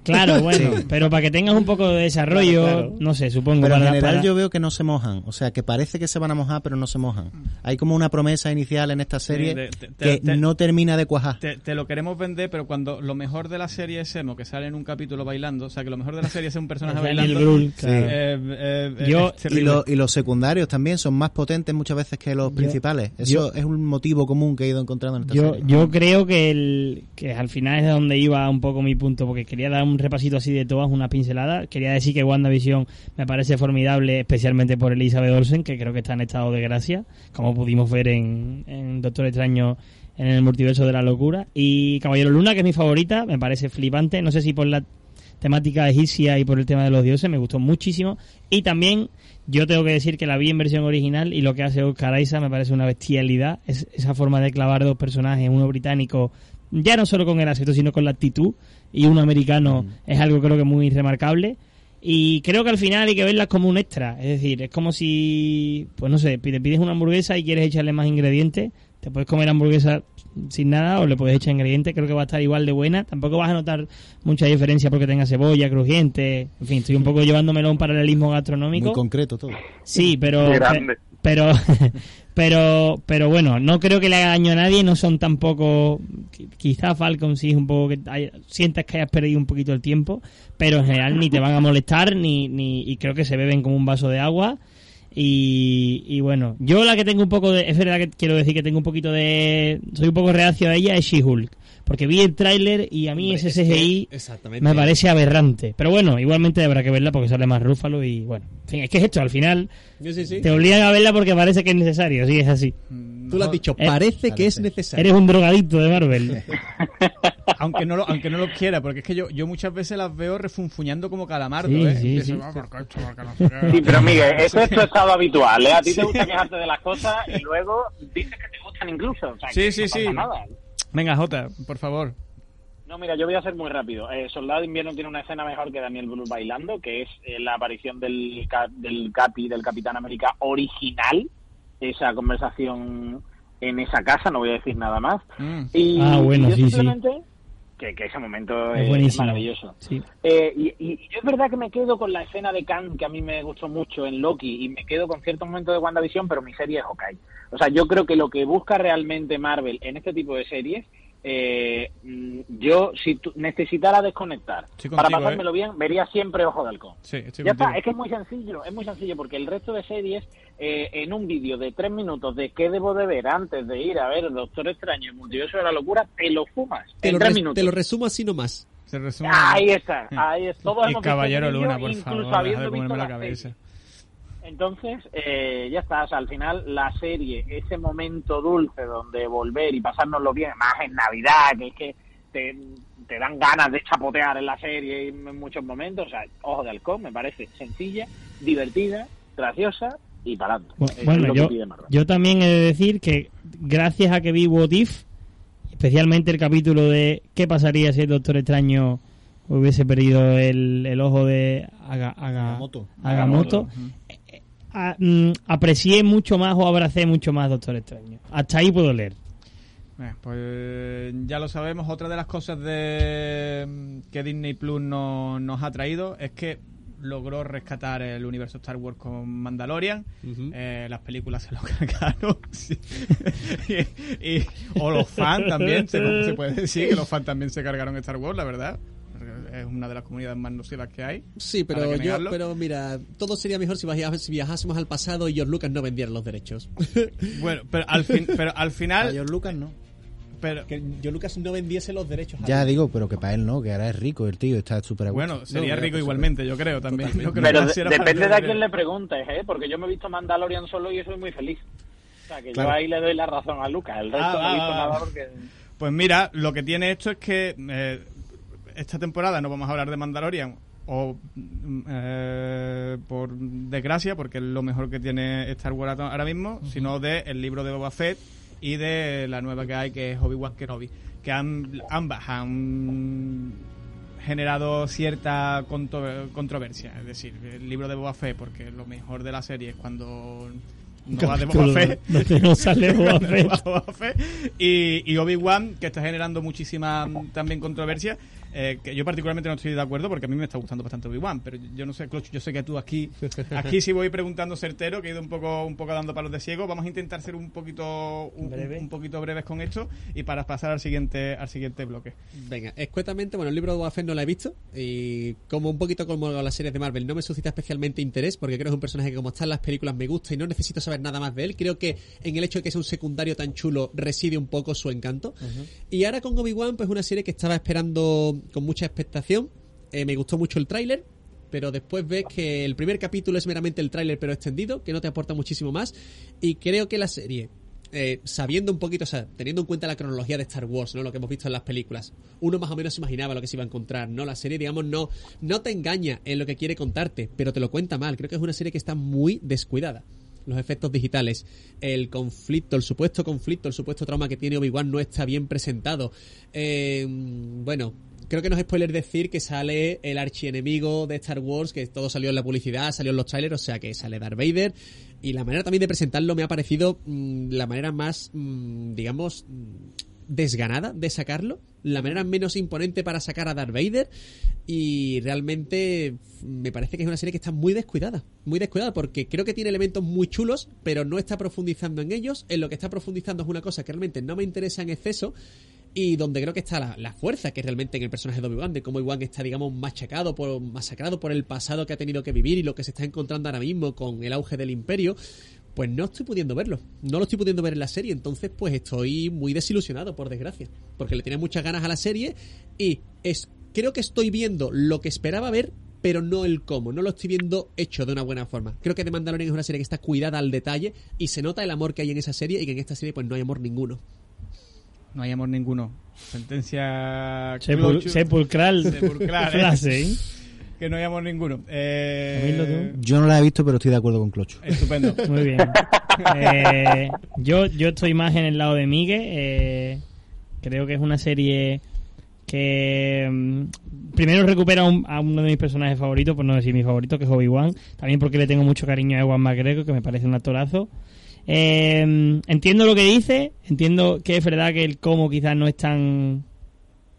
[0.07, 0.85] Claro, bueno, Sí.
[0.89, 2.97] pero para que tengas un poco de desarrollo, Claro, claro.
[3.01, 3.63] no sé, supongo.
[3.63, 5.23] Pero en general para- yo veo que no se mojan.
[5.27, 7.31] O sea, que parece que se van a mojar, pero no se mojan.
[7.63, 10.97] Hay como una promesa inicial en esta serie de- te- te- que te- no termina
[10.97, 11.39] de cuajar.
[11.41, 14.45] Te, te lo queremos vender, pero cuando lo mejor de la serie es Emo, que
[14.45, 16.69] sale en un capítulo bailando, o sea, que lo mejor de la serie es un
[16.69, 17.41] personaje bailando.
[17.41, 18.07] Brühl, claro.
[18.07, 22.19] eh, eh, eh, Yo- Y, lo- y los secundarios también son más potentes muchas veces
[22.19, 23.11] que los principales.
[23.19, 25.65] Eso es un motivo común que he ido encontrando en esta Yo, serie.
[25.67, 29.45] yo creo que, el, que al final es donde iba un poco mi punto, porque
[29.45, 31.67] quería dar un repasito así de todas, una pincelada.
[31.67, 32.87] Quería decir que WandaVision
[33.17, 37.05] me parece formidable, especialmente por Elizabeth Olsen, que creo que está en estado de gracia,
[37.33, 39.77] como pudimos ver en, en Doctor Extraño
[40.19, 41.47] en el multiverso de la locura.
[41.55, 44.23] Y Caballero Luna, que es mi favorita, me parece flipante.
[44.23, 44.85] No sé si por la
[45.39, 48.19] temática egipcia y por el tema de los dioses, me gustó muchísimo.
[48.51, 49.11] Y también
[49.47, 52.19] yo tengo que decir que la vi en versión original y lo que hace Oscar
[52.19, 53.61] Isaac me parece una bestialidad.
[53.67, 56.33] Es, esa forma de clavar dos personajes, uno británico,
[56.71, 58.55] ya no solo con el acento, sino con la actitud,
[58.93, 61.57] y uno americano, es algo creo que muy remarcable.
[62.01, 64.17] Y creo que al final hay que verlas como un extra.
[64.21, 67.93] Es decir, es como si, pues no sé, te pides una hamburguesa y quieres echarle
[67.93, 68.71] más ingredientes.
[69.01, 70.03] Te puedes comer hamburguesa
[70.49, 71.95] sin nada o le puedes echar ingredientes.
[71.95, 73.05] Creo que va a estar igual de buena.
[73.05, 73.89] Tampoco vas a notar
[74.25, 76.49] mucha diferencia porque tenga cebolla, crujiente.
[76.61, 78.87] En fin, estoy un poco llevándomelo a un paralelismo gastronómico.
[78.87, 79.51] Muy concreto todo.
[79.83, 80.99] Sí, pero grande.
[81.23, 81.51] pero
[82.37, 86.01] pero pero bueno, no creo que le haga daño a nadie, no son tampoco
[86.37, 89.73] qui- quizá Falcon sí es un poco que hay- sientas que hayas perdido un poquito
[89.73, 90.21] el tiempo,
[90.59, 93.63] pero en general ni te van a molestar ni ni y creo que se beben
[93.63, 94.59] como un vaso de agua.
[95.19, 97.71] Y, y bueno, yo la que tengo un poco de.
[97.71, 99.81] Es verdad que quiero decir que tengo un poquito de.
[99.95, 101.51] Soy un poco reacio a ella, es She-Hulk.
[101.87, 104.09] Porque vi el tráiler y a mí Hombre, ese es que- CGI
[104.61, 105.73] me parece aberrante.
[105.77, 108.45] Pero bueno, igualmente habrá que verla porque sale más Rúfalo y bueno.
[108.65, 109.71] En fin, es que es esto, al final
[110.03, 110.41] Sí, sí, sí.
[110.41, 112.75] te obligan a verla porque parece que es necesario, sí, es así.
[113.31, 115.01] Tú lo has dicho, Eh, parece que es necesario.
[115.01, 116.43] Eres un drogadicto de Marvel.
[117.59, 120.15] aunque no lo, aunque no lo quiera, porque es que yo, yo muchas veces las
[120.15, 121.95] veo refunfuñando como calamardo, Sí, ¿eh?
[122.01, 122.39] sí, sí.
[123.73, 125.73] Sí, pero Miguel, eso es tu estado habitual, ¿eh?
[125.73, 127.83] A ti te gusta quejarte de las cosas y luego
[128.15, 129.29] dices que te gustan incluso.
[129.31, 130.05] O sea, Sí, sí, no sí.
[130.13, 130.45] nada.
[130.97, 132.15] Venga, Jota, por favor.
[132.87, 134.11] No, mira, yo voy a ser muy rápido.
[134.11, 137.39] Eh, Soldado de Invierno tiene una escena mejor que Daniel Brühl bailando, que es eh,
[137.39, 141.29] la aparición del, ca- del Capi, del Capitán América original.
[141.81, 143.23] Esa conversación
[143.61, 145.21] en esa casa, no voy a decir nada más.
[145.37, 145.63] Mm.
[145.75, 146.77] Y Ah, bueno, yo sí, sí.
[147.79, 149.75] Que, que ese momento Es es, maravilloso.
[149.81, 150.03] Sí.
[150.23, 152.97] Eh, y, y- y yo es verdad que me quedo con la escena de Khan,
[152.97, 155.79] que a mí me gustó mucho en Loki, y me quedo con ciertos momentos de
[155.79, 157.19] WandaVision, pero mi serie es Hawkeye.
[157.51, 160.87] O sea, yo creo que lo que busca realmente Marvel en este tipo de series,
[161.29, 166.95] eh, mm, yo si tu- necesitara desconectar para pasármelo bien, vería siempre Ojo de Halcón.
[167.03, 169.73] Sí, estoy Ya está, es que es muy sencillo, es muy sencillo, porque el resto
[169.73, 170.25] de series,
[170.61, 173.99] eh, en un vídeo de tres minutos de qué debo de ver antes de ir
[173.99, 177.15] a ver Doctor Extraño y el Multiverso de la Locura, te lo fumas Te en
[177.15, 177.55] lo, tres res- minutos.
[177.57, 178.69] te lo resumo así nomás.
[178.85, 179.29] Se resume.
[179.33, 180.59] Ahí está, ahí es.
[180.59, 183.43] Todos y Caballero el Luna, por incluso favor, habiendo de visto la la cabeza.
[183.49, 183.66] serie.
[184.47, 186.05] Entonces, eh, ya está.
[186.05, 190.75] O sea, al final, la serie, ese momento dulce donde volver y pasárnoslo bien, más
[190.85, 191.95] en Navidad, que es que
[192.33, 192.57] te,
[193.09, 196.07] te dan ganas de chapotear en la serie en muchos momentos.
[196.07, 198.07] O sea, Ojo de Halcón me parece sencilla,
[198.41, 200.61] divertida, graciosa y para
[201.05, 201.49] Bueno, que yo,
[201.89, 203.31] yo también he de decir que
[203.61, 205.03] gracias a que vi What If,
[205.71, 208.99] especialmente el capítulo de qué pasaría si el Doctor Extraño
[209.49, 212.89] hubiese perdido el, el ojo de Aga- Aga- Agamotto.
[213.05, 213.69] Agamotto,
[214.06, 214.06] eh,
[214.77, 218.19] a- mm, aprecié mucho más o abracé mucho más Doctor Extraño.
[218.31, 219.15] Hasta ahí puedo leer.
[219.99, 221.89] Eh, pues ya lo sabemos.
[221.89, 226.59] Otra de las cosas de mm, que Disney Plus no- nos ha traído es que
[227.01, 230.05] logró rescatar el universo Star Wars con Mandalorian.
[230.53, 232.39] Eh, las películas se lo cargaron.
[232.51, 232.79] sí.
[234.21, 234.47] y, y-
[234.81, 235.89] o los fans también.
[235.89, 238.79] Se, se puede decir que los fans también se cargaron Star Wars, la verdad.
[239.61, 241.25] Es una de las comunidades más nocivas que hay.
[241.37, 243.87] Sí, ¿Para pero yo, pero mira, todo sería mejor si,
[244.31, 246.69] viajásemos al pasado y George Lucas no vendiera los derechos.
[247.41, 249.13] Bueno, pero al, fin, pero al A final.
[249.13, 249.71] George Lucas no.
[250.41, 252.39] Pero, que George Lucas no vendiese los derechos.
[252.43, 254.83] a Ya digo, pero que para él no, que ahora es rico el tío, está
[254.83, 257.11] súper a bueno, sería No, rico por igualmente, yo creo también.
[257.19, 259.43] Yo creo Pero de- depende de a quién le preguntes, ¿eh?
[259.47, 261.59] Porque yo me he visto Mandalorian solo y soy muy feliz.
[262.25, 262.69] O sea, que Claro.
[262.71, 263.97] yo ahí le doy la razón a Lucas.
[264.01, 265.29] El resto Ah, no he va, visto va, nada porque...
[265.79, 268.01] Pues mira, lo que tiene esto es que eh,
[268.77, 270.57] esta temporada no vamos a hablar de Mandalorian,
[270.87, 276.61] o mm, eh, por desgracia, porque es lo mejor que tiene Star Wars ahora mismo,
[276.65, 278.19] sino de el libro de Boba Fett
[278.61, 280.89] y de la nueva que hay, que es Obi-Wan Kenobi,
[281.23, 283.53] que han, ambas han
[284.25, 286.93] generado cierta contro- controversia.
[287.01, 290.51] Es decir, el libro de Boba Fett, porque lo mejor de la serie es cuando
[291.07, 292.01] no va de Boba Fett.
[292.09, 293.65] Donde no sale Boba Fett.
[293.65, 294.17] Boba Fett.
[294.59, 298.17] Y, y Obi-Wan, que está generando muchísima mm, también controversia,
[298.59, 301.09] eh, que yo particularmente no estoy de acuerdo porque a mí me está gustando bastante
[301.09, 303.11] Obi-Wan, pero yo no sé, Cloch, yo sé que tú aquí,
[303.51, 306.41] aquí sí voy preguntando certero, que he ido un poco, un poco dando palos de
[306.41, 306.67] ciego.
[306.67, 308.79] Vamos a intentar ser un poquito, un, Breve.
[308.79, 312.15] un poquito breves con esto y para pasar al siguiente, al siguiente bloque.
[312.49, 315.77] Venga, escuetamente, bueno, el libro de Boba Fett no lo he visto y como un
[315.77, 318.75] poquito como las series de Marvel no me suscita especialmente interés porque creo que es
[318.75, 321.21] un personaje que como está en las películas me gusta y no necesito saber nada
[321.21, 321.57] más de él.
[321.57, 324.75] Creo que en el hecho de que sea un secundario tan chulo reside un poco
[324.75, 325.35] su encanto.
[325.91, 329.51] Y ahora con Obi-Wan, pues una serie que estaba esperando con mucha expectación.
[329.93, 331.05] Eh, me gustó mucho el tráiler.
[331.51, 335.01] Pero después ves que el primer capítulo es meramente el tráiler pero extendido, que no
[335.01, 335.95] te aporta muchísimo más.
[336.41, 337.51] Y creo que la serie,
[337.93, 341.03] eh, sabiendo un poquito, o sea, teniendo en cuenta la cronología de Star Wars, ¿no?
[341.03, 343.47] Lo que hemos visto en las películas, uno más o menos se imaginaba lo que
[343.47, 344.25] se iba a encontrar, ¿no?
[344.25, 345.09] La serie, digamos, no,
[345.41, 348.17] no te engaña en lo que quiere contarte, pero te lo cuenta mal.
[348.17, 350.05] Creo que es una serie que está muy descuidada.
[350.47, 351.45] Los efectos digitales,
[351.81, 356.13] el conflicto, el supuesto conflicto, el supuesto trauma que tiene Obi-Wan no está bien presentado.
[356.53, 357.95] Eh, bueno,
[358.29, 362.09] creo que no es spoiler decir que sale el archienemigo de Star Wars, que todo
[362.11, 364.75] salió en la publicidad, salió en los trailers, o sea que sale Darth Vader.
[365.23, 369.45] Y la manera también de presentarlo me ha parecido mm, la manera más, mm, digamos,
[369.49, 374.11] mm, desganada de sacarlo, la manera menos imponente para sacar a Darth Vader
[374.67, 378.93] y realmente f- me parece que es una serie que está muy descuidada, muy descuidada
[378.93, 382.69] porque creo que tiene elementos muy chulos, pero no está profundizando en ellos, en lo
[382.69, 385.33] que está profundizando es una cosa que realmente no me interesa en exceso
[385.99, 388.83] y donde creo que está la, fuerza que realmente en el personaje de Obi-Wan, de
[388.83, 392.59] cómo Obi-Wan está, digamos, machacado, por, masacrado por el pasado que ha tenido que vivir
[392.59, 395.17] y lo que se está encontrando ahora mismo con el auge del imperio,
[395.73, 396.81] pues no estoy pudiendo verlo.
[397.01, 400.69] No lo estoy pudiendo ver en la serie, entonces pues estoy muy desilusionado, por desgracia.
[400.99, 402.37] Porque le tenía muchas ganas a la serie
[402.77, 405.73] y es creo que estoy viendo lo que esperaba ver,
[406.03, 406.93] pero no el cómo.
[406.93, 408.77] No lo estoy viendo hecho de una buena forma.
[408.83, 411.65] Creo que The Mandalorian es una serie que está cuidada al detalle y se nota
[411.65, 413.41] el amor que hay en esa serie y que en esta serie pues no hay
[413.41, 413.99] amor ninguno.
[415.17, 415.91] No hay amor ninguno.
[416.15, 419.51] Sentencia Sepul- sepulcral, Sepulcral, ¿eh?
[419.51, 420.15] frase, ¿eh?
[420.79, 421.61] que no hay amor ninguno.
[421.69, 422.93] Eh.
[423.01, 424.59] Yo no la he visto, pero estoy de acuerdo con Clocho.
[424.63, 425.15] Estupendo.
[425.29, 425.59] Muy bien.
[426.37, 427.09] Eh,
[427.39, 429.23] yo, yo estoy más en el lado de Miguel.
[429.25, 429.99] eh,
[430.63, 431.81] creo que es una serie
[432.47, 433.63] que mm,
[434.15, 437.19] primero recupera a, un- a uno de mis personajes favoritos, por no decir mi favorito,
[437.19, 437.73] que es Obi-Wan.
[437.97, 440.89] También porque le tengo mucho cariño a Ewan McGregor, que me parece un actorazo.
[441.47, 445.77] Eh, entiendo lo que dice, entiendo que es verdad que el cómo quizás no es
[445.77, 446.45] tan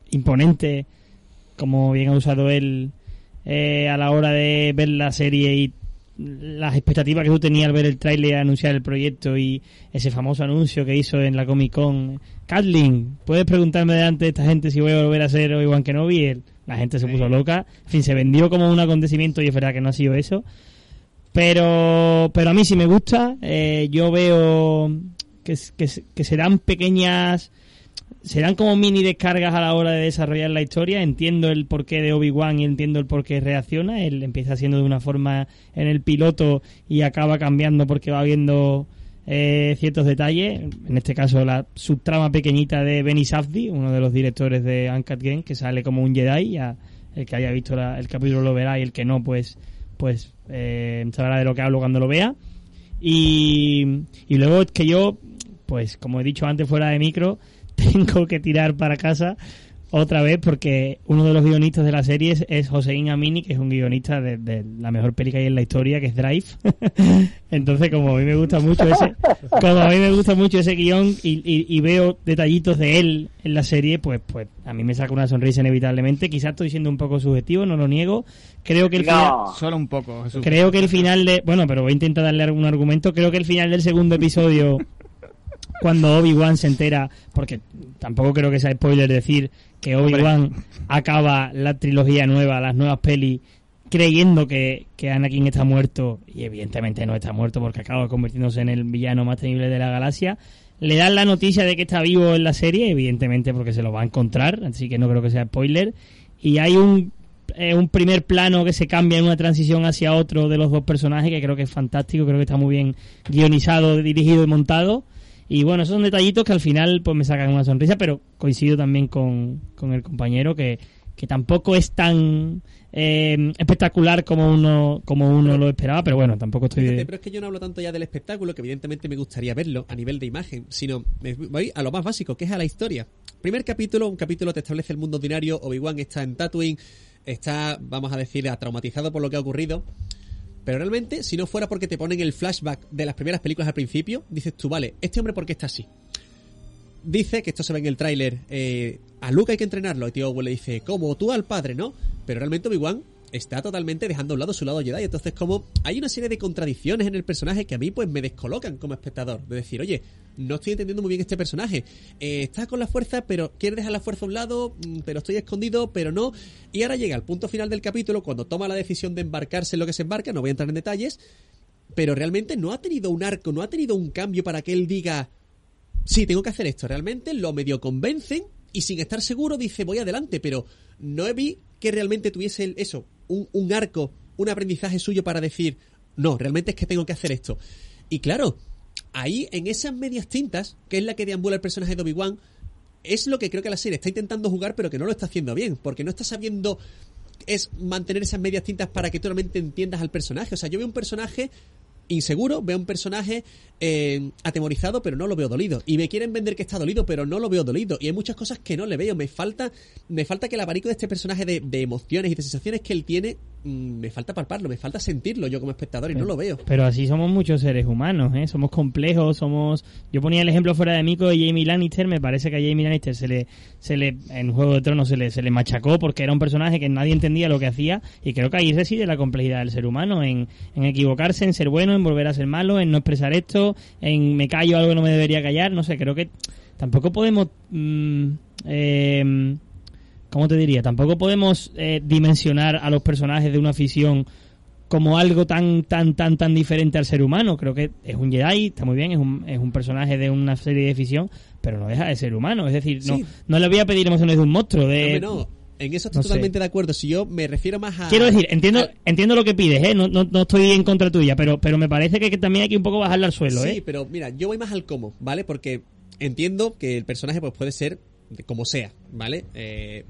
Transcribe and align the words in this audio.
imponente 0.09 0.86
como 1.55 1.91
bien 1.91 2.09
ha 2.09 2.13
usado 2.13 2.49
él 2.49 2.91
eh, 3.45 3.89
a 3.89 3.97
la 3.97 4.11
hora 4.11 4.32
de 4.32 4.73
ver 4.75 4.89
la 4.89 5.11
serie 5.11 5.55
y 5.55 5.73
las 6.17 6.75
expectativas 6.75 7.23
que 7.23 7.30
tú 7.30 7.39
tenías 7.39 7.67
al 7.67 7.73
ver 7.73 7.86
el 7.86 7.97
tráiler 7.97 8.36
anunciar 8.36 8.73
el 8.75 8.82
proyecto 8.82 9.38
y 9.38 9.61
ese 9.93 10.09
famoso 10.11 10.43
anuncio 10.43 10.84
que 10.86 10.95
hizo 10.95 11.21
en 11.21 11.36
la 11.36 11.45
Comic 11.45 11.73
Con. 11.73 12.19
Kathleen, 12.47 13.17
¿puedes 13.25 13.45
preguntarme 13.45 13.93
delante 13.93 14.25
de 14.25 14.30
esta 14.30 14.45
gente 14.45 14.71
si 14.71 14.80
voy 14.80 14.93
a 14.93 15.03
volver 15.03 15.21
a 15.21 15.30
ser 15.30 15.53
Obi-Wan 15.53 15.84
Kenobi? 15.84 16.41
La 16.65 16.78
gente 16.78 16.99
se 16.99 17.07
puso 17.07 17.30
loca. 17.30 17.65
En 17.86 17.89
fin, 17.89 18.03
se 18.03 18.13
vendió 18.13 18.49
como 18.49 18.71
un 18.71 18.80
acontecimiento 18.80 19.41
y 19.41 19.47
es 19.47 19.53
verdad 19.53 19.73
que 19.73 19.82
no 19.82 19.89
ha 19.89 19.93
sido 19.93 20.15
eso. 20.15 20.43
Pero, 21.38 22.31
pero 22.33 22.49
a 22.49 22.53
mí 22.55 22.65
sí 22.65 22.75
me 22.75 22.88
gusta. 22.88 23.38
Eh, 23.43 23.89
yo 23.91 24.09
veo 24.09 24.89
que, 25.43 25.53
que, 25.77 25.88
pequeñas 26.65 27.51
serán 28.23 28.55
como 28.55 28.75
mini 28.75 29.03
descargas 29.03 29.53
a 29.53 29.61
la 29.61 29.75
hora 29.75 29.91
de 29.91 30.01
desarrollar 30.05 30.49
la 30.49 30.63
historia. 30.63 31.03
Entiendo 31.03 31.49
el 31.49 31.67
porqué 31.67 32.01
de 32.01 32.11
Obi-Wan 32.11 32.57
y 32.59 32.65
entiendo 32.65 32.97
el 32.97 33.05
porqué 33.05 33.39
reacciona. 33.39 34.03
Él 34.03 34.23
empieza 34.23 34.53
haciendo 34.53 34.77
de 34.77 34.83
una 34.83 34.99
forma 34.99 35.47
en 35.75 35.85
el 35.88 36.01
piloto 36.01 36.63
y 36.89 37.01
acaba 37.01 37.38
cambiando 37.38 37.85
porque 37.85 38.09
va 38.09 38.23
viendo 38.23 38.88
eh, 39.27 39.75
ciertos 39.79 40.07
detalles. 40.07 40.59
En 40.89 40.97
este 40.97 41.13
caso, 41.13 41.45
la 41.45 41.67
subtrama 41.75 42.31
pequeñita 42.31 42.83
de 42.83 43.03
Benny 43.03 43.25
Safdie, 43.25 43.69
uno 43.69 43.91
de 43.91 43.99
los 43.99 44.11
directores 44.11 44.63
de 44.63 44.89
Uncut 44.91 45.21
Game, 45.21 45.43
que 45.43 45.53
sale 45.53 45.83
como 45.83 46.01
un 46.01 46.15
Jedi. 46.15 46.57
El 47.15 47.27
que 47.27 47.35
haya 47.35 47.51
visto 47.51 47.75
la- 47.75 47.99
el 47.99 48.07
capítulo 48.07 48.41
lo 48.41 48.55
verá 48.55 48.79
y 48.79 48.81
el 48.81 48.91
que 48.91 49.05
no, 49.05 49.23
pues, 49.23 49.59
pues 49.97 50.33
eh, 50.49 51.05
sabrá 51.11 51.37
de 51.37 51.45
lo 51.45 51.55
que 51.55 51.61
hablo 51.61 51.79
cuando 51.79 51.99
lo 51.99 52.07
vea. 52.07 52.35
Y, 52.99 54.03
y 54.27 54.37
luego 54.37 54.61
es 54.61 54.71
que 54.71 54.85
yo, 54.85 55.17
pues 55.65 55.97
como 55.97 56.19
he 56.19 56.23
dicho 56.23 56.45
antes 56.45 56.67
fuera 56.67 56.89
de 56.89 56.99
micro, 56.99 57.39
tengo 57.75 58.27
que 58.27 58.39
tirar 58.39 58.75
para 58.75 58.97
casa 58.97 59.37
otra 59.89 60.21
vez 60.21 60.38
porque 60.39 60.99
uno 61.05 61.23
de 61.23 61.33
los 61.33 61.43
guionistas 61.45 61.85
de 61.85 61.91
la 61.93 62.03
serie 62.03 62.33
es, 62.33 62.45
es 62.49 62.67
Joseín 62.67 63.09
Amini, 63.09 63.41
que 63.41 63.53
es 63.53 63.59
un 63.59 63.69
guionista 63.69 64.19
de, 64.19 64.38
de 64.38 64.65
la 64.79 64.91
mejor 64.91 65.13
peli 65.13 65.31
que 65.31 65.38
hay 65.38 65.45
en 65.45 65.55
la 65.55 65.61
historia, 65.61 65.99
que 66.01 66.07
es 66.07 66.15
Drive. 66.15 66.43
Entonces, 67.51 67.89
como 67.89 68.15
a 68.15 68.19
mí 68.19 68.25
me 68.25 68.35
gusta 68.35 68.59
mucho 68.59 68.83
ese, 68.83 69.13
como 69.61 69.77
a 69.79 69.88
mí 69.89 69.95
me 69.95 70.11
gusta 70.11 70.35
mucho 70.35 70.59
ese 70.59 70.75
guion 70.75 71.15
y, 71.23 71.41
y- 71.45 71.65
y 71.69 71.79
veo 71.81 72.17
detallitos 72.25 72.77
de 72.77 72.99
él 72.99 73.29
en 73.43 73.53
la 73.53 73.63
serie, 73.63 73.99
pues, 73.99 74.19
pues 74.25 74.47
a 74.65 74.73
mí 74.73 74.83
me 74.83 74.93
saca 74.93 75.13
una 75.13 75.27
sonrisa 75.27 75.61
inevitablemente. 75.61 76.29
Quizás 76.29 76.49
estoy 76.51 76.69
siendo 76.69 76.89
un 76.89 76.97
poco 76.97 77.19
subjetivo, 77.19 77.65
no 77.65 77.77
lo 77.77 77.88
niego. 77.88 78.25
Creo 78.63 78.89
que 78.89 78.97
el 78.97 79.03
final, 79.03 79.31
Solo 79.57 79.77
un 79.77 79.88
poco, 79.88 80.23
Jesús. 80.25 80.41
Creo 80.43 80.69
que 80.71 80.79
el 80.79 80.89
final 80.89 81.23
de. 81.25 81.41
Bueno, 81.45 81.65
pero 81.67 81.83
voy 81.83 81.91
a 81.91 81.93
intentar 81.93 82.25
darle 82.25 82.43
algún 82.43 82.65
argumento. 82.65 83.13
Creo 83.13 83.31
que 83.31 83.38
el 83.38 83.45
final 83.45 83.71
del 83.71 83.81
segundo 83.81 84.15
episodio, 84.15 84.77
cuando 85.81 86.17
Obi-Wan 86.17 86.57
se 86.57 86.67
entera, 86.67 87.09
porque 87.33 87.61
tampoco 87.99 88.33
creo 88.33 88.51
que 88.51 88.59
sea 88.59 88.73
spoiler 88.73 89.07
decir 89.09 89.49
que 89.88 89.95
Obi-Wan 89.95 90.51
acaba 90.89 91.49
la 91.53 91.79
trilogía 91.79 92.27
nueva, 92.27 92.59
las 92.59 92.75
nuevas 92.75 92.99
pelis, 92.99 93.39
creyendo 93.89 94.45
que, 94.45 94.85
que 94.97 95.11
Anakin 95.11 95.47
está 95.47 95.63
muerto, 95.63 96.19
y 96.27 96.43
evidentemente 96.43 97.05
no 97.05 97.15
está 97.15 97.31
muerto 97.31 97.61
porque 97.61 97.79
acaba 97.79 98.09
convirtiéndose 98.09 98.59
en 98.59 98.67
el 98.67 98.83
villano 98.83 99.23
más 99.23 99.39
temible 99.39 99.69
de 99.69 99.79
la 99.79 99.89
galaxia. 99.89 100.38
Le 100.81 100.97
dan 100.97 101.15
la 101.15 101.23
noticia 101.23 101.63
de 101.63 101.77
que 101.77 101.83
está 101.83 102.01
vivo 102.01 102.35
en 102.35 102.43
la 102.43 102.51
serie, 102.51 102.89
evidentemente 102.89 103.53
porque 103.53 103.71
se 103.71 103.81
lo 103.81 103.93
va 103.93 104.01
a 104.01 104.03
encontrar, 104.03 104.61
así 104.65 104.89
que 104.89 104.97
no 104.97 105.07
creo 105.07 105.21
que 105.21 105.29
sea 105.29 105.45
spoiler. 105.45 105.93
Y 106.41 106.57
hay 106.57 106.75
un 106.75 107.13
eh, 107.55 107.73
un 107.73 107.88
primer 107.88 108.25
plano 108.25 108.65
que 108.65 108.73
se 108.73 108.88
cambia 108.88 109.19
en 109.19 109.23
una 109.23 109.38
transición 109.38 109.85
hacia 109.85 110.13
otro 110.13 110.49
de 110.49 110.57
los 110.57 110.69
dos 110.69 110.83
personajes 110.83 111.29
que 111.29 111.41
creo 111.41 111.55
que 111.55 111.61
es 111.61 111.71
fantástico, 111.71 112.25
creo 112.25 112.38
que 112.38 112.43
está 112.43 112.57
muy 112.57 112.75
bien 112.75 112.97
guionizado, 113.29 114.03
dirigido 114.03 114.43
y 114.43 114.47
montado. 114.47 115.05
Y 115.49 115.63
bueno, 115.63 115.83
esos 115.83 115.93
son 115.93 116.03
detallitos 116.03 116.43
que 116.43 116.53
al 116.53 116.59
final 116.59 117.01
pues 117.01 117.15
me 117.15 117.23
sacan 117.23 117.53
una 117.53 117.63
sonrisa, 117.63 117.97
pero 117.97 118.21
coincido 118.37 118.75
también 118.75 119.07
con, 119.07 119.61
con 119.75 119.93
el 119.93 120.03
compañero 120.03 120.55
que, 120.55 120.79
que 121.15 121.25
tampoco 121.25 121.75
es 121.75 121.91
tan 121.91 122.61
eh, 122.93 123.53
espectacular 123.57 124.23
como 124.23 124.51
uno 124.51 125.01
como 125.03 125.29
uno 125.29 125.57
lo 125.57 125.67
esperaba, 125.67 126.03
pero 126.03 126.15
bueno, 126.15 126.37
tampoco 126.37 126.65
estoy 126.65 126.83
Fíjate, 126.83 126.97
de... 126.97 127.05
pero 127.05 127.15
es 127.15 127.21
que 127.21 127.31
yo 127.31 127.41
no 127.41 127.47
hablo 127.47 127.59
tanto 127.59 127.81
ya 127.81 127.91
del 127.91 128.03
espectáculo, 128.03 128.53
que 128.53 128.61
evidentemente 128.61 129.09
me 129.09 129.15
gustaría 129.15 129.53
verlo 129.53 129.85
a 129.89 129.95
nivel 129.95 130.19
de 130.19 130.27
imagen, 130.27 130.65
sino 130.69 131.03
me 131.21 131.33
voy 131.33 131.71
a 131.73 131.81
lo 131.81 131.91
más 131.91 132.03
básico, 132.03 132.37
que 132.37 132.45
es 132.45 132.51
a 132.51 132.57
la 132.57 132.65
historia. 132.65 133.07
Primer 133.41 133.65
capítulo, 133.65 134.07
un 134.07 134.15
capítulo 134.15 134.53
te 134.53 134.59
establece 134.59 134.93
el 134.93 134.99
mundo 134.99 135.17
ordinario, 135.17 135.59
Obi-Wan 135.61 135.99
está 135.99 136.23
en 136.23 136.35
Tatooine, 136.35 136.77
está, 137.25 137.77
vamos 137.81 138.13
a 138.13 138.17
decir, 138.17 138.49
traumatizado 138.59 139.11
por 139.11 139.21
lo 139.21 139.29
que 139.29 139.37
ha 139.37 139.39
ocurrido, 139.39 139.83
pero 140.68 140.80
realmente, 140.80 141.24
si 141.24 141.38
no 141.38 141.47
fuera 141.47 141.70
porque 141.70 141.88
te 141.88 141.97
ponen 141.97 142.20
el 142.20 142.34
flashback 142.34 142.89
de 142.91 143.05
las 143.05 143.15
primeras 143.15 143.39
películas 143.39 143.70
al 143.70 143.74
principio, 143.74 144.26
dices 144.30 144.53
tú, 144.53 144.68
vale, 144.68 144.95
este 144.99 145.18
hombre 145.22 145.32
por 145.32 145.45
qué 145.45 145.53
está 145.53 145.68
así. 145.68 145.86
Dice, 147.05 147.41
que 147.41 147.51
esto 147.51 147.63
se 147.63 147.72
ve 147.72 147.80
en 147.80 147.86
el 147.86 147.95
tráiler, 147.95 148.39
eh, 148.49 148.99
a 149.22 149.32
Luke 149.32 149.53
hay 149.53 149.57
que 149.57 149.63
entrenarlo, 149.63 150.09
y 150.09 150.11
tío 150.11 150.28
Owen 150.28 150.43
le 150.43 150.51
dice, 150.51 150.82
como 150.82 151.15
tú 151.15 151.32
al 151.32 151.45
padre, 151.45 151.74
¿no? 151.74 151.93
Pero 152.26 152.41
realmente 152.41 152.68
Obi-Wan 152.68 153.01
está 153.32 153.61
totalmente 153.61 154.07
dejando 154.07 154.34
a 154.34 154.36
un 154.36 154.39
lado 154.39 154.53
su 154.53 154.63
lado 154.65 154.82
Jedi. 154.82 155.03
Entonces, 155.03 155.34
como 155.34 155.65
hay 155.84 155.97
una 155.97 156.09
serie 156.09 156.30
de 156.30 156.38
contradicciones 156.38 157.07
en 157.07 157.15
el 157.15 157.23
personaje 157.23 157.65
que 157.65 157.75
a 157.75 157.78
mí 157.78 157.91
pues 157.91 158.07
me 158.07 158.21
descolocan 158.21 158.78
como 158.78 158.93
espectador. 158.93 159.45
De 159.47 159.57
decir, 159.57 159.82
oye, 159.82 160.01
no 160.38 160.55
estoy 160.55 160.73
entendiendo 160.73 161.01
muy 161.01 161.09
bien 161.09 161.21
este 161.21 161.36
personaje. 161.38 161.84
Eh, 162.19 162.43
está 162.43 162.67
con 162.67 162.80
la 162.80 162.88
fuerza, 162.88 163.25
pero 163.25 163.51
quiere 163.57 163.75
dejar 163.75 163.91
la 163.91 163.99
fuerza 163.99 164.25
a 164.25 164.28
un 164.28 164.34
lado, 164.34 164.75
mm, 164.86 164.99
pero 165.05 165.19
estoy 165.19 165.36
escondido, 165.36 165.91
pero 165.91 166.11
no. 166.11 166.32
Y 166.71 166.84
ahora 166.84 166.95
llega 166.95 167.15
al 167.15 167.23
punto 167.23 167.47
final 167.47 167.69
del 167.69 167.82
capítulo, 167.82 168.23
cuando 168.23 168.45
toma 168.47 168.67
la 168.67 168.75
decisión 168.75 169.15
de 169.15 169.21
embarcarse 169.21 169.75
en 169.75 169.80
lo 169.82 169.86
que 169.86 169.93
se 169.93 170.03
embarca, 170.03 170.32
no 170.34 170.41
voy 170.41 170.49
a 170.49 170.51
entrar 170.51 170.69
en 170.69 170.75
detalles, 170.75 171.19
pero 171.95 172.15
realmente 172.15 172.55
no 172.57 172.71
ha 172.71 172.82
tenido 172.82 173.09
un 173.09 173.23
arco, 173.23 173.51
no 173.51 173.61
ha 173.61 173.69
tenido 173.69 173.95
un 173.95 174.11
cambio 174.11 174.43
para 174.43 174.61
que 174.61 174.73
él 174.73 174.88
diga, 174.88 175.30
sí, 176.05 176.25
tengo 176.25 176.43
que 176.43 176.49
hacer 176.49 176.67
esto. 176.67 176.88
Realmente 176.88 177.34
lo 177.34 177.51
medio 177.53 177.80
convencen 177.82 178.43
y 178.73 178.82
sin 178.82 178.99
estar 178.99 179.21
seguro 179.21 179.57
dice, 179.57 179.84
voy 179.86 179.97
adelante, 179.97 180.39
pero 180.39 180.65
no 180.99 181.34
vi 181.34 181.57
que 181.80 181.91
realmente 181.91 182.32
tuviese 182.32 182.63
el- 182.63 182.73
eso, 182.78 183.05
un, 183.28 183.73
arco, 183.73 184.11
un 184.38 184.49
aprendizaje 184.49 184.99
suyo 184.99 185.23
para 185.23 185.41
decir, 185.41 185.78
no, 186.15 186.38
realmente 186.38 186.71
es 186.71 186.75
que 186.75 186.86
tengo 186.86 187.05
que 187.05 187.13
hacer 187.13 187.32
esto. 187.32 187.57
Y 188.09 188.19
claro, 188.19 188.57
ahí 189.13 189.47
en 189.51 189.67
esas 189.67 189.93
medias 189.93 190.28
tintas, 190.28 190.78
que 190.89 190.97
es 190.97 191.03
la 191.03 191.15
que 191.15 191.25
deambula 191.25 191.55
el 191.55 191.61
personaje 191.61 191.95
de 191.95 192.01
Obi-Wan, 192.01 192.39
es 193.03 193.28
lo 193.28 193.39
que 193.39 193.49
creo 193.49 193.63
que 193.63 193.69
la 193.69 193.78
serie 193.78 193.95
está 193.95 194.09
intentando 194.09 194.49
jugar, 194.49 194.75
pero 194.75 194.89
que 194.89 194.97
no 194.97 195.05
lo 195.05 195.11
está 195.11 195.28
haciendo 195.28 195.55
bien, 195.55 195.78
porque 195.78 196.03
no 196.03 196.09
está 196.09 196.23
sabiendo 196.23 196.80
es 197.45 197.69
mantener 197.80 198.23
esas 198.23 198.39
medias 198.39 198.63
tintas 198.63 198.89
para 198.89 199.09
que 199.09 199.19
tú 199.19 199.28
realmente 199.28 199.59
entiendas 199.59 200.01
al 200.01 200.09
personaje. 200.09 200.55
O 200.55 200.57
sea, 200.57 200.69
yo 200.69 200.80
veo 200.80 200.88
un 200.88 200.93
personaje 200.93 201.49
inseguro, 202.08 202.62
veo 202.62 202.78
un 202.78 202.86
personaje 202.86 203.43
eh, 203.80 204.32
atemorizado, 204.43 205.01
pero 205.01 205.16
no 205.16 205.28
lo 205.28 205.36
veo 205.36 205.47
dolido. 205.47 205.82
Y 205.86 205.97
me 205.97 206.10
quieren 206.10 206.34
vender 206.34 206.55
que 206.55 206.64
está 206.64 206.80
dolido, 206.80 207.05
pero 207.05 207.26
no 207.26 207.39
lo 207.39 207.49
veo 207.49 207.64
dolido. 207.64 207.97
Y 207.99 208.08
hay 208.08 208.14
muchas 208.14 208.36
cosas 208.36 208.60
que 208.60 208.78
no 208.78 208.86
le 208.86 208.97
veo. 208.97 209.16
Me 209.16 209.28
falta, 209.28 209.72
me 210.10 210.26
falta 210.26 210.49
que 210.49 210.55
el 210.55 210.62
abanico 210.62 210.88
de 210.88 210.93
este 210.93 211.08
personaje 211.08 211.45
de, 211.45 211.60
de 211.60 211.82
emociones 211.82 212.32
y 212.32 212.36
de 212.36 212.41
sensaciones 212.41 212.82
que 212.82 212.93
él 212.93 213.03
tiene, 213.03 213.38
me 213.68 214.09
falta 214.09 214.34
palparlo, 214.34 214.70
me 214.70 214.78
falta 214.78 214.99
sentirlo 214.99 215.47
yo 215.47 215.59
como 215.59 215.72
espectador 215.72 216.11
y 216.11 216.15
no 216.15 216.26
lo 216.26 216.38
veo. 216.38 216.57
Pero 216.65 216.86
así 216.86 217.07
somos 217.07 217.30
muchos 217.30 217.61
seres 217.61 217.86
humanos, 217.86 218.34
¿eh? 218.36 218.47
Somos 218.47 218.72
complejos, 218.72 219.38
somos... 219.38 219.84
Yo 220.11 220.22
ponía 220.22 220.41
el 220.41 220.49
ejemplo 220.49 220.74
fuera 220.74 220.93
de 220.93 221.03
Mico 221.03 221.28
de 221.28 221.38
Jamie 221.38 221.65
Lannister, 221.65 222.07
me 222.07 222.22
parece 222.22 222.49
que 222.49 222.57
a 222.57 222.59
Jamie 222.59 222.86
Lannister 222.86 223.15
se 223.15 223.28
le, 223.28 223.47
se 223.80 223.97
le 223.97 224.18
en 224.30 224.51
Juego 224.53 224.74
de 224.74 224.82
Tronos 224.82 225.09
se 225.09 225.18
le, 225.18 225.30
se 225.30 225.41
le 225.41 225.51
machacó 225.51 225.99
porque 225.99 226.24
era 226.24 226.34
un 226.34 226.39
personaje 226.39 226.80
que 226.80 226.89
nadie 226.89 227.13
entendía 227.13 227.49
lo 227.49 227.59
que 227.59 227.68
hacía 227.68 228.01
y 228.24 228.34
creo 228.34 228.49
que 228.49 228.57
ahí 228.57 228.74
reside 228.74 229.05
la 229.05 229.18
complejidad 229.18 229.59
del 229.59 229.72
ser 229.72 229.86
humano, 229.86 230.24
en, 230.24 230.47
en 230.76 230.84
equivocarse, 230.84 231.45
en 231.45 231.53
ser 231.53 231.70
bueno, 231.70 231.93
en 231.93 232.03
volver 232.03 232.28
a 232.28 232.34
ser 232.34 232.47
malo, 232.47 232.80
en 232.80 232.91
no 232.91 232.97
expresar 232.99 233.34
esto, 233.34 233.76
en 234.01 234.36
me 234.36 234.47
callo 234.47 234.78
algo 234.78 234.89
que 234.89 234.95
no 234.95 235.01
me 235.01 235.11
debería 235.11 235.41
callar, 235.41 235.72
no 235.72 235.84
sé, 235.84 235.97
creo 235.97 236.15
que 236.15 236.30
tampoco 236.78 237.11
podemos... 237.11 237.47
mm, 237.72 238.28
eh, 238.65 239.57
¿Cómo 240.30 240.47
te 240.47 240.57
diría? 240.57 240.82
Tampoco 240.82 241.17
podemos 241.17 241.71
eh, 241.75 242.01
dimensionar 242.03 242.75
a 242.78 242.89
los 242.89 243.01
personajes 243.01 243.51
de 243.51 243.57
una 243.57 243.73
ficción 243.73 244.25
como 244.89 245.17
algo 245.17 245.45
tan 245.45 245.84
tan 245.84 246.15
tan 246.15 246.38
tan 246.38 246.53
diferente 246.55 246.97
al 246.97 247.05
ser 247.05 247.21
humano. 247.21 247.57
Creo 247.57 247.73
que 247.73 247.91
es 248.03 248.15
un 248.15 248.32
Jedi, 248.32 248.67
está 248.67 248.86
muy 248.86 248.95
bien, 248.95 249.11
es 249.11 249.17
un, 249.17 249.43
es 249.47 249.59
un 249.59 249.71
personaje 249.71 250.17
de 250.17 250.30
una 250.30 250.55
serie 250.55 250.86
de 250.88 250.95
ficción, 250.95 251.30
pero 251.61 251.78
no 251.80 251.88
deja 251.88 252.05
de 252.05 252.15
ser 252.15 252.34
humano. 252.36 252.67
Es 252.67 252.73
decir, 252.73 253.01
no, 253.05 253.17
Sí. 253.17 253.25
no 253.47 253.59
le 253.59 253.67
voy 253.67 253.80
a 253.80 253.86
pedir 253.86 254.07
emociones 254.07 254.36
de 254.38 254.41
un 254.43 254.49
monstruo. 254.49 254.88
De, 254.88 255.19
No, 255.19 255.36
no, 255.36 255.49
en 255.80 255.93
eso 255.93 256.07
estoy 256.07 256.19
no 256.19 256.23
sé. 256.23 256.30
totalmente 256.30 256.59
de 256.59 256.65
acuerdo. 256.65 256.93
Si 256.93 257.07
yo 257.09 257.25
me 257.25 257.47
refiero 257.47 257.80
más 257.80 257.99
a... 257.99 258.07
Quiero 258.09 258.25
decir, 258.25 258.47
entiendo 258.49 258.80
a- 258.82 258.89
entiendo 259.05 259.36
lo 259.36 259.43
que 259.43 259.53
pides, 259.53 259.84
¿eh? 259.84 259.93
No, 259.93 260.07
no, 260.07 260.23
no 260.23 260.41
estoy 260.43 260.71
en 260.71 260.84
contra 260.84 261.11
tuya, 261.11 261.36
pero 261.36 261.59
pero 261.59 261.78
me 261.78 261.88
parece 261.89 262.19
que, 262.19 262.30
que 262.30 262.38
también 262.38 262.63
hay 262.63 262.69
que 262.69 262.78
un 262.78 262.84
poco 262.84 262.99
bajarle 262.99 263.25
al 263.25 263.34
suelo, 263.34 263.61
Sí, 263.63 263.69
¿eh? 263.69 263.84
pero 263.86 264.05
mira, 264.09 264.30
yo 264.30 264.47
voy 264.47 264.57
más 264.57 264.71
al 264.71 264.86
cómo, 264.86 265.13
¿vale? 265.19 265.43
Porque 265.43 265.82
entiendo 266.19 266.75
que 266.80 266.97
el 266.97 267.05
personaje 267.05 267.41
pues 267.41 267.53
puede 267.53 267.71
ser 267.73 267.99
como 268.45 268.63
sea, 268.65 268.91
¿vale? 269.11 269.45
Eh, 269.53 270.03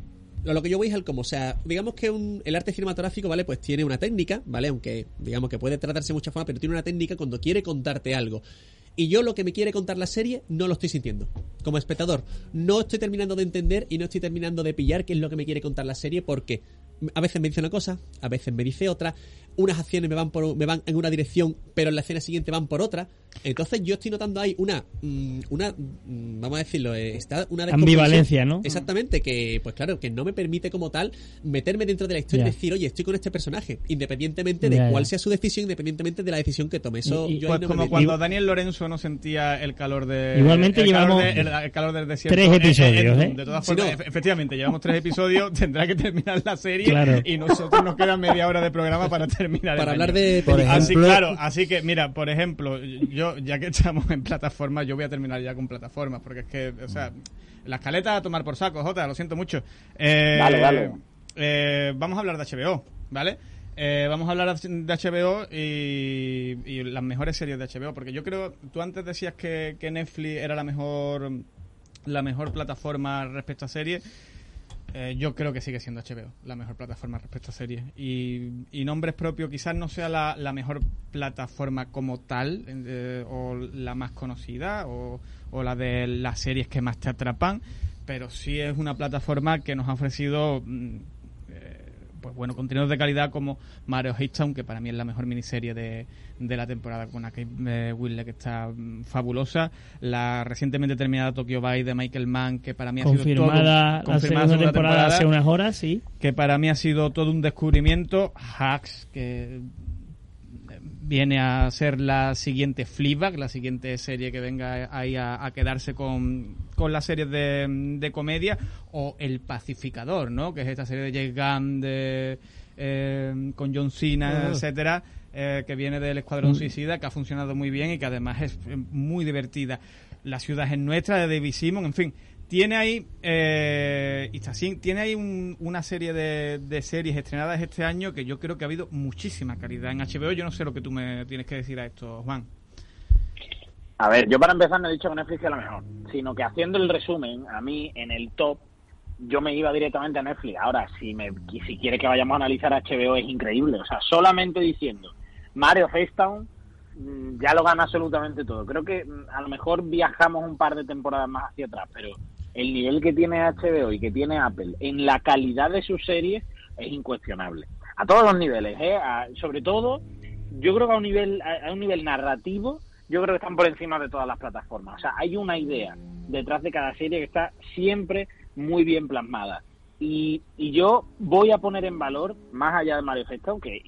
lo 0.53 0.61
que 0.61 0.69
yo 0.69 0.77
voy 0.77 0.87
es 0.87 0.93
al 0.93 1.03
cómo, 1.03 1.21
o 1.21 1.23
sea, 1.23 1.59
digamos 1.65 1.93
que 1.93 2.09
un, 2.09 2.41
el 2.45 2.55
arte 2.55 2.71
cinematográfico, 2.71 3.29
¿vale? 3.29 3.45
Pues 3.45 3.59
tiene 3.59 3.83
una 3.83 3.97
técnica, 3.97 4.41
¿vale? 4.45 4.67
Aunque 4.69 5.07
digamos 5.19 5.49
que 5.49 5.59
puede 5.59 5.77
tratarse 5.77 6.09
de 6.09 6.13
muchas 6.13 6.33
formas, 6.33 6.45
pero 6.45 6.59
tiene 6.59 6.73
una 6.73 6.83
técnica 6.83 7.15
cuando 7.15 7.39
quiere 7.39 7.63
contarte 7.63 8.15
algo. 8.15 8.41
Y 8.99 9.09
yo 9.09 9.21
lo 9.21 9.35
que 9.35 9.43
me 9.43 9.53
quiere 9.53 9.71
contar 9.71 9.97
la 9.97 10.07
serie 10.07 10.41
no 10.49 10.67
lo 10.67 10.73
estoy 10.73 10.89
sintiendo. 10.89 11.27
Como 11.63 11.77
espectador, 11.77 12.23
no 12.51 12.81
estoy 12.81 12.97
terminando 12.97 13.35
de 13.35 13.43
entender 13.43 13.85
y 13.89 13.99
no 13.99 14.05
estoy 14.05 14.19
terminando 14.19 14.63
de 14.63 14.73
pillar 14.73 15.05
qué 15.05 15.13
es 15.13 15.19
lo 15.19 15.29
que 15.29 15.35
me 15.35 15.45
quiere 15.45 15.61
contar 15.61 15.85
la 15.85 15.93
serie 15.93 16.23
porque 16.23 16.63
a 17.13 17.21
veces 17.21 17.39
me 17.39 17.49
dice 17.49 17.59
una 17.59 17.69
cosa, 17.69 17.99
a 18.21 18.27
veces 18.27 18.51
me 18.53 18.63
dice 18.63 18.89
otra, 18.89 19.13
unas 19.55 19.77
acciones 19.77 20.09
me 20.09 20.15
van 20.15 20.31
por 20.31 20.55
me 20.55 20.65
van 20.65 20.81
en 20.87 20.95
una 20.95 21.11
dirección, 21.11 21.55
pero 21.75 21.89
en 21.89 21.95
la 21.95 22.01
escena 22.01 22.21
siguiente 22.21 22.49
van 22.49 22.67
por 22.67 22.81
otra. 22.81 23.07
Entonces 23.43 23.81
yo 23.83 23.93
estoy 23.95 24.11
notando 24.11 24.39
ahí 24.41 24.55
una 24.57 24.83
mm, 25.01 25.39
una 25.49 25.71
mm, 25.71 26.41
vamos 26.41 26.59
a 26.59 26.63
decirlo, 26.63 26.93
eh, 26.95 27.15
está 27.17 27.45
una. 27.49 27.65
Ambivalencia, 27.65 28.45
¿no? 28.45 28.61
Exactamente, 28.63 29.21
que 29.21 29.59
pues 29.63 29.75
claro, 29.75 29.99
que 29.99 30.09
no 30.09 30.25
me 30.25 30.33
permite 30.33 30.69
como 30.69 30.89
tal 30.91 31.11
meterme 31.43 31.85
dentro 31.85 32.07
de 32.07 32.13
la 32.15 32.19
historia 32.19 32.43
y 32.43 32.49
decir, 32.49 32.73
"Oye, 32.73 32.87
estoy 32.87 33.05
con 33.05 33.15
este 33.15 33.31
personaje", 33.31 33.79
independientemente 33.87 34.69
de 34.69 34.89
cuál 34.91 35.05
sea 35.05 35.19
su 35.19 35.29
decisión, 35.29 35.63
independientemente 35.63 36.23
de 36.23 36.31
la 36.31 36.37
decisión 36.37 36.69
que 36.69 36.79
tome. 36.79 36.99
Eso 36.99 37.27
Y- 37.29 37.33
y- 37.35 37.39
yo 37.39 37.47
Pues 37.49 37.61
no 37.61 37.67
como 37.67 37.89
cuando 37.89 38.17
Daniel 38.17 38.45
Lorenzo 38.45 38.87
no 38.87 38.97
sentía 38.97 39.61
el 39.61 39.75
calor 39.75 40.05
de. 40.05 40.37
Igualmente 40.39 40.81
el 40.81 40.91
calor 40.91 41.07
llevamos 41.21 41.23
de- 41.35 41.41
el, 41.41 41.47
el 41.65 41.71
calor 41.71 41.91
del 41.93 42.07
desierto. 42.07 42.35
tres 42.35 42.47
Eh, 42.49 42.53
eh, 42.53 42.55
episodios, 42.57 43.17
¿eh? 43.23 43.33
De 43.35 43.45
todas 43.45 43.65
Si 43.65 43.73
formas, 43.75 43.97
no- 43.97 44.03
efectivamente, 44.05 44.55
llevamos 44.57 44.81
tres 44.81 44.97
episodios. 44.97 45.51
Tendrá 45.67 45.87
que 45.87 45.95
terminar 45.95 46.41
la 46.43 46.57
serie. 46.57 46.85
Claro. 46.87 47.21
Y 47.23 47.37
nosotros 47.37 47.83
nos 47.83 47.95
queda 47.95 48.17
media 48.17 48.47
hora 48.47 48.61
de 48.61 48.71
programa 48.71 49.09
para 49.09 49.27
terminar. 49.27 49.75
el 49.75 49.79
Para 49.79 49.91
año. 49.91 50.01
hablar 50.03 50.13
de 50.13 50.43
Por. 50.45 50.61
Así, 50.61 50.93
ejemplo- 50.93 51.07
claro, 51.07 51.35
así 51.39 51.67
que, 51.67 51.81
mira, 51.81 52.13
por 52.13 52.29
ejemplo, 52.29 52.79
yo 52.83 53.26
yo, 53.35 53.37
ya 53.39 53.59
que 53.59 53.67
estamos 53.71 54.09
en 54.11 54.23
plataformas, 54.23 54.85
yo 54.87 54.95
voy 54.95 55.05
a 55.05 55.09
terminar 55.09 55.41
ya 55.41 55.55
con 55.55 55.67
plataformas, 55.67 56.21
porque 56.21 56.41
es 56.41 56.45
que, 56.45 56.73
o 56.83 56.87
sea, 56.87 57.11
la 57.65 57.77
escaleta 57.77 58.15
a 58.15 58.21
tomar 58.21 58.43
por 58.43 58.55
saco, 58.55 58.83
Jota, 58.83 59.07
lo 59.07 59.15
siento 59.15 59.35
mucho. 59.35 59.63
Eh, 59.97 60.37
Dale, 60.39 60.59
dale. 60.59 60.91
eh, 61.35 61.93
vamos 61.95 62.17
a 62.17 62.21
hablar 62.21 62.37
de 62.37 62.43
HBO, 62.45 62.83
¿vale? 63.09 63.37
Eh, 63.75 64.07
vamos 64.09 64.27
a 64.27 64.31
hablar 64.31 64.59
de 64.59 64.93
HBO 64.95 65.45
y, 65.51 66.57
y 66.65 66.83
las 66.83 67.03
mejores 67.03 67.37
series 67.37 67.59
de 67.59 67.67
HBO, 67.67 67.93
porque 67.93 68.11
yo 68.11 68.23
creo, 68.23 68.53
tú 68.73 68.81
antes 68.81 69.05
decías 69.05 69.33
que, 69.35 69.77
que 69.79 69.91
Netflix 69.91 70.37
era 70.41 70.55
la 70.55 70.63
mejor 70.63 71.31
la 72.05 72.21
mejor 72.21 72.53
plataforma 72.53 73.25
respecto 73.25 73.65
a 73.65 73.67
series. 73.67 74.01
Eh, 74.93 75.15
yo 75.17 75.35
creo 75.35 75.51
que 75.53 75.61
sigue 75.61 75.79
siendo 75.79 76.01
HBO 76.01 76.31
la 76.45 76.55
mejor 76.55 76.75
plataforma 76.75 77.17
respecto 77.17 77.51
a 77.51 77.53
series. 77.53 77.83
Y, 77.95 78.65
y 78.71 78.85
nombres 78.85 79.15
propios 79.15 79.49
quizás 79.49 79.75
no 79.75 79.89
sea 79.89 80.09
la, 80.09 80.35
la 80.37 80.53
mejor 80.53 80.79
plataforma 81.11 81.87
como 81.87 82.19
tal, 82.19 82.65
eh, 82.67 83.25
o 83.29 83.55
la 83.55 83.95
más 83.95 84.11
conocida, 84.11 84.87
o, 84.87 85.19
o 85.51 85.63
la 85.63 85.75
de 85.75 86.07
las 86.07 86.39
series 86.39 86.67
que 86.67 86.81
más 86.81 86.97
te 86.97 87.09
atrapan, 87.09 87.61
pero 88.05 88.29
sí 88.29 88.59
es 88.59 88.77
una 88.77 88.95
plataforma 88.95 89.59
que 89.59 89.75
nos 89.75 89.87
ha 89.89 89.93
ofrecido 89.93 90.63
mm, 90.65 90.97
pues 92.27 92.35
bueno, 92.37 92.55
contenidos 92.55 92.89
de 92.89 92.97
calidad 92.97 93.29
como 93.29 93.57
Mario 93.85 94.15
Hitchtown, 94.17 94.53
que 94.53 94.63
para 94.63 94.79
mí 94.79 94.89
es 94.89 94.95
la 94.95 95.05
mejor 95.05 95.25
miniserie 95.25 95.73
de, 95.73 96.07
de 96.39 96.57
la 96.57 96.67
temporada 96.67 97.07
con 97.07 97.23
la 97.23 97.31
que 97.31 97.47
eh, 97.65 97.93
que 98.23 98.31
está 98.31 98.67
mm, 98.67 99.03
fabulosa. 99.03 99.71
La 99.99 100.43
recientemente 100.43 100.95
terminada 100.95 101.33
Tokyo 101.33 101.61
Vice 101.61 101.83
de 101.83 101.95
Michael 101.95 102.27
Mann, 102.27 102.59
que 102.59 102.73
para 102.73 102.91
mí 102.91 103.01
ha 103.01 103.05
sido 103.05 103.17
Confirmada 103.17 104.03
todo, 104.03 104.13
la 104.13 104.19
segunda 104.19 104.57
temporada, 104.57 105.07
hace 105.07 105.25
unas 105.25 105.45
horas, 105.45 105.75
sí. 105.75 106.01
que 106.19 106.33
para 106.33 106.57
mí 106.57 106.69
ha 106.69 106.75
sido 106.75 107.11
todo 107.11 107.31
un 107.31 107.41
descubrimiento. 107.41 108.33
Hacks, 108.35 109.07
que 109.11 109.61
viene 111.07 111.39
a 111.39 111.71
ser 111.71 112.01
la 112.01 112.35
siguiente 112.35 112.85
Fleabag, 112.85 113.37
la 113.39 113.47
siguiente 113.47 113.97
serie 113.97 114.31
que 114.31 114.39
venga 114.41 114.89
ahí 114.91 115.15
a, 115.15 115.43
a 115.45 115.51
quedarse 115.51 115.93
con, 115.93 116.55
con 116.75 116.91
las 116.91 117.05
series 117.05 117.29
de, 117.29 117.65
de 117.99 118.11
comedia, 118.11 118.57
o 118.91 119.15
El 119.19 119.39
Pacificador, 119.39 120.29
¿no? 120.31 120.53
Que 120.53 120.61
es 120.61 120.67
esta 120.67 120.85
serie 120.85 121.11
de 121.11 121.13
James 121.13 121.35
Gunn 121.35 121.81
de, 121.81 122.39
eh, 122.75 123.51
con 123.55 123.73
John 123.73 123.89
Cena, 123.91 124.47
Ah. 124.47 124.49
etcétera, 124.51 125.03
eh, 125.33 125.63
que 125.65 125.75
viene 125.75 125.99
del 125.99 126.17
Escuadrón 126.17 126.55
Suicida, 126.55 126.99
que 126.99 127.05
ha 127.05 127.11
funcionado 127.11 127.55
muy 127.55 127.69
bien 127.69 127.91
y 127.91 127.97
que 127.99 128.05
además 128.05 128.41
es 128.41 128.59
eh, 128.67 128.75
muy 128.75 129.23
divertida. 129.23 129.79
La 130.23 130.39
ciudad 130.39 130.71
es 130.71 130.77
nuestra, 130.77 131.17
de 131.25 131.33
David 131.35 131.53
Simon, 131.53 131.85
en 131.85 131.93
fin. 131.93 132.13
Tiene 132.47 132.77
ahí, 132.77 133.05
eh, 133.21 134.31
tiene 134.79 135.01
ahí 135.01 135.15
un- 135.15 135.57
una 135.59 135.83
serie 135.83 136.13
de, 136.13 136.59
de 136.59 136.81
series 136.81 137.17
estrenadas 137.17 137.61
este 137.61 137.83
año 137.83 138.13
que 138.13 138.23
yo 138.23 138.39
creo 138.39 138.57
que 138.57 138.63
ha 138.63 138.67
habido 138.67 138.87
muchísima 138.91 139.57
calidad 139.57 139.91
en 139.91 139.99
HBO. 139.99 140.31
Yo 140.31 140.45
no 140.45 140.51
sé 140.51 140.63
lo 140.63 140.73
que 140.73 140.79
tú 140.81 140.89
me 140.91 141.25
tienes 141.25 141.45
que 141.45 141.55
decir 141.55 141.77
a 141.79 141.85
esto, 141.85 142.23
Juan. 142.23 142.45
A 143.97 144.09
ver, 144.09 144.29
yo 144.29 144.39
para 144.39 144.53
empezar 144.53 144.79
no 144.79 144.87
he 144.87 144.93
dicho 144.93 145.09
que 145.09 145.15
Netflix 145.15 145.43
es 145.43 145.49
la 145.49 145.55
mejor, 145.57 145.83
sino 146.11 146.35
que 146.35 146.43
haciendo 146.43 146.77
el 146.77 146.87
resumen, 146.87 147.45
a 147.49 147.59
mí 147.61 147.91
en 147.95 148.11
el 148.11 148.29
top, 148.31 148.59
yo 149.19 149.41
me 149.41 149.53
iba 149.55 149.73
directamente 149.73 150.19
a 150.19 150.23
Netflix. 150.23 150.57
Ahora, 150.61 150.87
si 150.99 151.13
me 151.15 151.31
si 151.65 151.77
quiere 151.79 151.97
que 151.97 152.07
vayamos 152.07 152.35
a 152.35 152.37
analizar 152.37 152.71
HBO 152.71 153.15
es 153.15 153.25
increíble. 153.25 153.79
O 153.79 153.85
sea, 153.85 153.99
solamente 154.01 154.59
diciendo 154.59 155.11
Mario 155.55 155.89
Facedown 155.89 156.47
mm, 156.95 157.41
ya 157.41 157.55
lo 157.55 157.63
gana 157.63 157.83
absolutamente 157.83 158.45
todo. 158.45 158.65
Creo 158.67 158.83
que 158.85 159.03
mm, 159.03 159.25
a 159.33 159.41
lo 159.41 159.47
mejor 159.49 159.81
viajamos 159.83 160.47
un 160.47 160.55
par 160.55 160.75
de 160.75 160.85
temporadas 160.85 161.27
más 161.27 161.45
hacia 161.51 161.65
atrás, 161.65 161.89
pero 161.91 162.09
el 162.57 162.73
nivel 162.73 163.01
que 163.01 163.13
tiene 163.13 163.39
HBO 163.51 163.91
y 163.91 163.99
que 163.99 164.11
tiene 164.11 164.39
Apple 164.39 164.73
en 164.79 165.05
la 165.05 165.19
calidad 165.19 165.69
de 165.69 165.83
sus 165.83 166.03
series 166.03 166.43
es 166.75 166.91
incuestionable. 166.91 167.67
A 167.95 168.05
todos 168.05 168.23
los 168.23 168.37
niveles, 168.37 168.75
¿eh? 168.81 168.97
Sobre 169.39 169.61
todo, 169.61 170.01
yo 170.59 170.73
creo 170.73 170.87
que 170.87 170.93
a 170.93 170.97
un 170.97 171.03
nivel 171.03 171.41
a 171.43 171.67
a 171.67 171.71
un 171.71 171.79
nivel 171.79 172.03
narrativo 172.03 172.81
yo 173.09 173.21
creo 173.21 173.33
que 173.33 173.37
están 173.37 173.55
por 173.55 173.67
encima 173.67 173.99
de 173.99 174.09
todas 174.09 174.27
las 174.27 174.37
plataformas. 174.37 174.95
O 174.95 174.99
sea, 174.99 175.13
hay 175.17 175.37
una 175.37 175.57
idea 175.57 175.95
detrás 176.27 176.61
de 176.63 176.71
cada 176.71 176.93
serie 176.95 177.19
que 177.19 177.25
está 177.25 177.53
siempre 177.75 178.27
muy 178.55 178.83
bien 178.83 179.07
plasmada. 179.07 179.63
Y, 179.99 180.41
y 180.57 180.71
yo 180.71 181.05
voy 181.19 181.51
a 181.51 181.57
poner 181.57 181.85
en 181.85 181.97
valor, 181.97 182.35
más 182.51 182.75
allá 182.75 182.97
de 182.97 183.01
Mario 183.03 183.25
Festo, 183.25 183.59
que 183.59 183.81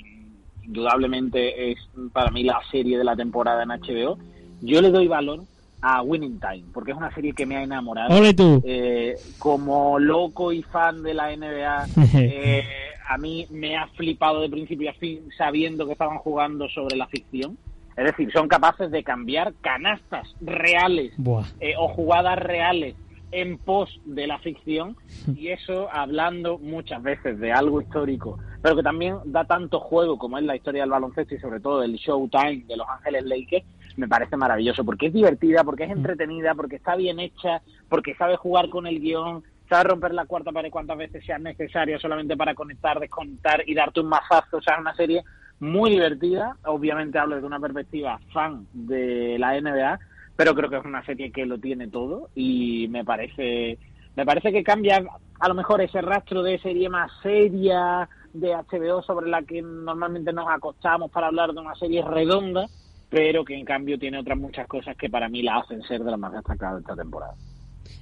indudablemente 0.64 1.72
es 1.72 1.78
para 2.14 2.32
mí 2.32 2.44
la 2.44 2.60
serie 2.72 2.98
de 2.98 3.04
la 3.04 3.16
temporada 3.16 3.64
en 3.64 3.70
HBO, 3.70 4.18
yo 4.62 4.82
le 4.82 4.92
doy 4.92 5.08
valor 5.08 5.42
a 5.82 6.02
Winning 6.02 6.40
Time, 6.40 6.66
porque 6.74 6.92
es 6.92 6.98
una 6.98 7.14
serie 7.14 7.34
que 7.34 7.46
me 7.46 7.58
ha 7.58 7.64
enamorado. 7.64 8.16
Ole 8.16 8.34
tú. 8.34 8.62
Eh, 8.66 9.16
como 9.38 10.00
loco 10.00 10.52
y 10.52 10.64
fan 10.64 11.04
de 11.04 11.14
la 11.14 11.36
NBA, 11.36 11.88
eh, 12.16 12.64
a 13.08 13.18
mí 13.18 13.48
me 13.50 13.78
ha 13.78 13.88
flipado 13.88 14.42
de 14.42 14.50
principio 14.50 14.90
a 14.90 14.94
fin 14.94 15.30
sabiendo 15.38 15.86
que 15.86 15.94
estaban 15.94 16.18
jugando 16.20 16.68
sobre 16.70 16.96
la 16.96 17.08
ficción. 17.08 17.58
Es 17.96 18.06
decir, 18.06 18.32
son 18.32 18.48
capaces 18.48 18.92
de 18.92 19.04
cambiar 19.04 19.54
canastas 19.62 20.34
reales 20.40 21.12
eh, 21.60 21.74
o 21.78 21.90
jugadas 21.90 22.40
reales 22.40 22.96
en 23.32 23.58
pos 23.58 24.00
de 24.06 24.28
la 24.28 24.40
ficción 24.40 24.96
y 25.36 25.50
eso 25.50 25.90
hablando 25.92 26.58
muchas 26.58 27.02
veces 27.04 27.40
de 27.40 27.52
algo 27.52 27.82
histórico, 27.82 28.40
pero 28.62 28.76
que 28.76 28.84
también 28.84 29.18
da 29.26 29.46
tanto 29.46 29.80
juego 29.80 30.18
como 30.18 30.38
es 30.38 30.46
la 30.46 30.56
historia 30.56 30.84
del 30.84 30.92
baloncesto 30.92 31.36
y 31.36 31.40
sobre 31.40 31.60
todo 31.60 31.82
del 31.82 31.96
Showtime 31.96 32.64
de 32.68 32.78
Los 32.78 32.88
Ángeles 32.88 33.26
Lakers, 33.26 33.66
me 34.00 34.08
parece 34.08 34.38
maravilloso 34.38 34.84
porque 34.84 35.08
es 35.08 35.14
divertida, 35.14 35.64
porque 35.64 35.84
es 35.84 35.92
entretenida, 35.92 36.56
porque 36.56 36.78
está 36.78 36.96
bien 36.96 37.20
hecha, 37.20 37.62
porque 37.88 38.16
sabe 38.16 38.38
jugar 38.38 38.70
con 38.70 38.88
el 38.88 39.00
guion, 39.00 39.44
sabe 39.68 39.90
romper 39.90 40.14
la 40.14 40.26
cuarta 40.26 40.52
pared 40.52 40.72
cuantas 40.72 40.98
veces 40.98 41.24
sea 41.26 41.38
necesario 41.38 42.00
solamente 42.00 42.36
para 42.36 42.56
conectar, 42.56 43.00
desconectar 43.00 43.64
y 43.68 43.76
darte 43.76 44.00
un 44.00 44.08
mazazo, 44.08 44.58
o 44.58 44.62
sea, 44.62 44.76
es 44.76 44.80
una 44.80 44.96
serie 44.96 45.24
muy 45.60 45.92
divertida, 45.92 46.56
obviamente 46.66 47.20
hablo 47.20 47.36
desde 47.36 47.48
una 47.48 47.60
perspectiva 47.60 48.20
fan 48.34 48.66
de 48.74 49.38
la 49.38 49.60
NBA, 49.60 50.00
pero 50.36 50.56
creo 50.56 50.70
que 50.70 50.78
es 50.78 50.86
una 50.86 51.06
serie 51.06 51.32
que 51.32 51.46
lo 51.46 51.60
tiene 51.60 51.90
todo 51.90 52.30
y 52.34 52.88
me 52.90 53.04
parece 53.04 53.78
me 54.16 54.26
parece 54.26 54.52
que 54.52 54.64
cambia 54.64 55.04
a 55.40 55.48
lo 55.48 55.54
mejor 55.54 55.82
ese 55.82 56.02
rastro 56.02 56.44
de 56.44 56.60
serie 56.60 56.90
más 56.90 57.12
seria 57.22 58.10
de 58.34 58.56
HBO 58.56 59.02
sobre 59.02 59.30
la 59.30 59.44
que 59.44 59.62
normalmente 59.62 60.34
nos 60.34 60.48
acostamos 60.50 61.12
para 61.12 61.28
hablar 61.28 61.54
de 61.54 61.62
una 61.62 61.76
serie 61.76 62.04
redonda, 62.04 62.68
pero 63.10 63.44
que 63.44 63.58
en 63.58 63.66
cambio 63.66 63.98
tiene 63.98 64.20
otras 64.20 64.38
muchas 64.38 64.68
cosas 64.68 64.96
que 64.96 65.10
para 65.10 65.30
mí 65.30 65.42
la 65.42 65.58
hacen 65.58 65.82
ser 65.84 66.04
de 66.04 66.12
las 66.12 66.20
más 66.20 66.34
destacadas 66.34 66.76
de 66.76 66.82
esta 66.82 66.96
temporada. 66.96 67.34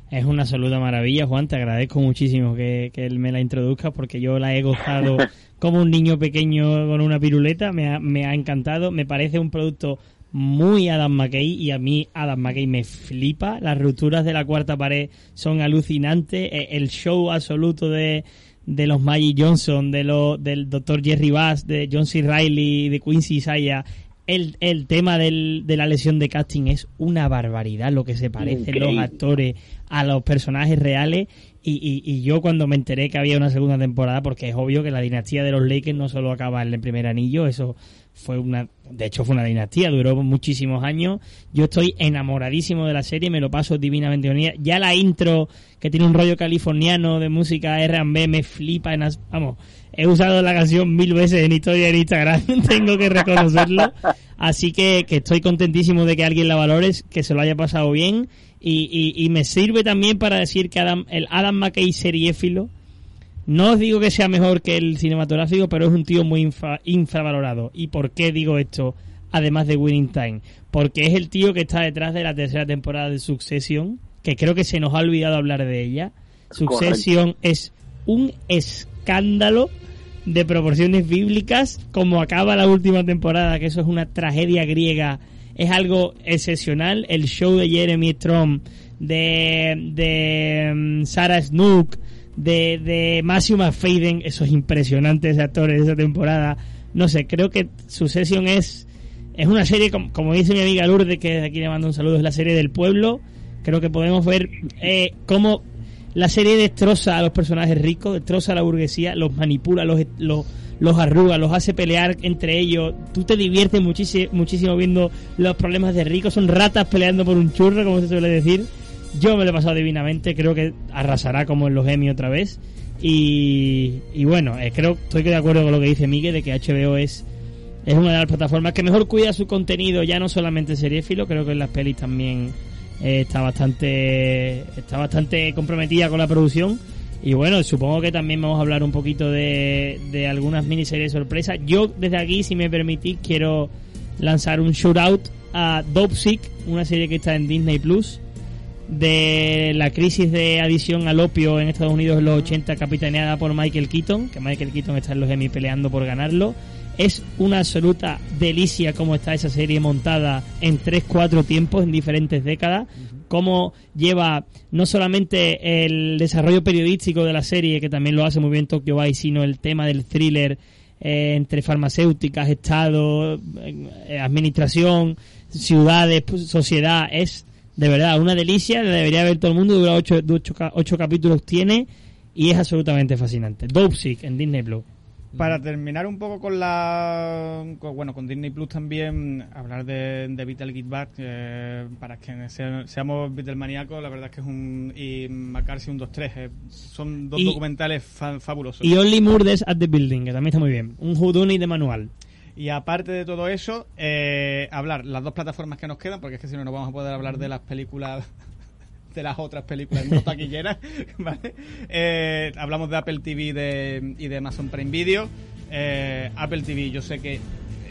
Es 0.10 0.24
una 0.24 0.44
absoluta 0.44 0.80
maravilla, 0.80 1.28
Juan. 1.28 1.48
Te 1.48 1.58
agradezco 1.58 2.00
muchísimo 2.00 2.56
que, 2.56 2.92
que 2.94 3.06
él 3.06 3.20
me 3.20 3.32
la 3.32 3.42
introduzca 3.42 3.92
porque 3.92 4.22
yo 4.22 4.40
la 4.40 4.56
he 4.56 4.62
gozado 4.62 5.18
como 5.60 5.82
un 5.82 5.92
niño 5.92 6.18
pequeño 6.18 6.88
con 6.88 7.02
una 7.02 7.20
piruleta. 7.20 7.74
Me 7.74 7.94
ha, 7.94 8.00
me 8.00 8.26
ha 8.26 8.34
encantado. 8.34 8.92
Me 8.92 9.06
parece 9.06 9.38
un 9.38 9.50
producto 9.52 10.00
muy 10.32 10.88
Adam 10.88 11.12
McKay 11.12 11.54
y 11.54 11.72
a 11.72 11.80
mí 11.80 12.08
Adam 12.14 12.40
McKay 12.40 12.68
me 12.68 12.84
flipa. 12.86 13.60
Las 13.60 13.78
rupturas 13.78 14.24
de 14.24 14.34
la 14.34 14.46
cuarta 14.46 14.78
pared 14.78 15.10
son 15.34 15.60
alucinantes. 15.62 16.50
Eh, 16.54 16.68
El 16.72 16.90
show 16.90 17.30
absoluto 17.30 17.90
de, 17.90 18.24
de 18.66 18.88
los 18.88 19.02
Magic 19.02 19.38
Johnson, 19.38 19.92
de 19.92 20.06
lo, 20.06 20.38
del 20.38 20.70
Dr. 20.70 21.04
Jerry 21.04 21.32
Bass, 21.32 21.68
de 21.68 21.90
John 21.92 22.06
C. 22.06 22.22
Reilly, 22.22 22.88
de 22.88 23.00
Quincy 23.02 23.38
Isaiah. 23.38 23.84
El, 24.28 24.58
el 24.60 24.88
tema 24.88 25.18
del, 25.18 25.64
de 25.66 25.78
la 25.78 25.88
lesión 25.88 26.20
de 26.20 26.30
casting 26.30 26.68
es 26.68 26.88
una 26.98 27.28
barbaridad 27.28 27.92
lo 27.92 28.04
que 28.04 28.18
se 28.18 28.30
parecen 28.30 28.80
los 28.80 28.98
actores 28.98 29.56
a 29.90 30.04
los 30.04 30.22
personajes 30.24 30.78
reales. 30.78 31.28
Y, 31.64 31.76
y, 31.76 32.02
y 32.10 32.22
yo 32.22 32.42
cuando 32.42 32.68
me 32.68 32.76
enteré 32.76 33.10
que 33.10 33.18
había 33.18 33.38
una 33.38 33.50
segunda 33.50 33.78
temporada 33.78 34.22
porque 34.22 34.50
es 34.50 34.56
obvio 34.56 34.84
que 34.84 34.92
la 34.92 35.02
dinastía 35.02 35.44
de 35.44 35.52
los 35.52 35.62
Lakers 35.62 35.98
no 35.98 36.08
solo 36.08 36.32
acaba 36.32 36.62
en 36.62 36.74
el 36.74 36.80
primer 36.80 37.08
anillo 37.08 37.48
eso 37.48 37.76
fue 38.18 38.38
una 38.40 38.68
de 38.90 39.06
hecho 39.06 39.24
fue 39.26 39.36
una 39.36 39.44
dinastía 39.44 39.90
duró 39.92 40.16
muchísimos 40.24 40.84
años. 40.84 41.20
Yo 41.54 41.66
estoy 41.66 41.94
enamoradísimo 42.00 42.86
de 42.88 42.94
la 42.94 43.04
serie 43.04 43.30
me 43.30 43.40
lo 43.40 43.50
paso 43.52 43.78
divinamente 43.78 44.28
bonita 44.28 44.54
ya 44.60 44.80
la 44.80 44.96
intro 44.96 45.48
que 45.80 45.90
tiene 45.90 46.06
un 46.06 46.14
rollo 46.14 46.36
californiano 46.36 47.20
de 47.20 47.30
música 47.30 47.82
R&B 47.84 48.28
me 48.28 48.44
flipa 48.44 48.94
en 48.94 49.04
as- 49.04 49.20
vamos 49.32 49.58
he 49.94 50.08
usado 50.08 50.42
la 50.42 50.54
canción 50.54 50.96
mil 50.96 51.14
veces 51.14 51.44
en 51.46 51.52
historia 51.52 51.90
en 51.90 51.96
Instagram 51.98 52.42
tengo 52.68 52.98
que 52.98 53.10
reconocerlo. 53.10 53.94
Así 54.38 54.72
que, 54.72 55.06
que 55.08 55.18
estoy 55.18 55.42
contentísimo 55.42 56.06
de 56.06 56.16
que 56.16 56.24
alguien 56.24 56.48
la 56.48 56.56
valore 56.56 56.92
que 57.10 57.24
se 57.24 57.34
lo 57.34 57.42
haya 57.42 57.56
pasado 57.56 57.92
bien. 57.92 58.28
Y, 58.60 58.88
y, 58.92 59.24
y 59.26 59.30
me 59.30 59.44
sirve 59.44 59.84
también 59.84 60.18
para 60.20 60.38
decir 60.40 60.70
que 60.70 60.80
Adam, 60.80 61.06
el 61.10 61.28
Adam 61.32 61.56
McKay 61.56 61.92
seriéfilo 61.94 62.70
no 63.48 63.72
os 63.72 63.80
digo 63.80 64.00
que 64.00 64.12
sea 64.12 64.28
mejor 64.28 64.62
que 64.62 64.78
el 64.78 64.98
cinematográfico, 64.98 65.68
pero 65.68 65.86
es 65.88 65.92
un 65.92 66.04
tío 66.06 66.24
muy 66.24 66.42
infra- 66.42 66.80
infravalorado. 66.84 67.72
¿Y 67.74 67.88
por 67.88 68.12
qué 68.12 68.32
digo 68.32 68.58
esto? 68.60 68.94
Además 69.32 69.66
de 69.68 69.76
Winning 69.78 70.10
Time. 70.10 70.42
Porque 70.70 71.08
es 71.08 71.14
el 71.16 71.30
tío 71.30 71.54
que 71.54 71.62
está 71.62 71.82
detrás 71.82 72.14
de 72.14 72.24
la 72.24 72.36
tercera 72.36 72.66
temporada 72.66 73.10
de 73.10 73.20
Succession, 73.20 74.00
que 74.22 74.36
creo 74.36 74.54
que 74.54 74.64
se 74.64 74.80
nos 74.80 74.94
ha 74.94 75.00
olvidado 75.00 75.36
hablar 75.36 75.66
de 75.66 75.82
ella. 75.84 76.12
Succession 76.52 77.36
es 77.42 77.74
un 78.06 78.34
escándalo 78.48 79.70
de 80.26 80.44
proporciones 80.46 81.08
bíblicas, 81.08 81.80
como 81.92 82.22
acaba 82.22 82.56
la 82.56 82.68
última 82.68 83.04
temporada, 83.06 83.60
que 83.60 83.68
eso 83.68 83.82
es 83.82 83.88
una 83.88 84.06
tragedia 84.08 84.66
griega, 84.66 85.20
es 85.56 85.72
algo 85.72 86.14
excepcional. 86.26 87.06
El 87.10 87.26
show 87.28 87.56
de 87.56 87.70
Jeremy 87.70 88.12
Strong, 88.12 88.60
de, 89.00 89.92
de 89.94 90.74
mm, 90.76 91.06
Sarah 91.06 91.42
Snook, 91.42 91.96
de, 92.38 92.80
de 92.82 93.22
Matthew 93.24 93.58
McFadden, 93.58 94.22
eso 94.24 94.46
es 94.46 94.52
impresionante 94.52 95.30
ese 95.30 95.42
actor 95.42 95.70
de 95.70 95.78
esa 95.78 95.96
temporada. 95.96 96.56
No 96.94 97.10
sé, 97.10 97.28
creo 97.28 97.50
que 97.50 97.68
Succession 97.88 98.48
es 98.48 98.88
es 99.34 99.46
una 99.46 99.66
serie, 99.66 99.92
com- 99.92 100.10
como, 100.10 100.34
dice 100.34 100.54
mi 100.54 100.62
amiga 100.62 100.88
Lourdes, 100.88 101.20
que 101.20 101.34
desde 101.34 101.48
aquí 101.48 101.60
le 101.60 101.70
mando 101.70 101.86
un 101.88 101.94
saludo, 101.94 102.16
es 102.16 102.24
la 102.24 102.32
serie 102.32 102.56
del 102.56 102.72
pueblo. 102.72 103.20
Creo 103.64 103.82
que 103.82 103.90
podemos 103.90 104.26
ver 104.26 104.50
eh, 104.82 105.12
cómo 105.28 105.62
la 106.16 106.28
serie 106.28 106.56
destroza 106.56 107.18
a 107.18 107.22
los 107.22 107.32
personajes 107.32 107.80
ricos, 107.80 108.14
destroza 108.14 108.54
a 108.54 108.56
la 108.56 108.64
burguesía, 108.64 109.16
los 109.16 109.36
manipula, 109.36 109.86
los, 109.86 110.02
los, 110.18 110.46
los 110.80 110.98
arruga, 110.98 111.38
los 111.38 111.52
hace 111.54 111.76
pelear 111.76 112.18
entre 112.24 112.58
ellos. 112.58 112.96
Tú 113.14 113.26
te 113.26 113.38
diviertes 113.38 113.80
muchísimo, 113.80 114.30
muchísimo 114.32 114.76
viendo 114.76 115.12
los 115.38 115.56
problemas 115.56 115.94
de 115.94 116.04
ricos. 116.06 116.34
Son 116.34 116.48
ratas 116.48 116.86
peleando 116.86 117.24
por 117.24 117.38
un 117.38 117.54
churro, 117.54 117.84
como 117.84 118.00
se 118.02 118.08
suele 118.08 118.30
decir. 118.30 118.66
Yo 119.20 119.38
me 119.38 119.44
lo 119.44 119.52
he 119.52 119.54
pasado 119.54 119.76
divinamente. 119.76 120.36
Creo 120.36 120.54
que 120.54 120.74
arrasará 120.92 121.46
como 121.46 121.68
en 121.68 121.76
los 121.76 121.88
Emmy 121.88 122.10
otra 122.10 122.30
vez. 122.30 122.60
Y, 123.02 124.02
y 124.14 124.26
bueno, 124.26 124.60
eh, 124.60 124.72
creo 124.74 124.94
estoy 124.94 125.24
de 125.24 125.36
acuerdo 125.36 125.64
con 125.64 125.72
lo 125.72 125.80
que 125.80 125.88
dice 125.88 126.08
Miguel 126.08 126.34
de 126.34 126.42
que 126.42 126.54
HBO 126.54 126.98
es, 126.98 127.26
es 127.86 127.94
una 127.94 128.12
de 128.12 128.18
las 128.18 128.26
plataformas 128.26 128.74
que 128.74 128.82
mejor 128.82 129.08
cuida 129.08 129.34
su 129.34 129.46
contenido, 129.46 130.04
ya 130.04 130.20
no 130.20 130.30
solamente 130.30 130.76
seriéfilo, 130.76 131.28
creo 131.28 131.46
que 131.46 131.52
en 131.52 131.60
las 131.60 131.70
pelis 131.70 131.98
también 131.98 132.52
eh, 133.02 133.22
está 133.22 133.42
bastante 133.42 134.62
está 134.76 134.98
bastante 134.98 135.54
comprometida 135.54 136.10
con 136.10 136.18
la 136.18 136.28
producción. 136.28 136.80
Y 137.24 137.34
bueno, 137.34 137.64
supongo 137.64 138.00
que 138.02 138.12
también 138.12 138.42
vamos 138.42 138.60
a 138.60 138.62
hablar 138.62 138.84
un 138.84 138.92
poquito 138.92 139.32
de, 139.32 140.00
de 140.12 140.28
algunas 140.28 140.66
miniseries 140.66 141.12
sorpresas. 141.12 141.60
Yo 141.66 141.88
desde 141.88 142.18
aquí, 142.18 142.44
si 142.44 142.56
me 142.56 142.70
permitís, 142.70 143.18
quiero 143.24 143.70
lanzar 144.20 144.60
un 144.60 144.72
shoutout 144.72 145.22
a 145.54 145.84
Dope 145.94 146.16
Sick, 146.16 146.42
una 146.68 146.86
serie 146.86 147.08
que 147.08 147.16
está 147.16 147.36
en 147.36 147.48
Disney 147.48 147.80
Plus 147.80 148.20
de 148.88 149.74
la 149.76 149.92
crisis 149.92 150.32
de 150.32 150.62
adición 150.62 151.08
al 151.08 151.20
opio 151.20 151.60
en 151.60 151.68
Estados 151.68 151.94
Unidos 151.94 152.20
en 152.20 152.26
los 152.26 152.40
80 152.40 152.76
capitaneada 152.76 153.38
por 153.38 153.54
Michael 153.54 153.90
Keaton, 153.90 154.30
que 154.30 154.40
Michael 154.40 154.72
Keaton 154.72 154.98
está 154.98 155.14
en 155.14 155.20
los 155.20 155.30
Emmy 155.30 155.50
peleando 155.50 155.90
por 155.90 156.06
ganarlo. 156.06 156.56
Es 156.98 157.22
una 157.38 157.60
absoluta 157.60 158.20
delicia 158.40 158.94
cómo 158.94 159.14
está 159.14 159.34
esa 159.34 159.50
serie 159.50 159.80
montada 159.80 160.44
en 160.62 160.80
3-4 160.80 161.46
tiempos 161.46 161.84
en 161.84 161.92
diferentes 161.92 162.44
décadas, 162.44 162.88
cómo 163.28 163.74
lleva 163.96 164.46
no 164.72 164.86
solamente 164.86 165.86
el 165.86 166.18
desarrollo 166.18 166.64
periodístico 166.64 167.24
de 167.24 167.34
la 167.34 167.44
serie, 167.44 167.82
que 167.82 167.90
también 167.90 168.16
lo 168.16 168.26
hace 168.26 168.40
muy 168.40 168.50
bien 168.50 168.68
Tokyo 168.68 168.98
Vice, 168.98 169.22
sino 169.22 169.44
el 169.44 169.60
tema 169.60 169.86
del 169.86 170.06
thriller 170.06 170.58
eh, 171.00 171.36
entre 171.36 171.62
farmacéuticas, 171.62 172.50
Estado, 172.50 173.36
eh, 173.36 174.20
administración, 174.20 175.18
ciudades, 175.50 176.24
sociedad, 176.48 177.08
es 177.12 177.46
de 177.78 177.88
verdad 177.88 178.20
una 178.22 178.36
delicia, 178.36 178.84
la 178.84 178.90
debería 178.92 179.24
ver 179.24 179.38
todo 179.38 179.52
el 179.52 179.58
mundo, 179.58 179.76
dura 179.80 179.94
ocho, 179.94 180.20
ocho, 180.30 180.54
ocho 180.74 180.98
capítulos 180.98 181.44
tiene 181.44 181.88
y 182.36 182.50
es 182.50 182.58
absolutamente 182.58 183.16
fascinante. 183.18 183.68
Dope 183.68 183.96
Sick 183.96 184.24
en 184.24 184.38
Disney 184.38 184.64
Plus. 184.64 184.84
Para 185.36 185.62
terminar 185.62 186.08
un 186.08 186.18
poco 186.18 186.40
con 186.40 186.58
la. 186.60 187.64
con- 187.80 187.96
bueno, 187.96 188.14
con 188.14 188.26
Disney 188.28 188.50
Plus 188.50 188.70
también, 188.70 189.46
hablar 189.54 189.86
de, 189.86 190.28
de 190.30 190.46
Beatle 190.46 190.74
Get 190.74 190.88
Back. 190.88 191.10
eh, 191.18 191.86
para 192.00 192.18
que 192.18 192.50
se- 192.50 192.88
seamos 192.88 193.36
Beatlemaníacos, 193.36 194.02
la 194.02 194.10
verdad 194.10 194.28
es 194.28 194.32
que 194.36 194.42
es 194.42 194.48
un. 194.48 194.94
y 194.96 195.28
McCarthy 195.30 195.92
un 195.92 196.00
2-3. 196.00 196.32
eh, 196.38 196.50
son 196.70 197.30
dos 197.30 197.40
Y- 197.42 197.46
documentales 197.46 198.04
fa- 198.04 198.40
fabulosos. 198.40 198.84
Y 198.86 198.96
Only 198.96 199.22
Murders 199.22 199.64
at 199.68 199.78
the 199.78 199.88
Building, 199.88 200.26
que 200.26 200.32
también 200.32 200.48
está 200.48 200.60
muy 200.60 200.72
bien. 200.72 200.96
Un 201.00 201.16
Houdini 201.16 201.58
de 201.58 201.68
manual. 201.68 202.10
Y 202.58 202.70
aparte 202.70 203.12
de 203.12 203.24
todo 203.24 203.48
eso, 203.48 203.86
eh, 203.98 204.68
hablar 204.72 205.06
las 205.06 205.24
dos 205.24 205.34
plataformas 205.34 205.78
que 205.78 205.88
nos 205.88 206.00
quedan, 206.00 206.20
porque 206.20 206.36
es 206.36 206.42
que 206.42 206.48
si 206.48 206.58
no, 206.58 206.66
no 206.66 206.72
vamos 206.72 206.90
a 206.90 206.92
poder 206.92 207.14
hablar 207.14 207.38
de 207.38 207.48
las 207.48 207.60
películas, 207.60 208.26
de 209.14 209.22
las 209.22 209.38
otras 209.38 209.64
películas 209.64 210.08
no 210.08 210.24
taquilleras, 210.24 210.78
¿vale? 211.20 211.54
Eh, 211.88 212.52
hablamos 212.58 212.90
de 212.90 212.98
Apple 212.98 213.20
TV 213.20 213.44
y 213.44 213.52
de, 213.52 214.16
y 214.18 214.28
de 214.28 214.38
Amazon 214.38 214.70
Prime 214.70 214.90
Video. 214.90 215.30
Eh, 215.70 216.32
Apple 216.36 216.64
TV, 216.64 216.90
yo 216.90 217.04
sé 217.04 217.20
que 217.20 217.40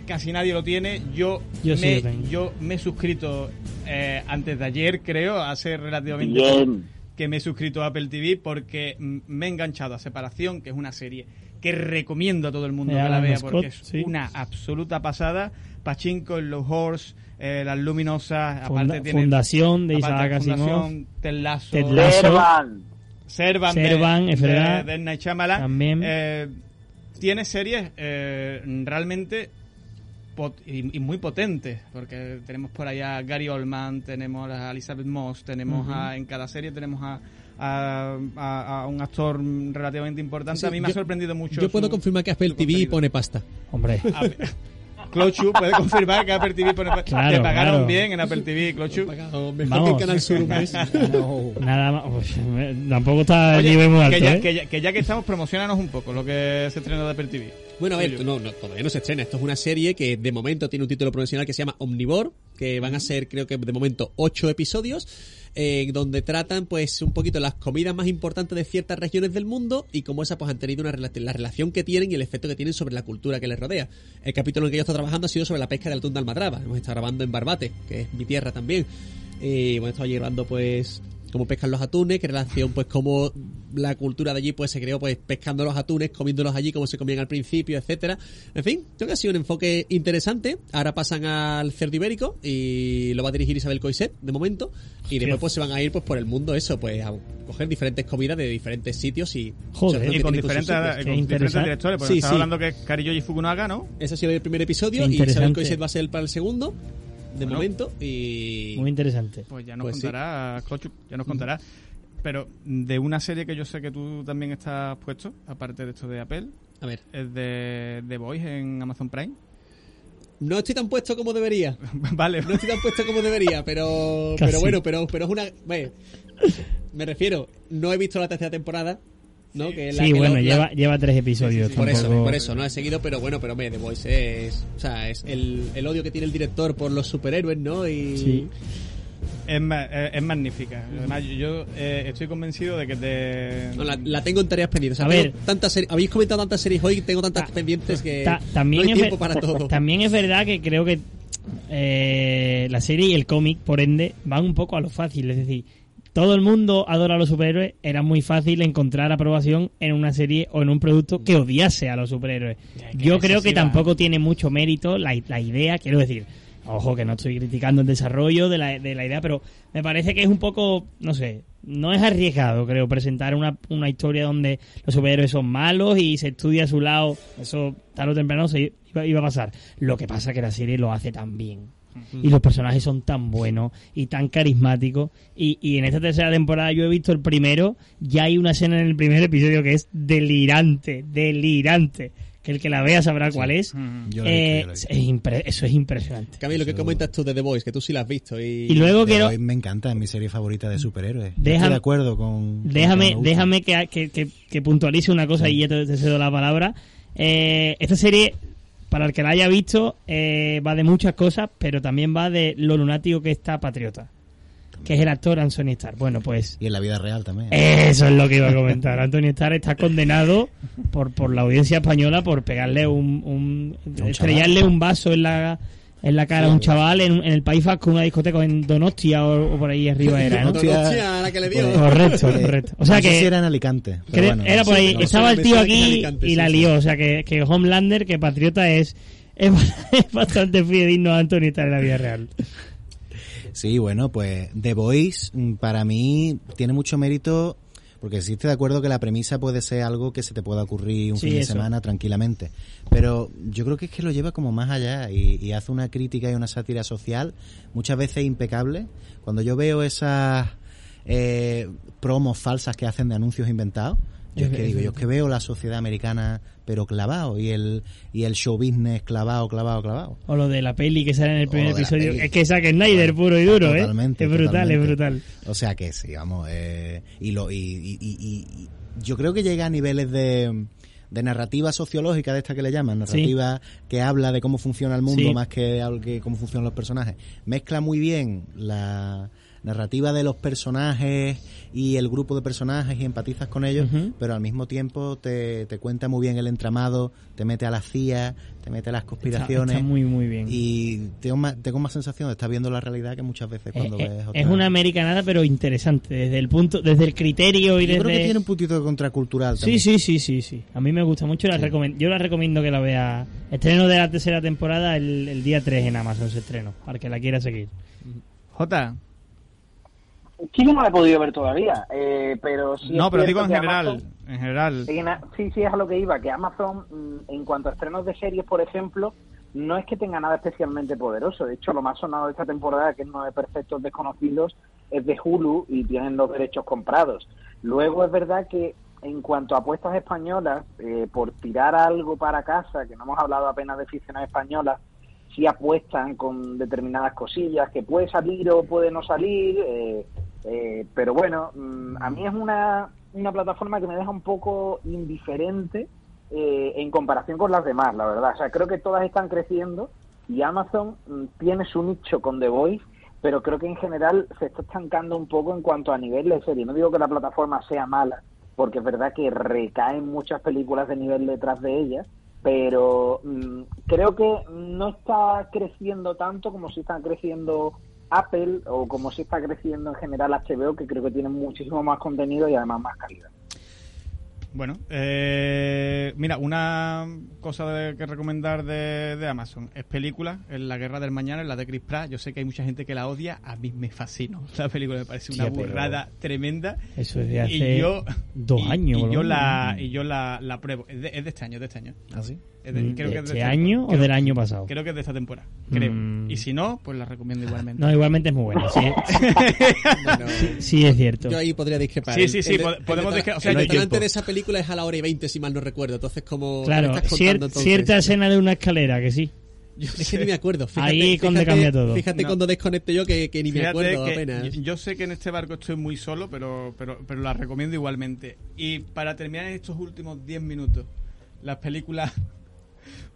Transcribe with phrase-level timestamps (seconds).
[0.05, 1.01] casi nadie lo tiene.
[1.15, 3.49] Yo, Yo sí me, lo yo me he suscrito
[3.87, 6.89] eh, antes de ayer, creo, hace relativamente Bien.
[7.17, 10.77] que me he suscrito a Apple TV porque me he enganchado a Separación, que es
[10.77, 11.27] una serie
[11.61, 14.03] que recomiendo a todo el mundo que la vea Scott, porque es sí.
[14.07, 15.53] una absoluta pasada.
[15.83, 19.21] Pachinko, Los Horse, eh, Las Luminosas, Funda- aparte tiene...
[19.21, 20.59] Fundación de aparte Isaac Asimov.
[20.59, 22.21] Fundación, Ted Lasso, Ted Lasso.
[22.23, 22.83] Servan.
[23.27, 25.61] Servan, Servan, de, de, de Night Shyamalan.
[25.61, 26.01] También.
[26.05, 26.49] Eh,
[27.19, 29.51] tiene series eh, realmente
[30.37, 35.07] pot- y, y muy potentes, porque tenemos por allá a Gary Oldman, tenemos a Elizabeth
[35.07, 37.21] Moss, tenemos a, en cada serie tenemos a,
[37.59, 39.41] a, a- a un actor
[39.73, 40.61] relativamente importante.
[40.61, 41.61] Sí, a mí me ha yo- sorprendido mucho.
[41.61, 42.91] Yo puedo su- confirmar que Apple TV contenido.
[42.91, 43.43] pone pasta.
[43.73, 44.01] Hombre,
[45.13, 47.87] Clochu puede confirmar que Apple TV pone Claro, Te pagaron claro.
[47.87, 49.07] bien en Apple TV, Clochu.
[49.07, 49.89] Mejor Vamos.
[49.89, 50.73] que el Canal Sur un mes.
[51.13, 51.53] No.
[51.61, 52.05] nada más.
[52.07, 54.41] Uf, me- tampoco está el Oye, nivel muy alto, que, ya, ¿eh?
[54.41, 57.29] que, ya, que ya que estamos, promocionanos un poco lo que se estrena de Apple
[57.29, 57.55] TV.
[57.79, 59.23] Bueno, a ver, no, no, todavía no se estrena.
[59.23, 62.31] Esto es una serie que de momento tiene un título profesional que se llama Omnivore,
[62.59, 65.07] que van a ser, creo que de momento, ocho episodios,
[65.57, 69.87] eh, donde tratan, pues, un poquito las comidas más importantes de ciertas regiones del mundo
[69.91, 72.47] y cómo esas, pues, han tenido una rela- la relación que tienen y el efecto
[72.47, 73.89] que tienen sobre la cultura que les rodea.
[74.23, 76.13] El capítulo en el que yo estoy trabajando ha sido sobre la pesca del atún
[76.13, 76.61] de Almadraba.
[76.63, 78.87] Hemos estado grabando en Barbate, que es mi tierra también.
[79.41, 81.03] Y bueno, estaba llevando, pues,
[81.33, 83.33] cómo pescan los atunes, qué relación, pues, cómo
[83.77, 86.99] la cultura de allí, pues, se creó, pues, pescando los atunes, comiéndolos allí como se
[86.99, 88.19] comían al principio, etcétera.
[88.55, 90.59] En fin, creo que ha sido un enfoque interesante.
[90.73, 94.71] Ahora pasan al cerdo ibérico y lo va a dirigir Isabel Coiset, de momento.
[95.11, 97.13] Y después, pues, se van a ir, pues, por el mundo, eso, pues, a
[97.47, 99.53] coger diferentes comidas de diferentes sitios y...
[99.73, 100.75] Joder, Y con diferentes,
[101.05, 101.27] con
[101.65, 102.35] directores, porque Sí, estaba sí.
[102.35, 103.89] hablando que es Kariyoshi Fukunaga, ¿no?
[104.01, 105.53] Ese ha sido el primer episodio y Isabel.
[105.53, 106.75] Coiset va a ser para el segundo,
[107.39, 107.55] de Bueno.
[107.55, 107.93] momento.
[108.01, 108.75] Y...
[108.79, 109.45] Muy interesante.
[109.49, 110.03] Pues ya nos Pues sí.
[110.03, 110.63] contará,
[111.11, 111.61] ya nos contará.
[112.27, 116.09] Pero de una serie que yo sé que tú también estás puesto, aparte de esto
[116.09, 116.49] de Apple,
[116.81, 119.33] A ver, es de The Voice en Amazon Prime.
[120.41, 121.79] no estoy tan puesto como debería.
[122.13, 124.51] vale, No estoy tan puesto como debería, pero Casi.
[124.51, 125.91] pero bueno, pero pero es una bueno,
[126.95, 128.99] me refiero, no he visto la tercera temporada,
[129.55, 129.71] ¿no?
[129.71, 131.71] Que la Sí, que bueno, la- lleva, lleva tres episodios.
[131.73, 134.81] por eso, por eso, no he seguido, pero bueno, pero me The Voice es, o
[134.81, 137.87] sea, es el, el odio que tiene el director por los superhéroes, ¿no?
[137.87, 138.49] Y Sí.
[139.47, 140.85] Es, ma- es magnífica.
[140.99, 143.77] Además, yo, yo, eh, estoy convencido de que te...
[143.77, 144.99] No, la, la tengo en tareas pendientes.
[145.01, 145.33] O sea, A ver.
[145.45, 148.87] tantas series- habéis comentado tantas series hoy, tengo tantas Ta- pendientes que Ta- también, no
[148.89, 149.69] hay es tiempo ver- para todo.
[149.69, 150.99] también es verdad que creo que
[151.71, 155.31] eh, la serie y el cómic, por ende, van un poco a lo fácil.
[155.31, 155.65] Es decir,
[156.13, 157.75] todo el mundo adora a los superhéroes.
[157.83, 161.97] Era muy fácil encontrar aprobación en una serie o en un producto que odiase a
[161.97, 162.57] los superhéroes.
[162.79, 166.25] Ya, que Yo creo que tampoco tiene mucho mérito la, la idea, quiero decir.
[166.69, 170.15] Ojo, que no estoy criticando el desarrollo de la, de la idea, pero me parece
[170.15, 174.61] que es un poco, no sé, no es arriesgado, creo, presentar una, una historia donde
[174.85, 177.17] los superhéroes son malos y se estudia a su lado.
[177.41, 179.53] Eso tarde o temprano se iba, iba a pasar.
[179.79, 181.77] Lo que pasa es que la serie lo hace tan bien.
[182.13, 185.11] Y los personajes son tan buenos y tan carismáticos.
[185.35, 188.79] Y, y en esta tercera temporada yo he visto el primero, ya hay una escena
[188.79, 192.13] en el primer episodio que es delirante, delirante.
[192.47, 193.75] Que el que la vea sabrá cuál es.
[194.25, 196.39] Eh, es eso es impresionante.
[196.39, 197.65] Camilo, ¿qué Eso- comentas tú de The Voice?
[197.65, 198.41] Que tú sí la has visto.
[198.41, 201.33] Y, Y luego The quiero, Voice me encanta, es mi serie favorita de superhéroes.
[201.37, 202.73] Déjame- Estoy de acuerdo con.
[202.73, 206.31] déjame, déjame que, que, que- que puntualice una cosa y ya te, te cedo la
[206.31, 206.75] palabra.
[207.17, 208.35] Eh, esta serie,
[208.91, 212.55] para el que la haya visto, eh, va de muchas cosas, pero también va de
[212.57, 214.09] lo lunático que está Patriota,
[214.85, 215.97] que es el actor Anthony Starr.
[215.97, 217.53] Bueno, pues Y en la vida real también.
[217.53, 218.99] eso es lo que iba a comentar.
[219.01, 220.49] Anthony Starr está condenado
[220.91, 225.59] por, por la audiencia española por pegarle un, un, Un estrellarle un vaso en la
[226.03, 229.25] en la cara a un chaval en, en el País Vasco, una discoteca en Donostia
[229.25, 230.51] o, o por ahí arriba era, ¿no?
[230.51, 231.63] Hostia, la que le dio.
[231.63, 232.73] Pues, Correcto, eh, correcto.
[232.79, 234.01] O sea no sé que- si era en Alicante.
[234.13, 236.37] pero Cre- bueno, era por ahí, no estaba sé, el tío aquí Alicante, y sí,
[236.37, 236.53] la sí.
[236.53, 236.75] lió.
[236.75, 238.95] O sea que, que Homelander, que Patriota es,
[239.35, 239.53] es,
[239.91, 242.29] es bastante fidedigno a Anthony Starr en la vida real.
[243.57, 247.57] Sí, bueno, pues The Voice mm, para mí tiene mucho mérito
[248.03, 250.63] porque sí estoy de acuerdo que la premisa puede ser algo que se te pueda
[250.63, 251.55] ocurrir un Sí, fin de eso.
[251.55, 252.51] semana tranquilamente.
[252.91, 255.91] Pero yo creo que es que lo lleva como más allá y, y hace una
[255.91, 257.33] crítica y una sátira social
[257.73, 258.87] muchas veces impecable.
[259.25, 260.47] Cuando yo veo esas
[261.07, 261.69] eh,
[262.01, 263.97] promos falsas que hacen de anuncios inventados,
[264.37, 267.85] yo es que digo, yo es que veo la sociedad americana pero clavado y el,
[268.13, 270.19] y el show business clavado, clavado, clavado.
[270.27, 272.13] O lo de la peli que sale en el primer episodio.
[272.13, 273.81] Es que Zack Snyder puro y duro, ¿eh?
[273.83, 274.83] Totalmente, Es brutal, totalmente.
[274.83, 275.23] es brutal.
[275.47, 276.49] O sea que sí, vamos.
[276.51, 278.17] eh, y, lo, y, y- y-
[278.65, 278.69] y-
[279.01, 280.67] yo creo que llega a niveles de,
[281.11, 285.03] de narrativa sociológica, de esta que le llaman, narrativa que habla de cómo funciona el
[285.03, 285.35] mundo Sí.
[285.35, 287.15] más que que cómo funcionan los personajes.
[287.45, 289.31] Mezcla muy bien la
[289.67, 291.39] narrativa de los personajes
[291.75, 293.89] y el grupo de personajes y empatizas con ellos,
[294.19, 297.83] pero al mismo tiempo te, te cuenta muy bien el entramado, te mete a la
[297.83, 298.35] CIA,
[298.65, 299.77] te mete a las Está, conspiraciones.
[299.77, 300.47] está muy, muy bien.
[300.49, 303.73] Y tengo más, tengo más sensación de estar viendo la realidad que muchas veces Eh,
[303.79, 306.15] cuando eh, ves es otra- una americanada, pero interesante.
[306.15, 308.01] Desde el punto, desde el criterio y Yo desde.
[308.05, 309.81] creo que tiene un puntito de contracultural Sí, también.
[309.81, 310.63] sí, sí, sí, sí.
[310.73, 311.49] A mí me gusta mucho.
[311.49, 313.27] La recomen- yo la recomiendo que la vea.
[313.51, 317.09] Estreno de la tercera temporada el, el día 3 en Amazon se estreno, para que
[317.09, 317.69] la quiera seguir.
[318.53, 318.97] Jota,
[320.55, 322.95] Sí, no la he podido ver todavía, eh, pero sí.
[322.97, 323.87] no, pero digo en general.
[323.89, 324.85] Amazon- En general.
[324.87, 325.01] Sí,
[325.37, 328.15] Sí, sí, es a lo que iba, que Amazon, mm, en cuanto a estrenos de
[328.17, 329.15] series, por ejemplo,
[329.55, 331.47] no es que tenga nada especialmente poderoso.
[331.47, 334.55] De hecho, lo más sonado de esta temporada, que es No de Perfectos Desconocidos,
[334.91, 337.27] es de Hulu y tienen los derechos comprados.
[337.63, 342.87] Luego es verdad que en cuanto a apuestas españolas, eh, por tirar algo para casa,
[342.87, 344.81] que no hemos hablado apenas de ficciones españolas,
[345.35, 350.07] sí apuestan con determinadas cosillas, que puede salir o puede no salir, eh,
[350.47, 354.81] eh, pero bueno, mm, a mí es una, una plataforma que me deja un poco
[354.85, 355.89] indiferente
[356.31, 358.33] eh, en comparación con las demás, la verdad.
[358.35, 359.91] O sea, creo que todas están creciendo
[360.29, 362.85] y Amazon mm, tiene su nicho con The Voice,
[363.21, 366.41] pero creo que en general se está estancando un poco en cuanto a nivel de
[366.43, 366.65] serie.
[366.65, 368.23] No digo que la plataforma sea mala,
[368.55, 372.07] porque es verdad que recaen muchas películas de nivel detrás de ellas,
[372.43, 377.73] pero mm, creo que no está creciendo tanto como si está creciendo
[378.11, 381.99] Apple o como si está creciendo en general HBO, que creo que tienen muchísimo más
[381.99, 383.29] contenido y además más calidad.
[384.55, 387.07] Bueno, eh, mira, una
[387.43, 391.49] cosa de- que recomendar de, de Amazon es película, en La Guerra del Mañana, en
[391.49, 392.09] la de Chris Pratt.
[392.09, 394.41] Yo sé que hay mucha gente que la odia, a mí me fascina.
[394.57, 396.79] La película me parece una pero- burrada tremenda.
[396.97, 398.03] Eso es de hace y yo,
[398.35, 399.03] dos años.
[399.03, 400.87] Y, yo la, y yo la, la pruebo.
[400.89, 401.95] Es de, es de este año, es de este año.
[402.15, 402.39] ¿Ah, sí?
[402.67, 404.67] De- Mm, creo ¿De que es de este este- año o creo- del año pasado?
[404.67, 405.93] Creo que es de esta temporada, creo.
[405.93, 406.31] Mm.
[406.31, 407.81] Y si no, pues la recomiendo igualmente.
[407.81, 408.69] No, igualmente es muy buena.
[408.71, 408.81] Sí,
[410.05, 410.27] Bueno,
[410.59, 411.31] sí es cierto.
[411.31, 412.15] Yo ahí podría discrepar.
[412.15, 413.39] Sí, El- sí, sí, el el podemos detona- discrepar.
[413.39, 415.55] O sea, el detonante de esa película es a la hora y 20, si mal
[415.55, 415.95] no recuerdo.
[415.95, 416.65] Entonces, como.
[416.65, 416.93] Claro,
[417.51, 419.31] cierta escena de una escalera, que sí.
[419.79, 420.67] Yo Es sé- que ni me acuerdo.
[420.67, 421.95] Fíjate, Ahí cuando fíjate- cambia todo.
[421.95, 422.29] Fíjate No.
[422.31, 424.45] cuando desconecte yo que, que ni me acuerdo que apenas.
[424.53, 427.75] yo- Yo sé que en este barco estoy muy solo, pero, pero, pero la recomiendo
[427.77, 428.39] igualmente.
[428.57, 430.87] Y para terminar en estos últimos 10 minutos,
[431.43, 432.11] las películas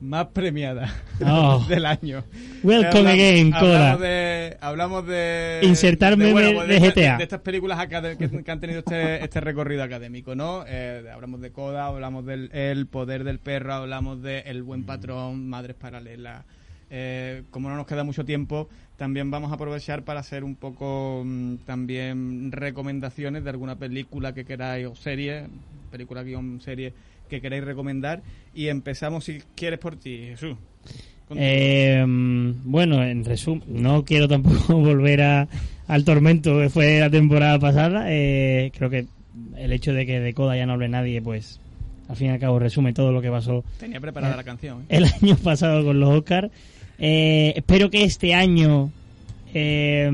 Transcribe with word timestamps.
más 0.01 0.27
premiadas 0.29 0.93
Oh. 1.25 1.65
del 1.69 1.85
año. 1.87 2.25
Welcome 2.63 3.01
Hablamos- 3.01 3.13
again, 3.13 3.51
Coda. 3.53 3.93
Hablamos 3.93 4.01
de, 4.01 4.57
hablamos 4.61 5.07
de 5.07 5.61
Insertarme 5.65 6.33
bueno, 6.33 6.63
de- 6.65 6.79
GTA. 6.81 7.17
de 7.19 7.23
estas 7.23 7.41
películas 7.41 7.87
que, 7.87 8.43
que 8.45 8.51
han 8.51 8.61
tenido 8.61 8.79
este, 8.81 9.23
este 9.23 9.41
recorrido 9.41 9.83
académico, 9.83 10.35
¿no? 10.35 10.65
Eh, 10.67 11.05
hablamos 11.13 11.41
de 11.41 11.51
Coda, 11.53 11.87
hablamos 11.87 12.25
del 12.25 12.51
El 12.53 12.87
Poder 12.87 13.25
del 13.25 13.39
Perro, 13.39 13.75
hablamos 13.75 14.23
de 14.23 14.41
El 14.41 14.63
Buen 14.63 14.85
Patrón, 14.85 15.49
Madres 15.49 15.77
Paralelas. 15.77 16.45
Eh, 16.93 17.45
como 17.51 17.69
no 17.69 17.77
nos 17.77 17.87
queda 17.87 18.03
mucho 18.03 18.25
tiempo, 18.25 18.69
también 18.97 19.31
vamos 19.31 19.53
a 19.53 19.55
aprovechar 19.55 20.03
para 20.03 20.21
hacer 20.21 20.43
un 20.43 20.57
poco 20.57 21.23
mm, 21.25 21.59
también 21.67 22.51
recomendaciones 22.51 23.45
de 23.45 23.51
alguna 23.51 23.77
película 23.77 24.35
que 24.35 24.45
queráis 24.45 24.87
o 24.87 24.97
serie, 24.97 25.45
película 25.93 26.23
guion 26.25 26.61
serie 26.61 26.93
que 27.31 27.41
queráis 27.41 27.65
recomendar. 27.65 28.23
Y 28.55 28.69
empezamos, 28.69 29.25
si 29.25 29.41
quieres, 29.55 29.79
por 29.79 29.97
ti, 29.97 30.19
Jesús. 30.31 30.57
Eh, 31.37 32.05
bueno, 32.07 33.03
en 33.05 33.25
resumen, 33.25 33.63
no 33.69 34.05
quiero 34.05 34.29
tampoco 34.29 34.75
volver 34.79 35.23
a, 35.23 35.49
al 35.87 36.05
tormento 36.05 36.59
que 36.59 36.69
fue 36.69 37.01
la 37.01 37.09
temporada 37.09 37.59
pasada. 37.59 38.05
Eh, 38.09 38.73
creo 38.77 38.91
que 38.91 39.07
el 39.57 39.73
hecho 39.73 39.93
de 39.93 40.07
que 40.07 40.21
de 40.21 40.35
Coda 40.35 40.57
ya 40.57 40.67
no 40.67 40.75
hable 40.75 40.89
nadie, 40.89 41.23
pues 41.23 41.61
al 42.09 42.17
fin 42.17 42.27
y 42.27 42.31
al 42.31 42.41
cabo 42.41 42.59
resume 42.59 42.93
todo 42.93 43.13
lo 43.13 43.23
que 43.23 43.31
pasó 43.31 43.65
Tenía 43.79 44.01
preparada 44.01 44.37
la 44.37 44.43
canción. 44.43 44.81
¿eh? 44.83 44.85
el 44.89 45.05
año 45.23 45.37
pasado 45.37 45.85
con 45.85 46.01
los 46.01 46.11
Oscars. 46.11 46.51
Eh, 46.99 47.53
espero 47.57 47.89
que 47.89 48.03
este 48.05 48.35
año 48.35 48.91
eh, 49.55 50.11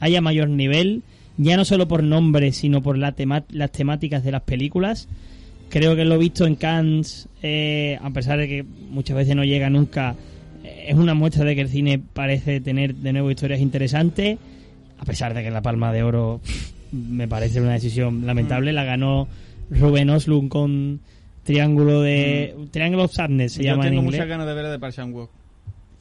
haya 0.00 0.20
mayor 0.20 0.48
nivel, 0.48 1.02
ya 1.36 1.56
no 1.56 1.64
solo 1.64 1.88
por 1.88 2.02
nombre, 2.02 2.52
sino 2.52 2.82
por 2.82 2.98
la 2.98 3.14
las 3.50 3.72
temáticas 3.72 4.24
de 4.24 4.32
las 4.32 4.42
películas. 4.42 5.08
Creo 5.70 5.94
que 5.96 6.04
lo 6.04 6.14
he 6.14 6.18
visto 6.18 6.46
en 6.46 6.54
Cannes, 6.54 7.28
eh, 7.42 7.98
a 8.02 8.10
pesar 8.10 8.38
de 8.38 8.48
que 8.48 8.62
muchas 8.62 9.16
veces 9.16 9.36
no 9.36 9.44
llega 9.44 9.68
nunca, 9.68 10.14
eh, 10.64 10.86
es 10.88 10.96
una 10.96 11.14
muestra 11.14 11.44
de 11.44 11.54
que 11.54 11.60
el 11.62 11.68
cine 11.68 11.98
parece 12.12 12.60
tener 12.60 12.94
de 12.94 13.12
nuevo 13.12 13.30
historias 13.30 13.60
interesantes, 13.60 14.38
a 14.98 15.04
pesar 15.04 15.34
de 15.34 15.42
que 15.42 15.50
la 15.50 15.60
Palma 15.62 15.92
de 15.92 16.02
Oro 16.02 16.40
me 16.92 17.28
parece 17.28 17.60
una 17.60 17.72
decisión 17.74 18.24
lamentable. 18.26 18.72
La 18.72 18.84
ganó 18.84 19.28
Ruben 19.70 20.08
Oslund 20.10 20.48
con 20.48 21.00
Triángulo 21.44 22.00
de... 22.00 22.54
Triángulo 22.70 23.04
of 23.04 23.12
Sadness 23.12 23.52
se 23.52 23.62
Yo 23.62 23.70
llama 23.72 23.84
en 23.84 23.90
tengo 23.90 24.02
inglés. 24.04 24.20
muchas 24.20 24.28
ganas 24.28 24.46
de 24.46 24.54
ver 24.54 24.66
de 24.66 24.78
Park 24.78 24.94
Walk. 25.12 25.30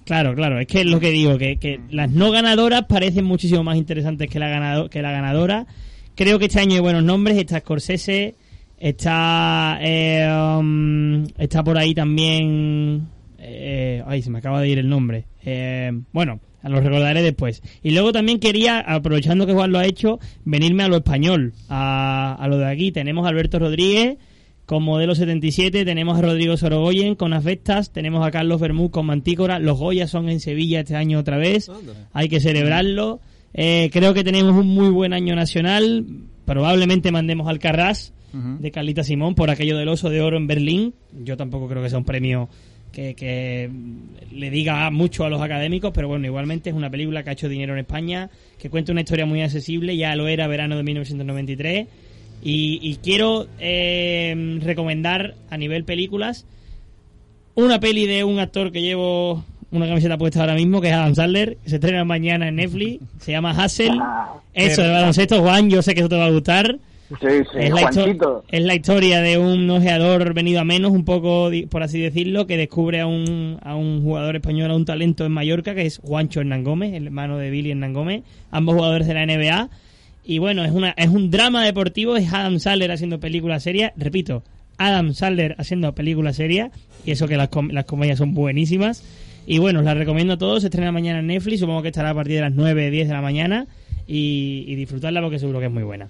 Claro, 0.06 0.34
claro, 0.36 0.58
es 0.62 0.68
que 0.68 0.80
es 0.82 0.86
lo 0.86 1.02
que 1.02 1.12
digo, 1.12 1.38
que, 1.38 1.58
que 1.58 1.82
las 1.90 2.10
no 2.10 2.32
ganadoras 2.32 2.86
parecen 2.86 3.26
muchísimo 3.26 3.62
más 3.66 3.76
interesantes 3.76 4.30
que 4.30 4.40
la, 4.40 4.48
ganado- 4.48 4.90
que 4.90 5.02
la 5.02 5.12
ganadora. 5.12 5.68
Creo 6.16 6.40
que 6.40 6.46
este 6.46 6.62
año 6.62 6.76
hay 6.76 6.80
buenos 6.80 7.04
nombres, 7.04 7.38
está 7.38 7.60
Scorsese, 7.60 8.36
está 8.78 9.78
eh, 9.82 10.28
um, 10.60 11.24
está 11.38 11.64
por 11.64 11.78
ahí 11.78 11.94
también... 11.94 13.08
eh, 13.40 14.04
ay, 14.06 14.22
se 14.22 14.30
me 14.30 14.40
acaba 14.40 14.62
de 14.62 14.70
ir 14.70 14.80
el 14.80 14.90
nombre. 14.90 15.26
Eh, 15.46 15.92
bueno, 16.12 16.40
lo 16.64 16.82
recordaré 16.82 17.22
después. 17.22 17.62
Y 17.82 17.92
luego 17.92 18.12
también 18.12 18.40
quería, 18.40 18.80
aprovechando 18.80 19.46
que 19.46 19.54
Juan 19.54 19.72
lo 19.72 19.80
ha 19.80 19.86
hecho, 19.86 20.20
venirme 20.44 20.84
a 20.84 20.88
lo 20.90 20.98
español, 20.98 21.54
a, 21.70 22.36
a 22.38 22.48
lo 22.48 22.58
de 22.58 22.66
aquí. 22.68 22.92
Tenemos 22.92 23.26
a 23.26 23.30
Alberto 23.30 23.60
Rodríguez 23.60 24.18
con 24.66 24.84
Modelo 24.84 25.16
77, 25.16 25.86
tenemos 25.86 26.18
a 26.18 26.22
Rodrigo 26.22 26.58
Sorogoyen 26.58 27.16
con 27.16 27.32
Afectas, 27.32 27.94
tenemos 27.94 28.28
a 28.28 28.32
Carlos 28.32 28.60
Bermúdez 28.60 28.92
con 28.92 29.06
Mantícora, 29.06 29.60
los 29.60 29.80
Goya 29.80 30.08
son 30.08 30.28
en 30.28 30.42
Sevilla 30.42 30.82
este 30.82 30.98
año 30.98 31.20
otra 31.20 31.38
vez, 31.38 31.72
hay 32.12 32.28
que 32.28 32.42
celebrarlo. 32.42 33.22
Eh, 33.54 33.90
creo 33.94 34.14
que 34.14 34.26
tenemos 34.26 34.54
un 34.54 34.68
muy 34.68 34.90
buen 34.90 35.14
año 35.14 35.38
nacional, 35.38 36.06
probablemente 36.44 37.14
mandemos 37.14 37.48
al 37.48 37.60
Carras 37.60 38.12
de 38.34 38.72
Carlita 38.72 39.04
Simón 39.04 39.36
por 39.36 39.50
aquello 39.50 39.78
del 39.78 39.88
oso 39.90 40.10
de 40.10 40.22
oro 40.22 40.38
en 40.38 40.48
Berlín. 40.48 40.94
Yo 41.24 41.38
tampoco 41.38 41.68
creo 41.68 41.82
que 41.82 41.90
sea 41.90 41.98
un 41.98 42.06
premio 42.06 42.50
que, 42.92 43.16
que 43.16 43.70
le 44.32 44.50
diga 44.50 44.90
mucho 44.92 45.26
a 45.26 45.30
los 45.30 45.42
académicos, 45.42 45.92
pero 45.94 46.08
bueno, 46.08 46.26
igualmente 46.26 46.70
es 46.70 46.76
una 46.76 46.90
película 46.90 47.24
que 47.24 47.30
ha 47.30 47.34
hecho 47.34 47.50
dinero 47.50 47.74
en 47.74 47.80
España, 47.80 48.30
que 48.60 48.70
cuenta 48.70 48.92
una 48.92 49.02
historia 49.02 49.26
muy 49.26 49.42
accesible, 49.42 49.96
ya 49.98 50.16
lo 50.16 50.28
era 50.28 50.48
verano 50.48 50.78
de 50.78 50.84
1993. 50.84 51.88
Y, 52.44 52.80
y 52.82 52.96
quiero 52.98 53.48
eh, 53.60 54.60
recomendar 54.62 55.36
a 55.50 55.58
nivel 55.58 55.84
películas 55.84 56.46
una 57.58 57.80
peli 57.80 58.06
de 58.06 58.24
un 58.24 58.38
actor 58.38 58.72
que 58.72 58.82
llevo 58.82 59.44
una 59.72 59.88
camiseta 59.88 60.18
puesta 60.18 60.42
ahora 60.42 60.54
mismo, 60.54 60.80
que 60.80 60.90
es 60.90 60.94
Adam 60.94 61.16
Sandler, 61.16 61.58
que 61.64 61.70
se 61.70 61.76
estrena 61.78 62.06
mañana 62.06 62.48
en 62.48 62.56
Netflix, 62.56 63.04
se 63.20 63.32
llama 63.32 63.52
Hassel. 63.52 64.00
Eso 64.54 64.84
de 64.84 64.92
baloncesto, 64.92 65.42
Juan, 65.42 65.70
yo 65.70 65.82
sé 65.82 65.94
que 65.94 66.02
eso 66.02 66.10
te 66.10 66.16
va 66.16 66.26
a 66.26 66.32
gustar. 66.32 66.78
Sí, 67.10 67.16
sí, 67.20 67.58
Es 67.58 67.70
la, 67.70 67.82
es 68.50 68.62
la 68.64 68.76
historia 68.76 69.22
de 69.22 69.38
un 69.38 69.70
ojeador 69.70 70.34
venido 70.34 70.60
a 70.60 70.66
menos, 70.66 70.92
un 70.92 71.06
poco, 71.06 71.50
por 71.70 71.82
así 71.84 72.02
decirlo, 72.02 72.48
que 72.48 72.58
descubre 72.58 73.00
a 73.00 73.08
un, 73.08 73.60
a 73.64 73.76
un 73.76 74.02
jugador 74.04 74.36
español, 74.36 74.72
a 74.72 74.76
un 74.76 74.84
talento 74.84 75.26
en 75.26 75.32
Mallorca, 75.32 75.74
que 75.74 75.86
es 75.86 76.00
Juancho 76.00 76.42
Hernán 76.42 76.66
Gómez, 76.66 76.94
el 76.94 77.06
hermano 77.06 77.38
de 77.38 77.50
Billy 77.50 77.72
Hernán 77.72 77.94
Gómez, 77.94 78.24
ambos 78.52 78.76
jugadores 78.76 79.08
de 79.08 79.14
la 79.14 79.26
NBA. 79.26 79.70
Y 80.26 80.40
bueno, 80.40 80.66
es, 80.66 80.72
una, 80.72 80.90
es 80.98 81.08
un 81.08 81.32
drama 81.32 81.64
deportivo, 81.64 82.18
es 82.18 82.34
Adam 82.34 82.60
Sandler 82.60 82.92
haciendo 82.92 83.22
películas 83.22 83.64
serias. 83.64 83.94
Repito, 83.96 84.44
Adam 84.78 85.14
Sandler 85.14 85.56
haciendo 85.58 85.96
películas 85.96 86.36
serias, 86.36 86.72
y 87.06 87.12
eso 87.12 87.30
que 87.30 87.38
las, 87.38 87.48
com- 87.48 87.70
las 87.72 87.86
comedias 87.86 88.18
son 88.18 88.34
buenísimas. 88.34 89.02
Y 89.46 89.60
bueno, 89.60 89.80
os 89.80 89.86
la 89.86 89.94
recomiendo 89.94 90.34
a 90.34 90.38
todos, 90.38 90.64
se 90.64 90.68
estrena 90.68 90.92
mañana 90.92 91.20
en 91.20 91.28
Netflix, 91.28 91.62
supongo 91.62 91.82
que 91.84 91.88
estará 91.88 92.10
a 92.10 92.14
partir 92.14 92.36
de 92.36 92.42
las 92.42 92.54
9, 92.54 92.92
10 92.92 93.08
de 93.08 93.14
la 93.14 93.22
mañana, 93.22 93.66
y, 94.06 94.66
y 94.68 94.76
disfrutarla 94.76 95.22
porque 95.22 95.40
seguro 95.40 95.60
que 95.62 95.68
es 95.68 95.72
muy 95.72 95.84
buena. 95.84 96.10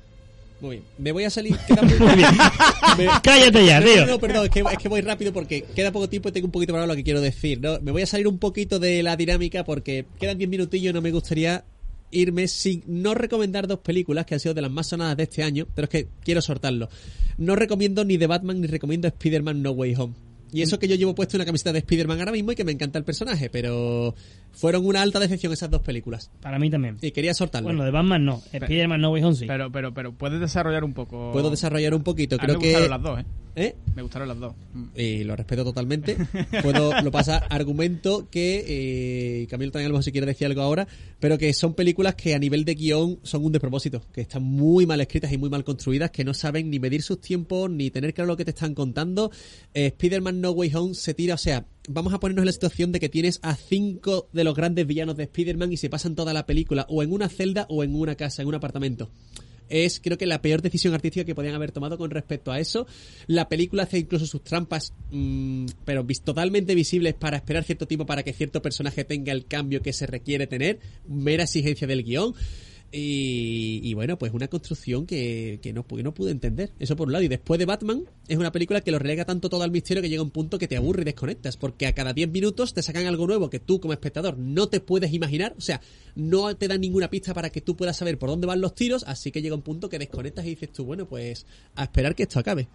Muy 0.60 0.78
bien. 0.78 0.84
Me 0.98 1.12
voy 1.12 1.24
a 1.24 1.30
salir. 1.30 1.56
queda 1.68 1.82
muy- 1.84 3.06
Me- 3.06 3.12
Cállate 3.24 3.66
ya, 3.66 3.82
tío. 3.84 4.06
no, 4.06 4.14
no, 4.14 4.20
perdón, 4.20 4.46
es 4.46 4.50
que, 4.52 4.60
es 4.62 4.78
que 4.78 4.90
voy 4.90 5.02
rápido 5.02 5.32
porque 5.34 5.64
queda 5.76 5.92
poco 5.92 6.10
tiempo 6.10 6.30
y 6.30 6.32
tengo 6.32 6.46
un 6.48 6.52
poquito 6.52 6.74
para 6.74 6.88
lo 6.88 6.96
que 6.96 7.04
quiero 7.04 7.22
decir. 7.22 7.60
¿no? 7.62 7.80
Me 7.82 7.92
voy 7.92 8.02
a 8.02 8.08
salir 8.08 8.28
un 8.28 8.40
poquito 8.40 8.80
de 8.80 9.04
la 9.04 9.16
dinámica 9.16 9.64
porque 9.64 10.06
quedan 10.20 10.38
10 10.38 10.50
minutillos 10.50 10.92
y 10.92 10.94
no 10.94 11.02
me 11.02 11.12
gustaría 11.12 11.64
irme 12.10 12.48
sin 12.48 12.84
no 12.88 13.14
recomendar 13.14 13.68
dos 13.68 13.80
películas 13.80 14.26
que 14.26 14.34
han 14.34 14.40
sido 14.40 14.54
de 14.54 14.62
las 14.62 14.72
más 14.72 14.88
sonadas 14.88 15.18
de 15.18 15.24
este 15.24 15.44
año, 15.44 15.68
pero 15.76 15.86
es 15.86 15.90
que 15.90 16.08
quiero 16.24 16.42
soltarlo. 16.42 16.90
No 17.38 17.56
recomiendo 17.56 18.04
ni 18.06 18.18
The 18.18 18.28
Batman 18.28 18.62
ni 18.62 18.68
recomiendo 18.68 19.08
Spider-Man 19.10 19.62
No 19.62 19.72
Way 19.72 19.96
Home. 19.98 20.14
Y 20.54 20.62
eso 20.62 20.80
que 20.80 20.88
yo 20.88 20.96
llevo 20.96 21.14
puesto 21.14 21.36
una 21.36 21.44
camiseta 21.46 21.74
de 21.74 21.80
Spider-Man 21.80 22.20
ahora 22.20 22.32
mismo 22.32 22.54
y 22.54 22.56
que 22.56 22.64
me 22.64 22.72
encanta 22.72 22.98
el 22.98 23.04
personaje, 23.04 23.50
pero 23.50 24.16
fueron 24.52 24.86
una 24.86 25.02
alta 25.02 25.20
decepción 25.20 25.54
esas 25.54 25.70
dos 25.70 25.82
películas. 25.82 26.32
Para 26.42 26.60
mí 26.60 26.70
también. 26.70 26.98
Y 27.02 27.12
quería 27.12 27.34
soltarlo. 27.34 27.68
Bueno, 27.68 27.84
de 27.84 27.92
Batman 27.92 28.26
no. 28.26 28.42
Spider-Man 28.52 29.02
No 29.02 29.12
Way 29.12 29.24
Home 29.24 29.36
sí. 29.36 29.46
Pero, 29.48 29.72
pero, 29.72 29.94
pero 29.94 30.14
puedes 30.14 30.40
desarrollar 30.40 30.84
un 30.84 30.94
poco. 30.94 31.32
Puedo 31.32 31.50
desarrollar 31.50 31.94
un 31.94 32.04
poquito. 32.04 32.36
A 32.36 32.40
mí 32.40 32.46
Creo 32.46 32.56
me 32.56 32.62
que. 32.62 32.72
gustaron 32.72 32.90
las 32.90 33.02
dos, 33.02 33.20
¿eh? 33.20 33.26
¿Eh? 33.60 33.76
Me 33.96 34.04
gustaron 34.04 34.28
las 34.28 34.40
dos. 34.40 34.54
Mm. 34.72 34.86
y 34.96 35.24
lo 35.24 35.36
respeto 35.36 35.64
totalmente. 35.64 36.16
Puedo, 36.62 37.02
lo 37.02 37.12
pasa, 37.12 37.38
argumento 37.38 38.30
que, 38.30 38.64
eh, 38.68 39.48
Camilo 39.48 39.72
también 39.72 39.88
a 39.88 39.90
lo 39.90 39.94
mejor 39.94 40.04
si 40.04 40.12
quiere 40.12 40.28
decir 40.28 40.46
algo 40.46 40.62
ahora, 40.62 40.88
pero 41.20 41.40
que 41.40 41.52
son 41.54 41.74
películas 41.74 42.14
que 42.14 42.36
a 42.36 42.40
nivel 42.40 42.66
de 42.66 42.76
guion 42.76 43.20
son 43.24 43.44
un 43.44 43.52
despropósito, 43.52 44.04
que 44.14 44.22
están 44.22 44.44
muy 44.44 44.86
mal 44.86 45.02
escritas 45.02 45.32
y 45.32 45.40
muy 45.40 45.50
mal 45.50 45.64
construidas, 45.64 46.12
que 46.12 46.24
no 46.24 46.36
saben 46.36 46.70
ni 46.70 46.80
medir 46.80 47.02
sus 47.02 47.20
tiempos, 47.20 47.68
ni 47.72 47.90
tener 47.90 48.14
claro 48.14 48.28
lo 48.28 48.38
que 48.38 48.46
te 48.46 48.52
están 48.52 48.76
contando. 48.76 49.32
Eh, 49.74 49.88
Spider-Man 49.88 50.40
No 50.40 50.52
Way 50.52 50.76
Home 50.76 50.94
se 50.94 51.16
tira, 51.16 51.34
o 51.34 51.40
sea, 51.40 51.66
vamos 51.88 52.14
a 52.14 52.20
ponernos 52.20 52.44
en 52.44 52.48
la 52.48 52.52
situación 52.52 52.92
de 52.92 53.00
que 53.00 53.10
tienes 53.10 53.40
a 53.42 53.56
cinco 53.56 54.30
de 54.34 54.44
los 54.44 54.56
grandes 54.56 54.86
villanos 54.86 55.18
de 55.18 55.24
Spider-Man 55.24 55.74
y 55.74 55.78
se 55.78 55.90
pasan 55.90 56.16
toda 56.16 56.34
la 56.34 56.46
película 56.46 56.86
o 56.90 57.02
en 57.02 57.12
una 57.12 57.30
celda 57.30 57.66
o 57.70 57.84
en 57.84 57.96
una 57.96 58.16
casa, 58.16 58.42
en 58.42 58.48
un 58.48 58.56
apartamento 58.56 59.10
es 59.70 60.00
creo 60.00 60.18
que 60.18 60.26
la 60.26 60.42
peor 60.42 60.62
decisión 60.62 60.94
artística 60.94 61.26
que 61.26 61.36
podían 61.36 61.56
haber 61.56 61.72
tomado 61.72 61.98
con 61.98 62.10
respecto 62.12 62.52
a 62.52 62.60
eso. 62.60 62.88
La 63.28 63.50
película 63.50 63.84
hace 63.84 64.00
incluso 64.00 64.26
sus 64.26 64.44
trampas, 64.44 64.94
mm, 65.12 65.66
pero 65.86 66.06
totalmente 66.24 66.76
visibles 66.76 67.14
para 67.14 67.38
esperar 67.38 67.64
cierto 67.64 67.88
tiempo 67.88 68.06
para 68.06 68.24
que 68.24 68.34
cierto 68.34 68.62
personaje 68.62 69.04
tenga 69.04 69.32
el 69.32 69.46
cambio 69.46 69.82
que 69.82 69.94
se 69.94 70.08
requiere 70.08 70.48
tener. 70.48 70.80
Mera 71.08 71.44
exigencia 71.44 71.88
del 71.88 72.04
guion. 72.04 72.34
Y, 72.92 73.94
bueno, 73.94 74.18
pues 74.18 74.34
una 74.34 74.48
construcción 74.48 75.06
que, 75.06 75.60
que 75.62 75.74
no, 75.74 75.86
pu- 75.86 76.02
no 76.04 76.14
pude 76.14 76.32
entender. 76.32 76.72
Eso 76.80 76.96
por 76.96 77.08
un 77.08 77.14
lado. 77.14 77.24
Y 77.24 77.28
después 77.28 77.60
de 77.60 77.66
Batman, 77.66 78.04
es 78.28 78.38
una 78.38 78.52
película 78.52 78.82
que 78.82 78.92
lo 78.92 79.00
relega 79.00 79.26
tanto 79.26 79.50
todo 79.50 79.64
al 79.64 79.72
misterio 79.72 80.02
que 80.02 80.10
llega 80.10 80.24
un 80.24 80.30
punto 80.32 80.58
que 80.58 80.68
te 80.68 80.78
aburre 80.78 81.02
y 81.02 81.06
desconectas. 81.06 81.58
Porque 81.58 81.86
a 81.88 81.94
cada 81.94 82.14
10 82.14 82.30
minutos 82.30 82.74
te 82.74 82.82
sacan 82.82 83.06
algo 83.06 83.28
nuevo 83.28 83.50
que 83.50 83.60
tú 83.60 83.80
como 83.80 83.94
espectador 83.94 84.38
no 84.38 84.68
te 84.70 84.80
puedes 84.80 85.14
imaginar. 85.14 85.54
O 85.58 85.62
sea, 85.62 85.82
no 86.16 86.56
te 86.56 86.68
dan 86.68 86.82
ninguna 86.82 87.10
pista 87.10 87.34
para 87.34 87.50
que 87.50 87.62
tú 87.62 87.76
puedas 87.76 87.98
saber 87.98 88.18
por 88.18 88.30
dónde 88.30 88.48
van 88.48 88.62
los 88.62 88.74
tiros. 88.74 89.04
Así 89.06 89.32
que 89.32 89.42
llega 89.42 89.56
un 89.56 89.62
punto 89.62 89.90
que 89.90 90.00
desconectas 90.00 90.46
y 90.46 90.50
dices 90.52 90.72
tú, 90.72 90.86
bueno, 90.86 91.06
pues 91.08 91.46
a 91.76 91.84
esperar 91.84 92.16
que 92.16 92.24
esto 92.24 92.40
acabe. 92.40 92.68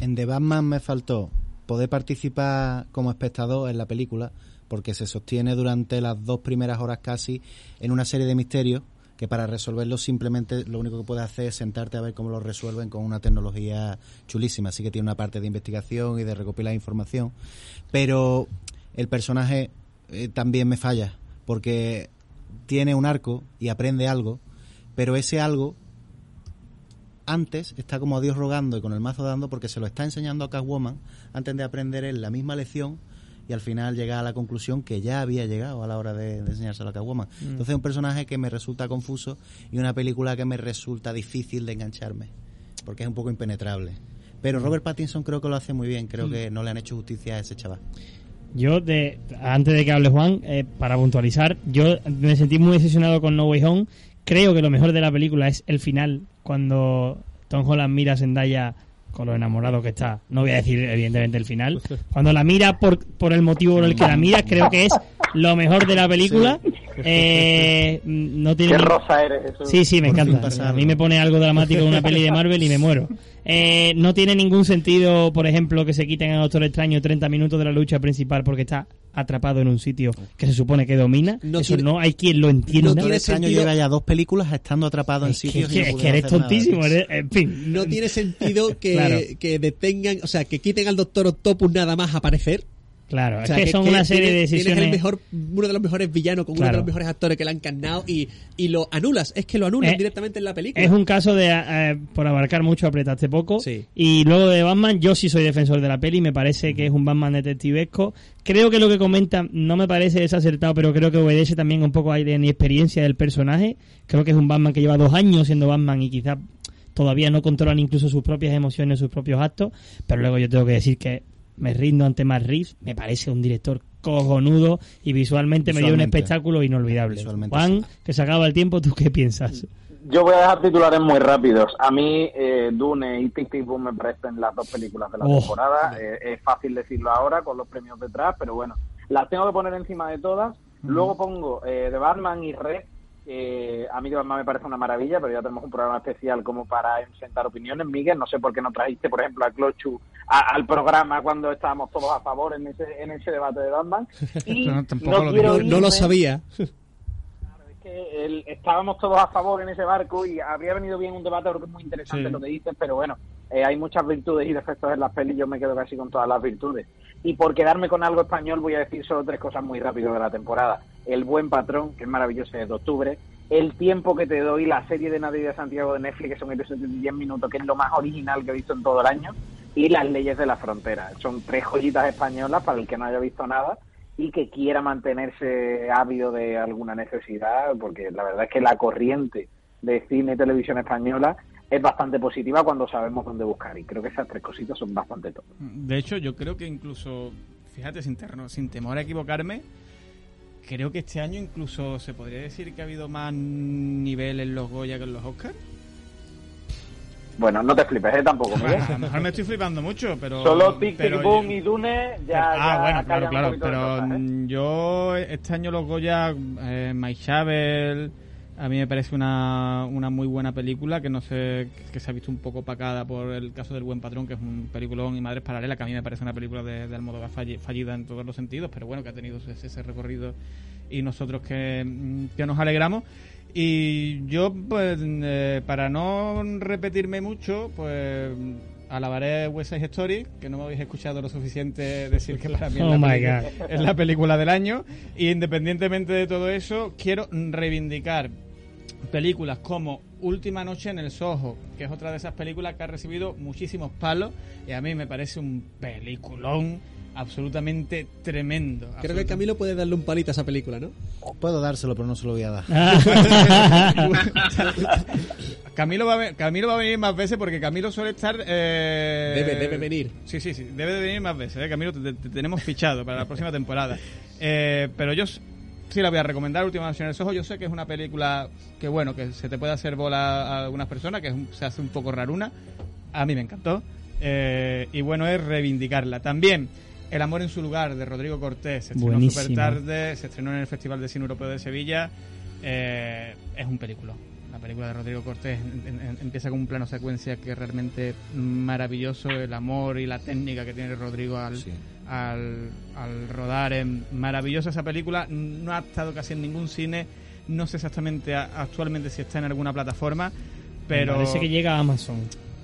En 0.00 0.14
The 0.14 0.24
Batman 0.26 0.66
me 0.66 0.80
faltó 0.80 1.30
poder 1.66 1.88
participar 1.88 2.86
como 2.92 3.10
espectador 3.10 3.70
en 3.70 3.78
la 3.78 3.86
película, 3.86 4.30
porque 4.68 4.94
se 4.94 5.06
sostiene 5.06 5.54
durante 5.54 6.00
las 6.00 6.22
dos 6.24 6.40
primeras 6.40 6.78
horas 6.80 6.98
casi 7.02 7.40
en 7.80 7.90
una 7.90 8.04
serie 8.04 8.26
de 8.26 8.34
misterios 8.34 8.82
que 9.16 9.28
para 9.28 9.46
resolverlos 9.46 10.02
simplemente 10.02 10.64
lo 10.64 10.78
único 10.78 10.98
que 10.98 11.04
puedes 11.04 11.24
hacer 11.24 11.46
es 11.46 11.56
sentarte 11.56 11.96
a 11.96 12.00
ver 12.00 12.14
cómo 12.14 12.30
lo 12.30 12.40
resuelven 12.40 12.90
con 12.90 13.04
una 13.04 13.20
tecnología 13.20 13.98
chulísima. 14.26 14.70
Así 14.70 14.82
que 14.82 14.90
tiene 14.90 15.04
una 15.04 15.16
parte 15.16 15.40
de 15.40 15.46
investigación 15.46 16.18
y 16.18 16.24
de 16.24 16.34
recopilar 16.34 16.74
información. 16.74 17.32
Pero 17.90 18.48
el 18.94 19.08
personaje 19.08 19.70
eh, 20.08 20.28
también 20.28 20.68
me 20.68 20.76
falla, 20.76 21.14
porque 21.46 22.10
tiene 22.66 22.94
un 22.94 23.06
arco 23.06 23.42
y 23.58 23.68
aprende 23.68 24.08
algo, 24.08 24.40
pero 24.94 25.16
ese 25.16 25.40
algo 25.40 25.74
antes 27.26 27.74
está 27.76 27.98
como 27.98 28.16
a 28.16 28.20
Dios 28.20 28.36
rogando 28.36 28.76
y 28.76 28.80
con 28.80 28.92
el 28.92 29.00
mazo 29.00 29.22
dando 29.22 29.48
porque 29.48 29.68
se 29.68 29.80
lo 29.80 29.86
está 29.86 30.04
enseñando 30.04 30.44
a 30.44 30.50
Catwoman 30.50 30.98
antes 31.32 31.56
de 31.56 31.62
aprender 31.62 32.04
él 32.04 32.20
la 32.20 32.30
misma 32.30 32.54
lección 32.54 32.98
y 33.48 33.52
al 33.52 33.60
final 33.60 33.96
llega 33.96 34.20
a 34.20 34.22
la 34.22 34.32
conclusión 34.32 34.82
que 34.82 35.00
ya 35.00 35.20
había 35.20 35.46
llegado 35.46 35.82
a 35.82 35.86
la 35.86 35.98
hora 35.98 36.14
de, 36.14 36.42
de 36.42 36.50
enseñárselo 36.50 36.90
a 36.90 36.92
Catwoman. 36.92 37.28
Entonces 37.40 37.68
es 37.68 37.74
un 37.74 37.82
personaje 37.82 38.26
que 38.26 38.38
me 38.38 38.50
resulta 38.50 38.88
confuso 38.88 39.38
y 39.70 39.78
una 39.78 39.92
película 39.92 40.36
que 40.36 40.44
me 40.44 40.56
resulta 40.56 41.12
difícil 41.12 41.66
de 41.66 41.72
engancharme 41.72 42.30
porque 42.84 43.02
es 43.02 43.08
un 43.08 43.14
poco 43.14 43.30
impenetrable. 43.30 43.92
Pero 44.42 44.58
Robert 44.58 44.84
Pattinson 44.84 45.22
creo 45.22 45.40
que 45.40 45.48
lo 45.48 45.56
hace 45.56 45.72
muy 45.72 45.88
bien, 45.88 46.06
creo 46.06 46.28
que 46.28 46.50
no 46.50 46.62
le 46.62 46.70
han 46.70 46.76
hecho 46.76 46.96
justicia 46.96 47.36
a 47.36 47.38
ese 47.38 47.56
chaval. 47.56 47.80
Yo, 48.54 48.80
de, 48.80 49.18
antes 49.40 49.74
de 49.74 49.84
que 49.84 49.92
hable 49.92 50.10
Juan, 50.10 50.40
eh, 50.44 50.64
para 50.78 50.96
puntualizar, 50.96 51.56
yo 51.66 51.96
me 52.06 52.36
sentí 52.36 52.58
muy 52.58 52.72
decepcionado 52.72 53.20
con 53.20 53.36
No 53.36 53.48
Way 53.48 53.64
Home. 53.64 53.86
Creo 54.24 54.54
que 54.54 54.62
lo 54.62 54.70
mejor 54.70 54.92
de 54.92 55.00
la 55.00 55.10
película 55.10 55.48
es 55.48 55.64
el 55.66 55.80
final, 55.80 56.22
cuando 56.42 57.18
Tom 57.48 57.68
Holland 57.68 57.92
mira 57.94 58.12
a 58.12 58.16
Zendaya 58.16 58.76
con 59.14 59.26
lo 59.26 59.34
enamorado 59.34 59.80
que 59.80 59.90
está. 59.90 60.20
No 60.28 60.42
voy 60.42 60.50
a 60.50 60.56
decir, 60.56 60.78
evidentemente, 60.80 61.38
el 61.38 61.44
final. 61.44 61.80
Cuando 62.12 62.32
la 62.32 62.44
mira 62.44 62.78
por, 62.78 62.98
por 62.98 63.32
el 63.32 63.42
motivo 63.42 63.76
por 63.76 63.84
el 63.84 63.94
que 63.94 64.06
la 64.06 64.16
mira, 64.16 64.42
creo 64.42 64.68
que 64.68 64.84
es 64.86 64.92
lo 65.32 65.56
mejor 65.56 65.86
de 65.86 65.94
la 65.94 66.08
película. 66.08 66.60
Eh, 67.02 68.00
no 68.04 68.54
tiene 68.56 68.72
Qué 68.72 68.78
ni- 68.78 68.84
rosa 68.84 69.22
eres, 69.22 69.42
Jesús. 69.50 69.68
Sí, 69.70 69.84
sí, 69.84 70.00
me 70.00 70.10
Por 70.12 70.18
encanta. 70.20 70.68
A 70.68 70.72
mí 70.72 70.86
me 70.86 70.96
pone 70.96 71.18
algo 71.18 71.38
dramático 71.38 71.80
en 71.80 71.88
una 71.88 72.02
peli 72.02 72.22
de 72.22 72.30
Marvel 72.30 72.62
y 72.62 72.68
me 72.68 72.78
muero. 72.78 73.08
Eh, 73.44 73.92
no 73.96 74.14
tiene 74.14 74.34
ningún 74.34 74.64
sentido, 74.64 75.32
por 75.32 75.46
ejemplo, 75.46 75.84
que 75.84 75.92
se 75.92 76.06
quiten 76.06 76.32
a 76.32 76.38
Doctor 76.40 76.64
Extraño 76.64 77.00
30 77.00 77.28
minutos 77.28 77.58
de 77.58 77.64
la 77.66 77.72
lucha 77.72 77.98
principal 78.00 78.42
porque 78.44 78.62
está 78.62 78.86
atrapado 79.14 79.60
en 79.60 79.68
un 79.68 79.78
sitio 79.78 80.10
que 80.36 80.46
se 80.46 80.52
supone 80.52 80.86
que 80.86 80.96
domina. 80.96 81.38
No 81.42 81.60
Eso 81.60 81.68
tiene- 81.76 81.82
no 81.84 81.98
hay 82.00 82.14
quien 82.14 82.40
lo 82.40 82.48
entienda. 82.50 82.90
no 82.90 82.94
tiene 82.96 83.16
Extraño 83.16 83.42
sentido- 83.44 83.60
lleva 83.62 83.74
ya 83.74 83.88
dos 83.88 84.02
películas 84.02 84.52
estando 84.52 84.86
atrapado 84.86 85.26
en 85.26 85.32
es 85.32 85.38
sitios 85.38 85.68
no 85.68 85.74
que- 85.74 85.90
es 85.90 85.96
que 85.96 86.08
eres 86.08 86.26
tontísimo, 86.26 86.84
eres- 86.84 87.06
en 87.08 87.30
fin. 87.30 87.72
No 87.72 87.84
tiene 87.86 88.08
sentido 88.08 88.68
que, 88.80 88.92
Claro. 88.94 89.18
que 89.38 89.58
detengan, 89.58 90.18
o 90.22 90.26
sea, 90.26 90.44
que 90.44 90.58
quiten 90.58 90.88
al 90.88 90.96
Doctor 90.96 91.26
Octopus 91.26 91.72
nada 91.72 91.96
más 91.96 92.14
aparecer. 92.14 92.64
Claro, 93.06 93.38
O 93.38 93.42
es 93.42 93.50
que, 93.50 93.66
son 93.66 93.86
una 93.86 94.02
serie 94.04 94.30
de 94.32 94.46
tienes- 94.46 94.50
tienes 94.50 94.64
decisiones. 94.64 94.84
el 94.86 94.90
mejor, 94.90 95.20
uno 95.32 95.66
de 95.68 95.72
los 95.74 95.82
mejores 95.82 96.10
villanos, 96.10 96.46
con 96.46 96.56
uno 96.56 96.66
de 96.66 96.72
los 96.72 96.86
mejores 96.86 97.06
actores 97.06 97.36
que 97.36 97.44
le 97.44 97.50
han 97.50 97.56
encarnado 97.56 98.02
y, 98.06 98.28
y 98.56 98.68
lo 98.68 98.88
anulas. 98.90 99.32
Es 99.36 99.44
que 99.46 99.58
lo 99.58 99.66
anulan 99.66 99.92
Eh, 99.92 99.96
directamente 99.98 100.38
en 100.38 100.44
la 100.46 100.54
película. 100.54 100.82
Es 100.84 100.90
un 100.90 101.04
caso 101.04 101.34
de, 101.34 101.48
eh, 101.50 101.98
por 102.14 102.26
abarcar 102.26 102.62
mucho, 102.62 102.86
apretaste 102.86 103.28
poco. 103.28 103.60
Sí. 103.60 103.84
Y 103.94 104.24
luego 104.24 104.48
de 104.48 104.62
Batman, 104.62 105.00
yo 105.00 105.14
sí 105.14 105.28
soy 105.28 105.44
defensor 105.44 105.80
de 105.82 105.88
la 105.88 105.98
peli, 106.00 106.20
me 106.22 106.32
parece 106.32 106.74
que 106.74 106.86
es 106.86 106.90
un 106.92 107.04
Batman 107.04 107.34
detectivesco. 107.34 108.14
Creo 108.42 108.70
que 108.70 108.78
lo 108.80 108.88
que 108.88 108.98
comenta 108.98 109.46
no 109.52 109.76
me 109.76 109.86
parece 109.86 110.20
desacertado, 110.20 110.74
pero 110.74 110.92
creo 110.94 111.10
que 111.10 111.18
obedece 111.18 111.54
también 111.54 111.82
un 111.82 111.92
poco 111.92 112.10
a 112.10 112.18
la 112.18 112.30
inexperiencia 112.30 113.02
del 113.02 113.16
personaje. 113.16 113.76
Creo 114.06 114.24
que 114.24 114.30
es 114.32 114.36
un 114.36 114.48
Batman 114.48 114.72
que 114.72 114.80
lleva 114.80 114.96
dos 114.96 115.12
años 115.14 115.46
siendo 115.46 115.68
Batman 115.68 116.02
y 116.02 116.10
quizás 116.10 116.38
todavía 116.94 117.30
no 117.30 117.42
controlan 117.42 117.78
incluso 117.78 118.08
sus 118.08 118.22
propias 118.22 118.54
emociones, 118.54 118.98
sus 118.98 119.10
propios 119.10 119.40
actos. 119.40 119.72
Pero 120.06 120.20
luego 120.20 120.38
yo 120.38 120.48
tengo 120.48 120.64
que 120.66 120.72
decir 120.72 120.96
que 120.98 121.22
me 121.56 121.74
rindo 121.74 122.04
ante 122.04 122.24
Matt 122.24 122.42
Reeves, 122.44 122.76
me 122.80 122.94
parece 122.94 123.30
un 123.30 123.42
director 123.42 123.80
cojonudo 124.00 124.78
y 125.02 125.12
visualmente, 125.12 125.72
me 125.72 125.80
dio 125.80 125.94
un 125.94 126.00
espectáculo 126.00 126.62
inolvidable. 126.62 127.22
Juan, 127.48 127.80
sí. 127.82 127.86
que 128.04 128.12
se 128.12 128.22
acaba 128.22 128.46
el 128.46 128.52
tiempo, 128.52 128.80
¿tú 128.80 128.90
qué 128.94 129.10
piensas? 129.10 129.66
Yo 130.06 130.22
voy 130.22 130.34
a 130.34 130.38
dejar 130.40 130.60
titulares 130.60 131.00
muy 131.00 131.18
rápidos. 131.18 131.74
A 131.78 131.90
mí, 131.90 132.30
eh, 132.34 132.68
Dune 132.72 133.22
y 133.22 133.30
Tic 133.30 133.50
Tic 133.50 133.64
Boom 133.64 133.84
me 133.84 133.92
parecen 133.94 134.38
las 134.38 134.54
dos 134.54 134.70
películas 134.70 135.10
de 135.10 135.16
la 135.18 135.24
Oh. 135.24 135.38
temporada. 135.38 135.96
Eh, 135.98 136.18
es 136.34 136.42
fácil 136.42 136.74
decirlo 136.74 137.10
ahora 137.10 137.40
con 137.40 137.56
los 137.56 137.66
premios 137.66 137.98
detrás, 137.98 138.36
pero 138.38 138.54
bueno, 138.54 138.74
las 139.08 139.28
tengo 139.30 139.46
que 139.46 139.52
poner 139.54 139.72
encima 139.72 140.10
de 140.10 140.18
todas. 140.18 140.54
Luego 140.82 141.16
pongo 141.16 141.64
eh, 141.64 141.88
de 141.90 141.96
Batman 141.98 142.44
y 142.44 142.52
Red. 142.52 142.82
eh, 143.26 143.86
a 143.90 144.02
mí 144.02 144.10
de 144.10 144.16
Batman 144.16 144.40
me 144.40 144.44
parece 144.44 144.66
una 144.66 144.76
maravilla, 144.76 145.18
pero 145.18 145.32
ya 145.32 145.40
tenemos 145.40 145.64
un 145.64 145.70
programa 145.70 145.96
especial 145.96 146.42
como 146.42 146.66
para 146.66 147.00
enfrentar 147.00 147.46
opiniones. 147.46 147.86
Miguel, 147.86 148.18
no 148.18 148.26
sé 148.26 148.38
por 148.38 148.52
qué 148.52 148.60
no 148.60 148.70
trajiste, 148.70 149.08
por 149.08 149.22
ejemplo, 149.22 149.46
a 149.46 149.50
Clochu 149.50 149.98
a- 150.26 150.54
al 150.54 150.66
programa 150.66 151.20
cuando 151.22 151.50
estábamos 151.52 151.90
todos 151.90 152.10
a 152.12 152.20
favor 152.20 152.54
en 152.54 152.66
ese, 152.66 152.84
en 153.02 153.10
ese 153.12 153.30
debate 153.30 153.60
de 153.60 153.70
Batman. 153.70 154.08
Y 154.46 154.66
No, 154.68 154.84
tampoco 154.84 155.24
lo 155.24 155.30
quiero 155.32 155.58
no, 155.58 155.62
no 155.64 155.80
lo 155.80 155.88
irme- 155.88 155.90
sabía. 155.90 156.40
es 156.58 156.72
que 157.82 158.24
el- 158.24 158.44
estábamos 158.46 158.98
todos 158.98 159.18
a 159.18 159.26
favor 159.28 159.60
en 159.62 159.68
ese 159.68 159.84
barco 159.84 160.24
y 160.26 160.40
habría 160.40 160.74
venido 160.74 160.98
bien 160.98 161.14
un 161.14 161.22
debate 161.22 161.50
porque 161.50 161.66
es 161.66 161.72
muy 161.72 161.82
interesante 161.82 162.26
Sí. 162.26 162.32
lo 162.32 162.40
que 162.40 162.46
dices, 162.48 162.74
pero 162.78 162.94
bueno, 162.96 163.16
eh, 163.50 163.64
hay 163.64 163.76
muchas 163.76 164.06
virtudes 164.06 164.48
y 164.48 164.52
defectos 164.52 164.92
en 164.92 165.00
las 165.00 165.12
pelis, 165.12 165.36
yo 165.36 165.46
me 165.46 165.58
quedo 165.58 165.74
casi 165.74 165.96
con 165.96 166.10
todas 166.10 166.26
las 166.28 166.40
virtudes. 166.40 166.86
Y 167.22 167.34
por 167.34 167.54
quedarme 167.54 167.88
con 167.88 168.02
algo 168.02 168.22
español 168.22 168.60
voy 168.60 168.74
a 168.74 168.80
decir 168.80 169.04
solo 169.04 169.24
tres 169.24 169.38
cosas 169.40 169.62
muy 169.62 169.80
rápido 169.80 170.12
de 170.12 170.18
la 170.18 170.30
temporada. 170.30 170.82
El 171.06 171.24
buen 171.24 171.48
patrón, 171.50 171.94
que 171.94 172.04
es 172.04 172.08
maravilloso, 172.08 172.56
es 172.58 172.68
de 172.68 172.74
octubre. 172.74 173.18
El 173.50 173.74
tiempo 173.74 174.14
que 174.14 174.26
te 174.26 174.40
doy, 174.40 174.64
la 174.66 174.86
serie 174.88 175.10
de 175.10 175.18
Navidad 175.20 175.50
de 175.50 175.56
Santiago 175.56 175.92
de 175.94 176.00
Netflix, 176.00 176.34
que 176.34 176.38
son 176.40 176.52
episodios 176.52 176.90
de 176.90 176.98
10 176.98 177.14
minutos, 177.14 177.50
que 177.50 177.58
es 177.58 177.64
lo 177.64 177.74
más 177.76 177.92
original 177.96 178.42
que 178.44 178.50
he 178.50 178.54
visto 178.54 178.72
en 178.72 178.82
todo 178.82 179.00
el 179.02 179.06
año. 179.06 179.30
Y 179.74 179.88
las 179.88 180.08
leyes 180.08 180.38
de 180.38 180.46
la 180.46 180.56
frontera. 180.56 181.10
Son 181.20 181.40
tres 181.42 181.64
joyitas 181.64 182.06
españolas 182.08 182.62
para 182.62 182.78
el 182.78 182.86
que 182.86 182.96
no 182.96 183.04
haya 183.06 183.18
visto 183.18 183.46
nada 183.46 183.78
y 184.16 184.30
que 184.30 184.48
quiera 184.48 184.80
mantenerse 184.80 185.90
ávido 185.90 186.30
de 186.30 186.56
alguna 186.56 186.94
necesidad, 186.94 187.72
porque 187.80 188.10
la 188.12 188.22
verdad 188.22 188.44
es 188.44 188.50
que 188.50 188.60
la 188.60 188.76
corriente 188.76 189.48
de 189.82 190.00
cine 190.08 190.34
y 190.34 190.36
televisión 190.36 190.78
española 190.78 191.36
es 191.68 191.82
bastante 191.82 192.20
positiva 192.20 192.62
cuando 192.62 192.86
sabemos 192.86 193.24
dónde 193.24 193.42
buscar 193.44 193.76
y 193.76 193.82
creo 193.84 194.00
que 194.02 194.08
esas 194.10 194.28
tres 194.28 194.42
cositas 194.42 194.78
son 194.78 194.94
bastante 194.94 195.32
top. 195.32 195.44
De 195.58 195.98
hecho, 195.98 196.16
yo 196.18 196.36
creo 196.36 196.56
que 196.56 196.66
incluso, 196.66 197.32
fíjate, 197.74 198.00
sin, 198.02 198.16
terno- 198.16 198.48
sin 198.48 198.68
temor 198.68 198.96
a 198.98 199.00
equivocarme, 199.00 199.62
creo 200.68 200.92
que 200.92 201.00
este 201.00 201.20
año 201.20 201.40
incluso 201.40 201.98
se 201.98 202.14
podría 202.14 202.40
decir 202.42 202.72
que 202.74 202.82
ha 202.82 202.84
habido 202.84 203.08
más 203.08 203.32
nivel 203.34 204.38
en 204.40 204.54
los 204.54 204.70
Goya 204.70 204.98
que 204.98 205.04
en 205.04 205.12
los 205.14 205.24
Oscars. 205.24 205.56
Bueno, 207.36 207.62
no 207.62 207.74
te 207.74 207.84
flipes, 207.84 208.14
¿eh? 208.14 208.22
Tampoco, 208.22 208.56
Miguel. 208.56 208.80
a 208.80 208.92
lo 208.92 208.98
mejor 208.98 209.20
me 209.20 209.28
estoy 209.30 209.44
flipando 209.44 209.82
mucho, 209.82 210.16
pero... 210.20 210.42
Solo 210.42 210.74
Tic 210.76 210.96
pero 210.96 211.16
Tic 211.18 211.24
Boom 211.26 211.46
yo- 211.46 211.52
y 211.52 211.60
Dune 211.60 212.10
ya, 212.28 212.52
ah, 212.52 212.56
ya 212.76 212.80
bueno, 212.80 213.04
claro, 213.04 213.28
claro, 213.28 213.56
pero 213.60 213.80
cosas, 213.80 214.10
¿eh? 214.10 214.18
mm, 214.18 214.46
yo 214.46 215.16
este 215.16 215.54
año 215.54 215.70
los 215.70 215.84
Goya, 215.84 216.34
eh, 216.60 216.92
My 216.94 217.12
Shovel, 217.14 218.12
a 218.56 218.68
mí 218.68 218.78
me 218.78 218.86
parece 218.86 219.16
una, 219.16 219.84
una 219.90 220.10
muy 220.10 220.28
buena 220.28 220.52
película 220.52 221.00
que 221.00 221.10
no 221.10 221.20
sé, 221.20 221.68
que 221.92 221.98
se 221.98 222.08
ha 222.10 222.14
visto 222.14 222.30
un 222.30 222.38
poco 222.38 222.60
opacada 222.60 223.04
por 223.04 223.32
el 223.32 223.52
caso 223.52 223.74
del 223.74 223.82
Buen 223.82 224.00
Patrón, 224.00 224.28
que 224.28 224.34
es 224.34 224.40
un 224.40 224.68
peliculón 224.72 225.16
y 225.16 225.20
Madres 225.20 225.42
Paralelas, 225.42 225.76
que 225.76 225.82
a 225.82 225.86
mí 225.86 225.92
me 225.92 226.04
parece 226.04 226.22
una 226.22 226.32
película 226.32 226.62
de, 226.62 226.86
de 226.86 226.94
Almodóvar 226.94 227.30
fallida 227.30 227.94
en 227.94 228.06
todos 228.06 228.24
los 228.24 228.36
sentidos, 228.36 228.70
pero 228.72 228.86
bueno, 228.86 229.02
que 229.02 229.08
ha 229.08 229.12
tenido 229.12 229.38
ese, 229.38 229.66
ese 229.66 229.82
recorrido 229.82 230.34
y 230.88 231.02
nosotros 231.02 231.42
que, 231.42 231.82
mm, 231.84 232.36
que 232.36 232.46
nos 232.46 232.58
alegramos. 232.60 233.02
Y 233.54 234.26
yo, 234.26 234.52
pues, 234.68 234.98
eh, 235.00 235.62
para 235.64 235.88
no 235.88 236.42
repetirme 236.58 237.20
mucho, 237.20 237.70
pues 237.76 238.32
alabaré 238.88 239.48
West 239.48 239.72
Side 239.72 239.84
Story, 239.86 240.26
que 240.40 240.48
no 240.48 240.58
me 240.58 240.64
habéis 240.64 240.80
escuchado 240.80 241.22
lo 241.22 241.28
suficiente 241.28 242.10
decir 242.10 242.38
que 242.38 242.50
para 242.50 242.68
mí 242.70 242.76
es, 242.76 242.82
Oh 242.82 242.96
la, 242.96 243.08
película, 243.08 243.66
es 243.68 243.80
la 243.80 243.94
película 243.94 244.36
del 244.36 244.48
año. 244.48 244.84
Y 245.16 245.30
independientemente 245.30 246.12
de 246.12 246.26
todo 246.26 246.50
eso, 246.50 246.94
quiero 246.98 247.28
reivindicar 247.30 248.30
películas 249.06 249.58
como 249.58 250.00
Última 250.20 250.64
Noche 250.64 250.90
en 250.90 250.98
el 250.98 251.10
Soho, 251.10 251.56
que 251.78 251.84
es 251.84 251.90
otra 251.90 252.10
de 252.10 252.16
esas 252.18 252.34
películas 252.34 252.74
que 252.74 252.82
ha 252.82 252.86
recibido 252.86 253.34
muchísimos 253.34 253.90
palos 254.00 254.32
y 254.66 254.72
a 254.72 254.80
mí 254.80 254.94
me 254.94 255.06
parece 255.06 255.40
un 255.40 255.64
peliculón 255.80 256.80
absolutamente 257.14 258.06
tremendo. 258.22 258.90
Creo 259.00 259.16
que. 259.16 259.26
Camilo 259.26 259.56
puede 259.56 259.74
darle 259.74 259.94
un 259.94 260.02
palito 260.02 260.30
a 260.30 260.32
esa 260.32 260.44
película, 260.44 260.80
¿no? 260.80 260.90
Puedo 261.40 261.60
dárselo, 261.60 261.94
pero 261.94 262.06
no 262.08 262.16
se 262.16 262.26
lo 262.26 262.32
voy 262.32 262.42
a 262.42 262.50
dar. 262.50 262.64
Camilo 265.74 266.06
va, 266.06 266.26
a, 266.26 266.32
Camilo 266.34 266.68
va 266.68 266.74
a 266.74 266.78
venir 266.78 266.98
más 266.98 267.16
veces 267.16 267.36
porque 267.36 267.60
Camilo 267.60 267.90
suele 267.90 268.10
estar... 268.10 268.36
eh, 268.46 269.34
Debe- 269.36 269.58
debe 269.58 269.76
venir. 269.78 270.10
Sí, 270.24 270.40
sí, 270.40 270.54
sí, 270.54 270.64
debe 270.74 270.92
de 270.94 271.00
venir 271.00 271.20
más 271.20 271.36
veces. 271.36 271.62
¿eh? 271.64 271.68
Camilo, 271.68 271.92
te, 271.92 272.12
te 272.12 272.28
tenemos 272.28 272.62
fichado 272.62 273.04
para 273.04 273.18
la 273.18 273.24
próxima 273.24 273.50
temporada. 273.50 273.98
Eh, 274.40 274.88
pero 274.96 275.12
yo 275.14 275.24
sí 275.90 276.00
la 276.02 276.10
voy 276.10 276.18
a 276.18 276.22
recomendar, 276.22 276.64
Última 276.64 276.86
Noche 276.86 277.02
en 277.04 277.08
el 277.10 277.14
Soho. 277.14 277.32
Yo 277.32 277.44
sé 277.44 277.58
que 277.58 277.64
es 277.66 277.70
una 277.70 277.86
película 277.86 278.48
que, 278.78 278.88
bueno, 278.88 279.14
que 279.14 279.32
se 279.32 279.48
te 279.48 279.58
puede 279.58 279.72
hacer 279.72 279.96
bola 279.96 280.42
a 280.48 280.64
algunas 280.64 280.86
personas, 280.88 281.20
que 281.20 281.28
es 281.28 281.34
un- 281.34 281.48
se 281.52 281.64
hace 281.64 281.80
un 281.80 281.88
poco 281.88 282.10
raruna. 282.12 282.52
A 283.12 283.24
mí 283.26 283.34
me 283.34 283.40
encantó. 283.42 283.82
Eh, 284.20 284.88
y 284.92 285.00
bueno, 285.02 285.26
es 285.26 285.42
reivindicarla. 285.42 286.20
También... 286.20 286.68
El 287.10 287.22
amor 287.22 287.42
en 287.42 287.48
su 287.48 287.62
lugar 287.62 287.94
de 287.94 288.04
Rodrigo 288.06 288.40
Cortés 288.40 288.86
se 288.86 288.94
estrenó 288.94 289.12
Buenísimo. 289.12 289.42
súper 289.42 289.54
tarde, 289.54 290.16
se 290.16 290.26
estrenó 290.26 290.50
en 290.52 290.56
el 290.58 290.66
Festival 290.66 291.00
de 291.00 291.08
Cine 291.08 291.22
Europeo 291.24 291.48
de 291.48 291.60
Sevilla. 291.60 292.10
Eh, 292.60 293.36
es 293.56 293.66
un 293.66 293.78
película. 293.78 294.14
La 294.50 294.58
película 294.58 294.88
de 294.88 294.92
Rodrigo 294.94 295.22
Cortés 295.22 295.60
en- 295.60 295.86
en- 296.00 296.18
empieza 296.20 296.50
con 296.50 296.58
un 296.58 296.66
plano 296.66 296.86
secuencia 296.86 297.36
que 297.36 297.52
es 297.52 297.58
realmente 297.58 298.14
maravilloso. 298.34 299.30
El 299.30 299.52
amor 299.52 300.00
y 300.00 300.06
la 300.06 300.18
técnica 300.18 300.64
que 300.64 300.74
tiene 300.74 300.94
Rodrigo 300.96 301.36
al, 301.38 301.56
Sí. 301.56 301.72
Al, 302.08 302.70
al 302.96 303.28
rodar 303.28 303.72
es 303.72 303.86
maravillosa 304.12 304.70
esa 304.70 304.82
película. 304.82 305.26
No 305.28 305.72
ha 305.72 305.78
estado 305.80 306.12
casi 306.14 306.32
en 306.34 306.42
ningún 306.42 306.68
cine. 306.68 307.06
No 307.48 307.66
sé 307.66 307.76
exactamente 307.76 308.34
a- 308.34 308.50
actualmente 308.62 309.10
si 309.10 309.22
está 309.22 309.38
en 309.38 309.44
alguna 309.44 309.72
plataforma. 309.72 310.32
Pero, 310.88 311.14
Parece 311.14 311.40
que 311.40 311.48
llega 311.48 311.76
a 311.76 311.78
Amazon. 311.78 312.16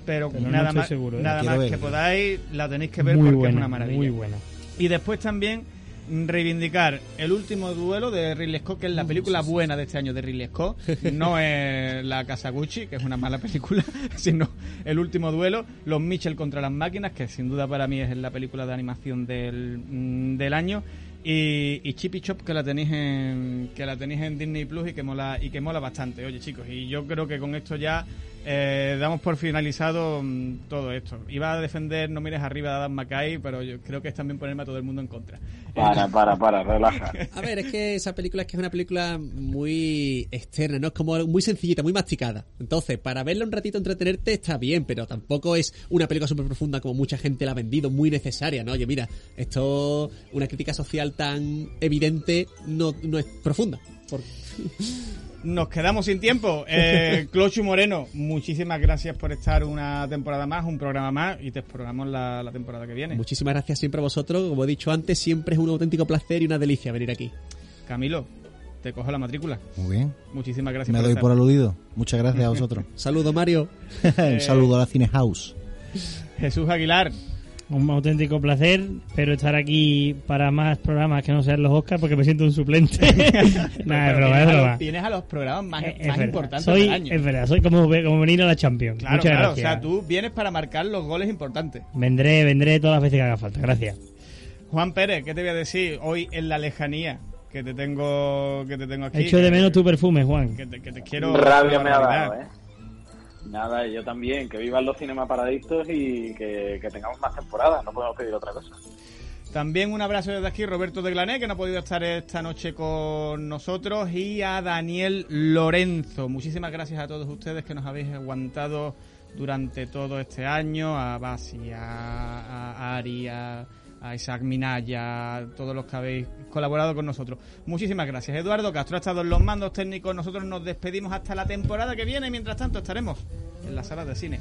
pero, 0.05 0.29
pero 0.31 0.43
no 0.43 0.51
nada 0.51 0.65
estoy 0.69 0.77
más, 0.79 0.87
seguro, 0.87 1.19
¿eh? 1.19 1.23
nada 1.23 1.43
más 1.43 1.57
ver. 1.57 1.71
que 1.71 1.77
podáis, 1.77 2.39
la 2.53 2.69
tenéis 2.69 2.91
que 2.91 3.01
ver 3.03 3.15
muy 3.15 3.25
porque 3.25 3.37
buena, 3.37 3.49
es 3.51 3.57
una 3.57 3.67
maravilla. 3.67 3.97
muy 3.97 4.09
buena. 4.09 4.37
Y 4.77 4.87
después 4.87 5.19
también 5.19 5.63
mm, 6.09 6.27
reivindicar 6.27 6.99
el 7.17 7.31
último 7.31 7.73
duelo 7.73 8.11
de 8.11 8.35
Ridley 8.35 8.59
Scott, 8.59 8.79
que 8.81 8.85
es 8.87 8.93
la 8.93 9.05
película 9.05 9.41
buena 9.41 9.75
de 9.75 9.83
este 9.83 9.97
año 9.97 10.13
de 10.13 10.21
Ridley 10.21 10.47
Scott. 10.47 10.77
No 11.13 11.39
es 11.39 12.03
la 12.05 12.25
Casa 12.25 12.49
Gucci, 12.51 12.85
que 12.87 12.97
es 12.97 13.03
una 13.03 13.17
mala 13.17 13.37
película, 13.39 13.83
sino 14.15 14.49
el 14.85 14.99
último 14.99 15.31
duelo, 15.31 15.65
Los 15.85 16.01
Mitchell 16.01 16.35
contra 16.35 16.61
las 16.61 16.71
máquinas, 16.71 17.11
que 17.11 17.27
sin 17.27 17.49
duda 17.49 17.67
para 17.67 17.87
mí 17.87 17.99
es 17.99 18.15
la 18.15 18.29
película 18.29 18.65
de 18.65 18.73
animación 18.73 19.25
del, 19.25 19.79
mm, 19.79 20.37
del 20.37 20.53
año. 20.53 20.83
Y, 21.23 21.81
y 21.83 21.93
Chip 21.93 22.15
y 22.15 22.21
Chop 22.21 22.41
que 22.41 22.53
la 22.53 22.63
tenéis 22.63 22.89
en 22.91 23.69
que 23.75 23.85
la 23.85 23.95
tenéis 23.95 24.21
en 24.21 24.39
Disney 24.39 24.65
Plus 24.65 24.89
y 24.89 24.93
que 24.93 25.03
mola 25.03 25.37
y 25.39 25.51
que 25.51 25.61
mola 25.61 25.79
bastante 25.79 26.25
oye 26.25 26.39
chicos 26.39 26.67
y 26.67 26.87
yo 26.87 27.05
creo 27.05 27.27
que 27.27 27.37
con 27.37 27.53
esto 27.53 27.75
ya 27.75 28.07
eh, 28.45 28.97
damos 28.99 29.21
por 29.21 29.37
finalizado 29.37 30.21
mm, 30.23 30.67
todo 30.69 30.91
esto. 30.91 31.19
Iba 31.29 31.53
a 31.53 31.61
defender 31.61 32.09
No 32.09 32.21
mires 32.21 32.41
arriba 32.41 32.69
de 32.69 32.75
Adam 32.77 32.91
McKay, 32.93 33.37
pero 33.37 33.61
yo 33.61 33.79
creo 33.81 34.01
que 34.01 34.07
es 34.07 34.13
también 34.13 34.37
ponerme 34.39 34.63
a 34.63 34.65
todo 34.65 34.77
el 34.77 34.83
mundo 34.83 35.01
en 35.01 35.07
contra. 35.07 35.39
Para, 35.75 36.07
para, 36.07 36.35
para, 36.35 36.63
relaja. 36.63 37.11
A 37.33 37.41
ver, 37.41 37.59
es 37.59 37.71
que 37.71 37.95
esa 37.95 38.13
película 38.13 38.41
es 38.41 38.47
que 38.47 38.57
es 38.57 38.59
una 38.59 38.69
película 38.69 39.17
muy 39.17 40.27
externa, 40.31 40.79
¿no? 40.79 40.87
Es 40.87 40.93
como 40.93 41.17
muy 41.27 41.41
sencillita, 41.41 41.83
muy 41.83 41.93
masticada. 41.93 42.45
Entonces, 42.59 42.97
para 42.97 43.23
verla 43.23 43.45
un 43.45 43.51
ratito, 43.51 43.77
entretenerte, 43.77 44.33
está 44.33 44.57
bien, 44.57 44.85
pero 44.85 45.07
tampoco 45.07 45.55
es 45.55 45.73
una 45.89 46.07
película 46.07 46.27
súper 46.27 46.45
profunda 46.45 46.81
como 46.81 46.93
mucha 46.93 47.17
gente 47.17 47.45
la 47.45 47.51
ha 47.51 47.55
vendido, 47.55 47.89
muy 47.89 48.09
necesaria, 48.09 48.63
¿no? 48.63 48.73
Oye, 48.73 48.85
mira, 48.85 49.07
esto, 49.37 50.09
una 50.33 50.47
crítica 50.47 50.73
social 50.73 51.13
tan 51.13 51.69
evidente, 51.79 52.47
no, 52.67 52.93
no 53.03 53.17
es 53.19 53.25
profunda. 53.43 53.79
Por- 54.09 54.21
Nos 55.43 55.69
quedamos 55.69 56.05
sin 56.05 56.19
tiempo. 56.19 56.65
Eh, 56.67 57.27
Clochu 57.31 57.63
Moreno, 57.63 58.07
muchísimas 58.13 58.79
gracias 58.79 59.17
por 59.17 59.31
estar 59.31 59.63
una 59.63 60.07
temporada 60.07 60.45
más, 60.45 60.65
un 60.65 60.77
programa 60.77 61.11
más, 61.11 61.37
y 61.41 61.51
te 61.51 61.59
esperamos 61.59 62.07
la, 62.07 62.43
la 62.43 62.51
temporada 62.51 62.85
que 62.85 62.93
viene. 62.93 63.15
Muchísimas 63.15 63.53
gracias 63.55 63.79
siempre 63.79 63.99
a 63.99 64.03
vosotros. 64.03 64.49
Como 64.49 64.63
he 64.63 64.67
dicho 64.67 64.91
antes, 64.91 65.17
siempre 65.17 65.55
es 65.55 65.59
un 65.59 65.69
auténtico 65.69 66.05
placer 66.05 66.41
y 66.41 66.45
una 66.45 66.59
delicia 66.59 66.91
venir 66.91 67.09
aquí. 67.11 67.31
Camilo, 67.87 68.25
te 68.83 68.93
cojo 68.93 69.11
la 69.11 69.17
matrícula. 69.17 69.59
Muy 69.77 69.97
bien. 69.97 70.13
Muchísimas 70.33 70.73
gracias 70.73 70.93
Me 70.93 70.99
por 70.99 71.03
doy 71.05 71.11
estar. 71.13 71.21
por 71.21 71.31
aludido. 71.31 71.75
Muchas 71.95 72.19
gracias 72.19 72.45
a 72.45 72.49
vosotros. 72.49 72.85
Saludos, 72.95 73.33
Mario. 73.33 73.67
Un 74.17 74.39
saludo 74.41 74.75
a 74.75 74.79
la 74.79 74.85
Cine 74.85 75.07
House. 75.07 75.55
Jesús 76.39 76.69
Aguilar, 76.69 77.11
Un 77.71 77.89
auténtico 77.89 78.41
placer, 78.41 78.81
pero 79.15 79.33
estar 79.33 79.55
aquí 79.55 80.13
para 80.27 80.51
más 80.51 80.77
programas 80.77 81.23
que 81.23 81.31
no 81.31 81.41
sean 81.41 81.63
los 81.63 81.71
Oscars 81.71 82.01
porque 82.01 82.17
me 82.17 82.23
siento 82.25 82.43
un 82.43 82.51
suplente. 82.51 82.97
Nada, 83.85 84.11
es 84.11 84.17
broma, 84.17 84.35
vienes 84.35 84.41
es 84.41 84.47
a 84.47 84.51
los- 84.51 84.53
broma. 84.53 84.77
Vienes 84.77 85.03
a 85.03 85.09
los 85.09 85.23
programas 85.23 85.63
más, 85.65 85.83
Es- 85.97 86.17
importantes 86.17 86.65
soy, 86.65 86.81
del 86.81 86.91
año. 86.93 87.13
Es 87.15 87.23
verdad, 87.23 87.47
soy 87.47 87.61
como, 87.61 87.83
como 87.83 88.19
venir 88.19 88.41
a 88.41 88.45
la 88.45 88.55
Champions. 88.57 88.99
Claro, 88.99 89.15
Muchas 89.15 89.31
claro. 89.31 89.45
gracias. 89.47 89.65
O 89.65 89.69
sea, 89.69 89.79
tú 89.79 90.01
vienes 90.07 90.31
para 90.31 90.51
marcar 90.51 90.85
los 90.85 91.05
goles 91.05 91.29
importantes. 91.29 91.83
Vendré, 91.93 92.43
vendré 92.43 92.79
todas 92.81 92.95
las 92.95 93.03
veces 93.03 93.17
que 93.19 93.23
haga 93.23 93.37
falta. 93.37 93.59
Gracias. 93.61 93.97
Juan 94.69 94.93
Pérez, 94.93 95.23
¿qué 95.23 95.33
te 95.33 95.41
voy 95.41 95.49
a 95.49 95.53
decir 95.53 95.97
hoy 96.01 96.27
en 96.31 96.49
la 96.49 96.57
lejanía 96.57 97.19
que 97.51 97.63
te 97.63 97.73
tengo 97.73 98.65
que 98.67 98.77
te 98.77 98.87
tengo 98.87 99.05
aquí? 99.05 99.19
Echo 99.19 99.37
de 99.37 99.43
que- 99.45 99.51
menos 99.51 99.71
tu 99.71 99.83
perfume, 99.83 100.23
Juan. 100.23 100.55
que 100.55 100.65
te, 100.65 100.81
que 100.81 100.91
te 100.91 101.01
quiero 101.03 101.35
Rabia 101.35 101.79
me 101.79 101.89
ha 101.89 101.99
dado, 101.99 102.33
¿eh? 102.35 102.45
Nada, 103.45 103.87
yo 103.87 104.03
también. 104.03 104.47
Que 104.47 104.57
vivan 104.57 104.85
los 104.85 104.97
cinemas 104.97 105.27
paradictos 105.27 105.87
y 105.89 106.33
que, 106.35 106.79
que 106.81 106.89
tengamos 106.89 107.19
más 107.19 107.35
temporadas. 107.35 107.83
No 107.83 107.91
podemos 107.91 108.15
pedir 108.15 108.33
otra 108.33 108.51
cosa. 108.53 108.75
También 109.53 109.91
un 109.91 110.01
abrazo 110.01 110.31
desde 110.31 110.47
aquí, 110.47 110.65
Roberto 110.65 111.01
de 111.01 111.11
Glané, 111.11 111.37
que 111.37 111.45
no 111.45 111.53
ha 111.55 111.57
podido 111.57 111.79
estar 111.79 112.01
esta 112.03 112.41
noche 112.41 112.73
con 112.73 113.49
nosotros, 113.49 114.09
y 114.11 114.41
a 114.41 114.61
Daniel 114.61 115.25
Lorenzo. 115.27 116.29
Muchísimas 116.29 116.71
gracias 116.71 117.01
a 117.01 117.07
todos 117.07 117.27
ustedes 117.27 117.65
que 117.65 117.73
nos 117.73 117.85
habéis 117.85 118.13
aguantado 118.13 118.95
durante 119.35 119.87
todo 119.87 120.21
este 120.21 120.45
año, 120.45 120.97
a 120.97 121.17
Basi, 121.17 121.69
a, 121.73 121.79
a 121.79 122.97
Ari, 122.97 123.27
a, 123.27 123.65
a 124.01 124.15
Isaac 124.15 124.41
Minaya, 124.41 125.37
a 125.37 125.45
todos 125.55 125.75
los 125.75 125.85
que 125.85 125.95
habéis 125.95 126.27
colaborado 126.49 126.95
con 126.95 127.05
nosotros. 127.05 127.39
Muchísimas 127.65 128.07
gracias. 128.07 128.35
Eduardo 128.37 128.73
Castro 128.73 128.97
ha 128.97 128.99
estado 128.99 129.21
en 129.21 129.29
los 129.29 129.41
mandos 129.41 129.73
técnicos. 129.73 130.15
Nosotros 130.15 130.43
nos 130.43 130.63
despedimos 130.65 131.13
hasta 131.13 131.35
la 131.35 131.45
temporada 131.45 131.95
que 131.95 132.05
viene. 132.05 132.31
Mientras 132.31 132.57
tanto, 132.57 132.79
estaremos 132.79 133.19
en 133.65 133.75
la 133.75 133.83
sala 133.83 134.03
de 134.03 134.15
cine. 134.15 134.39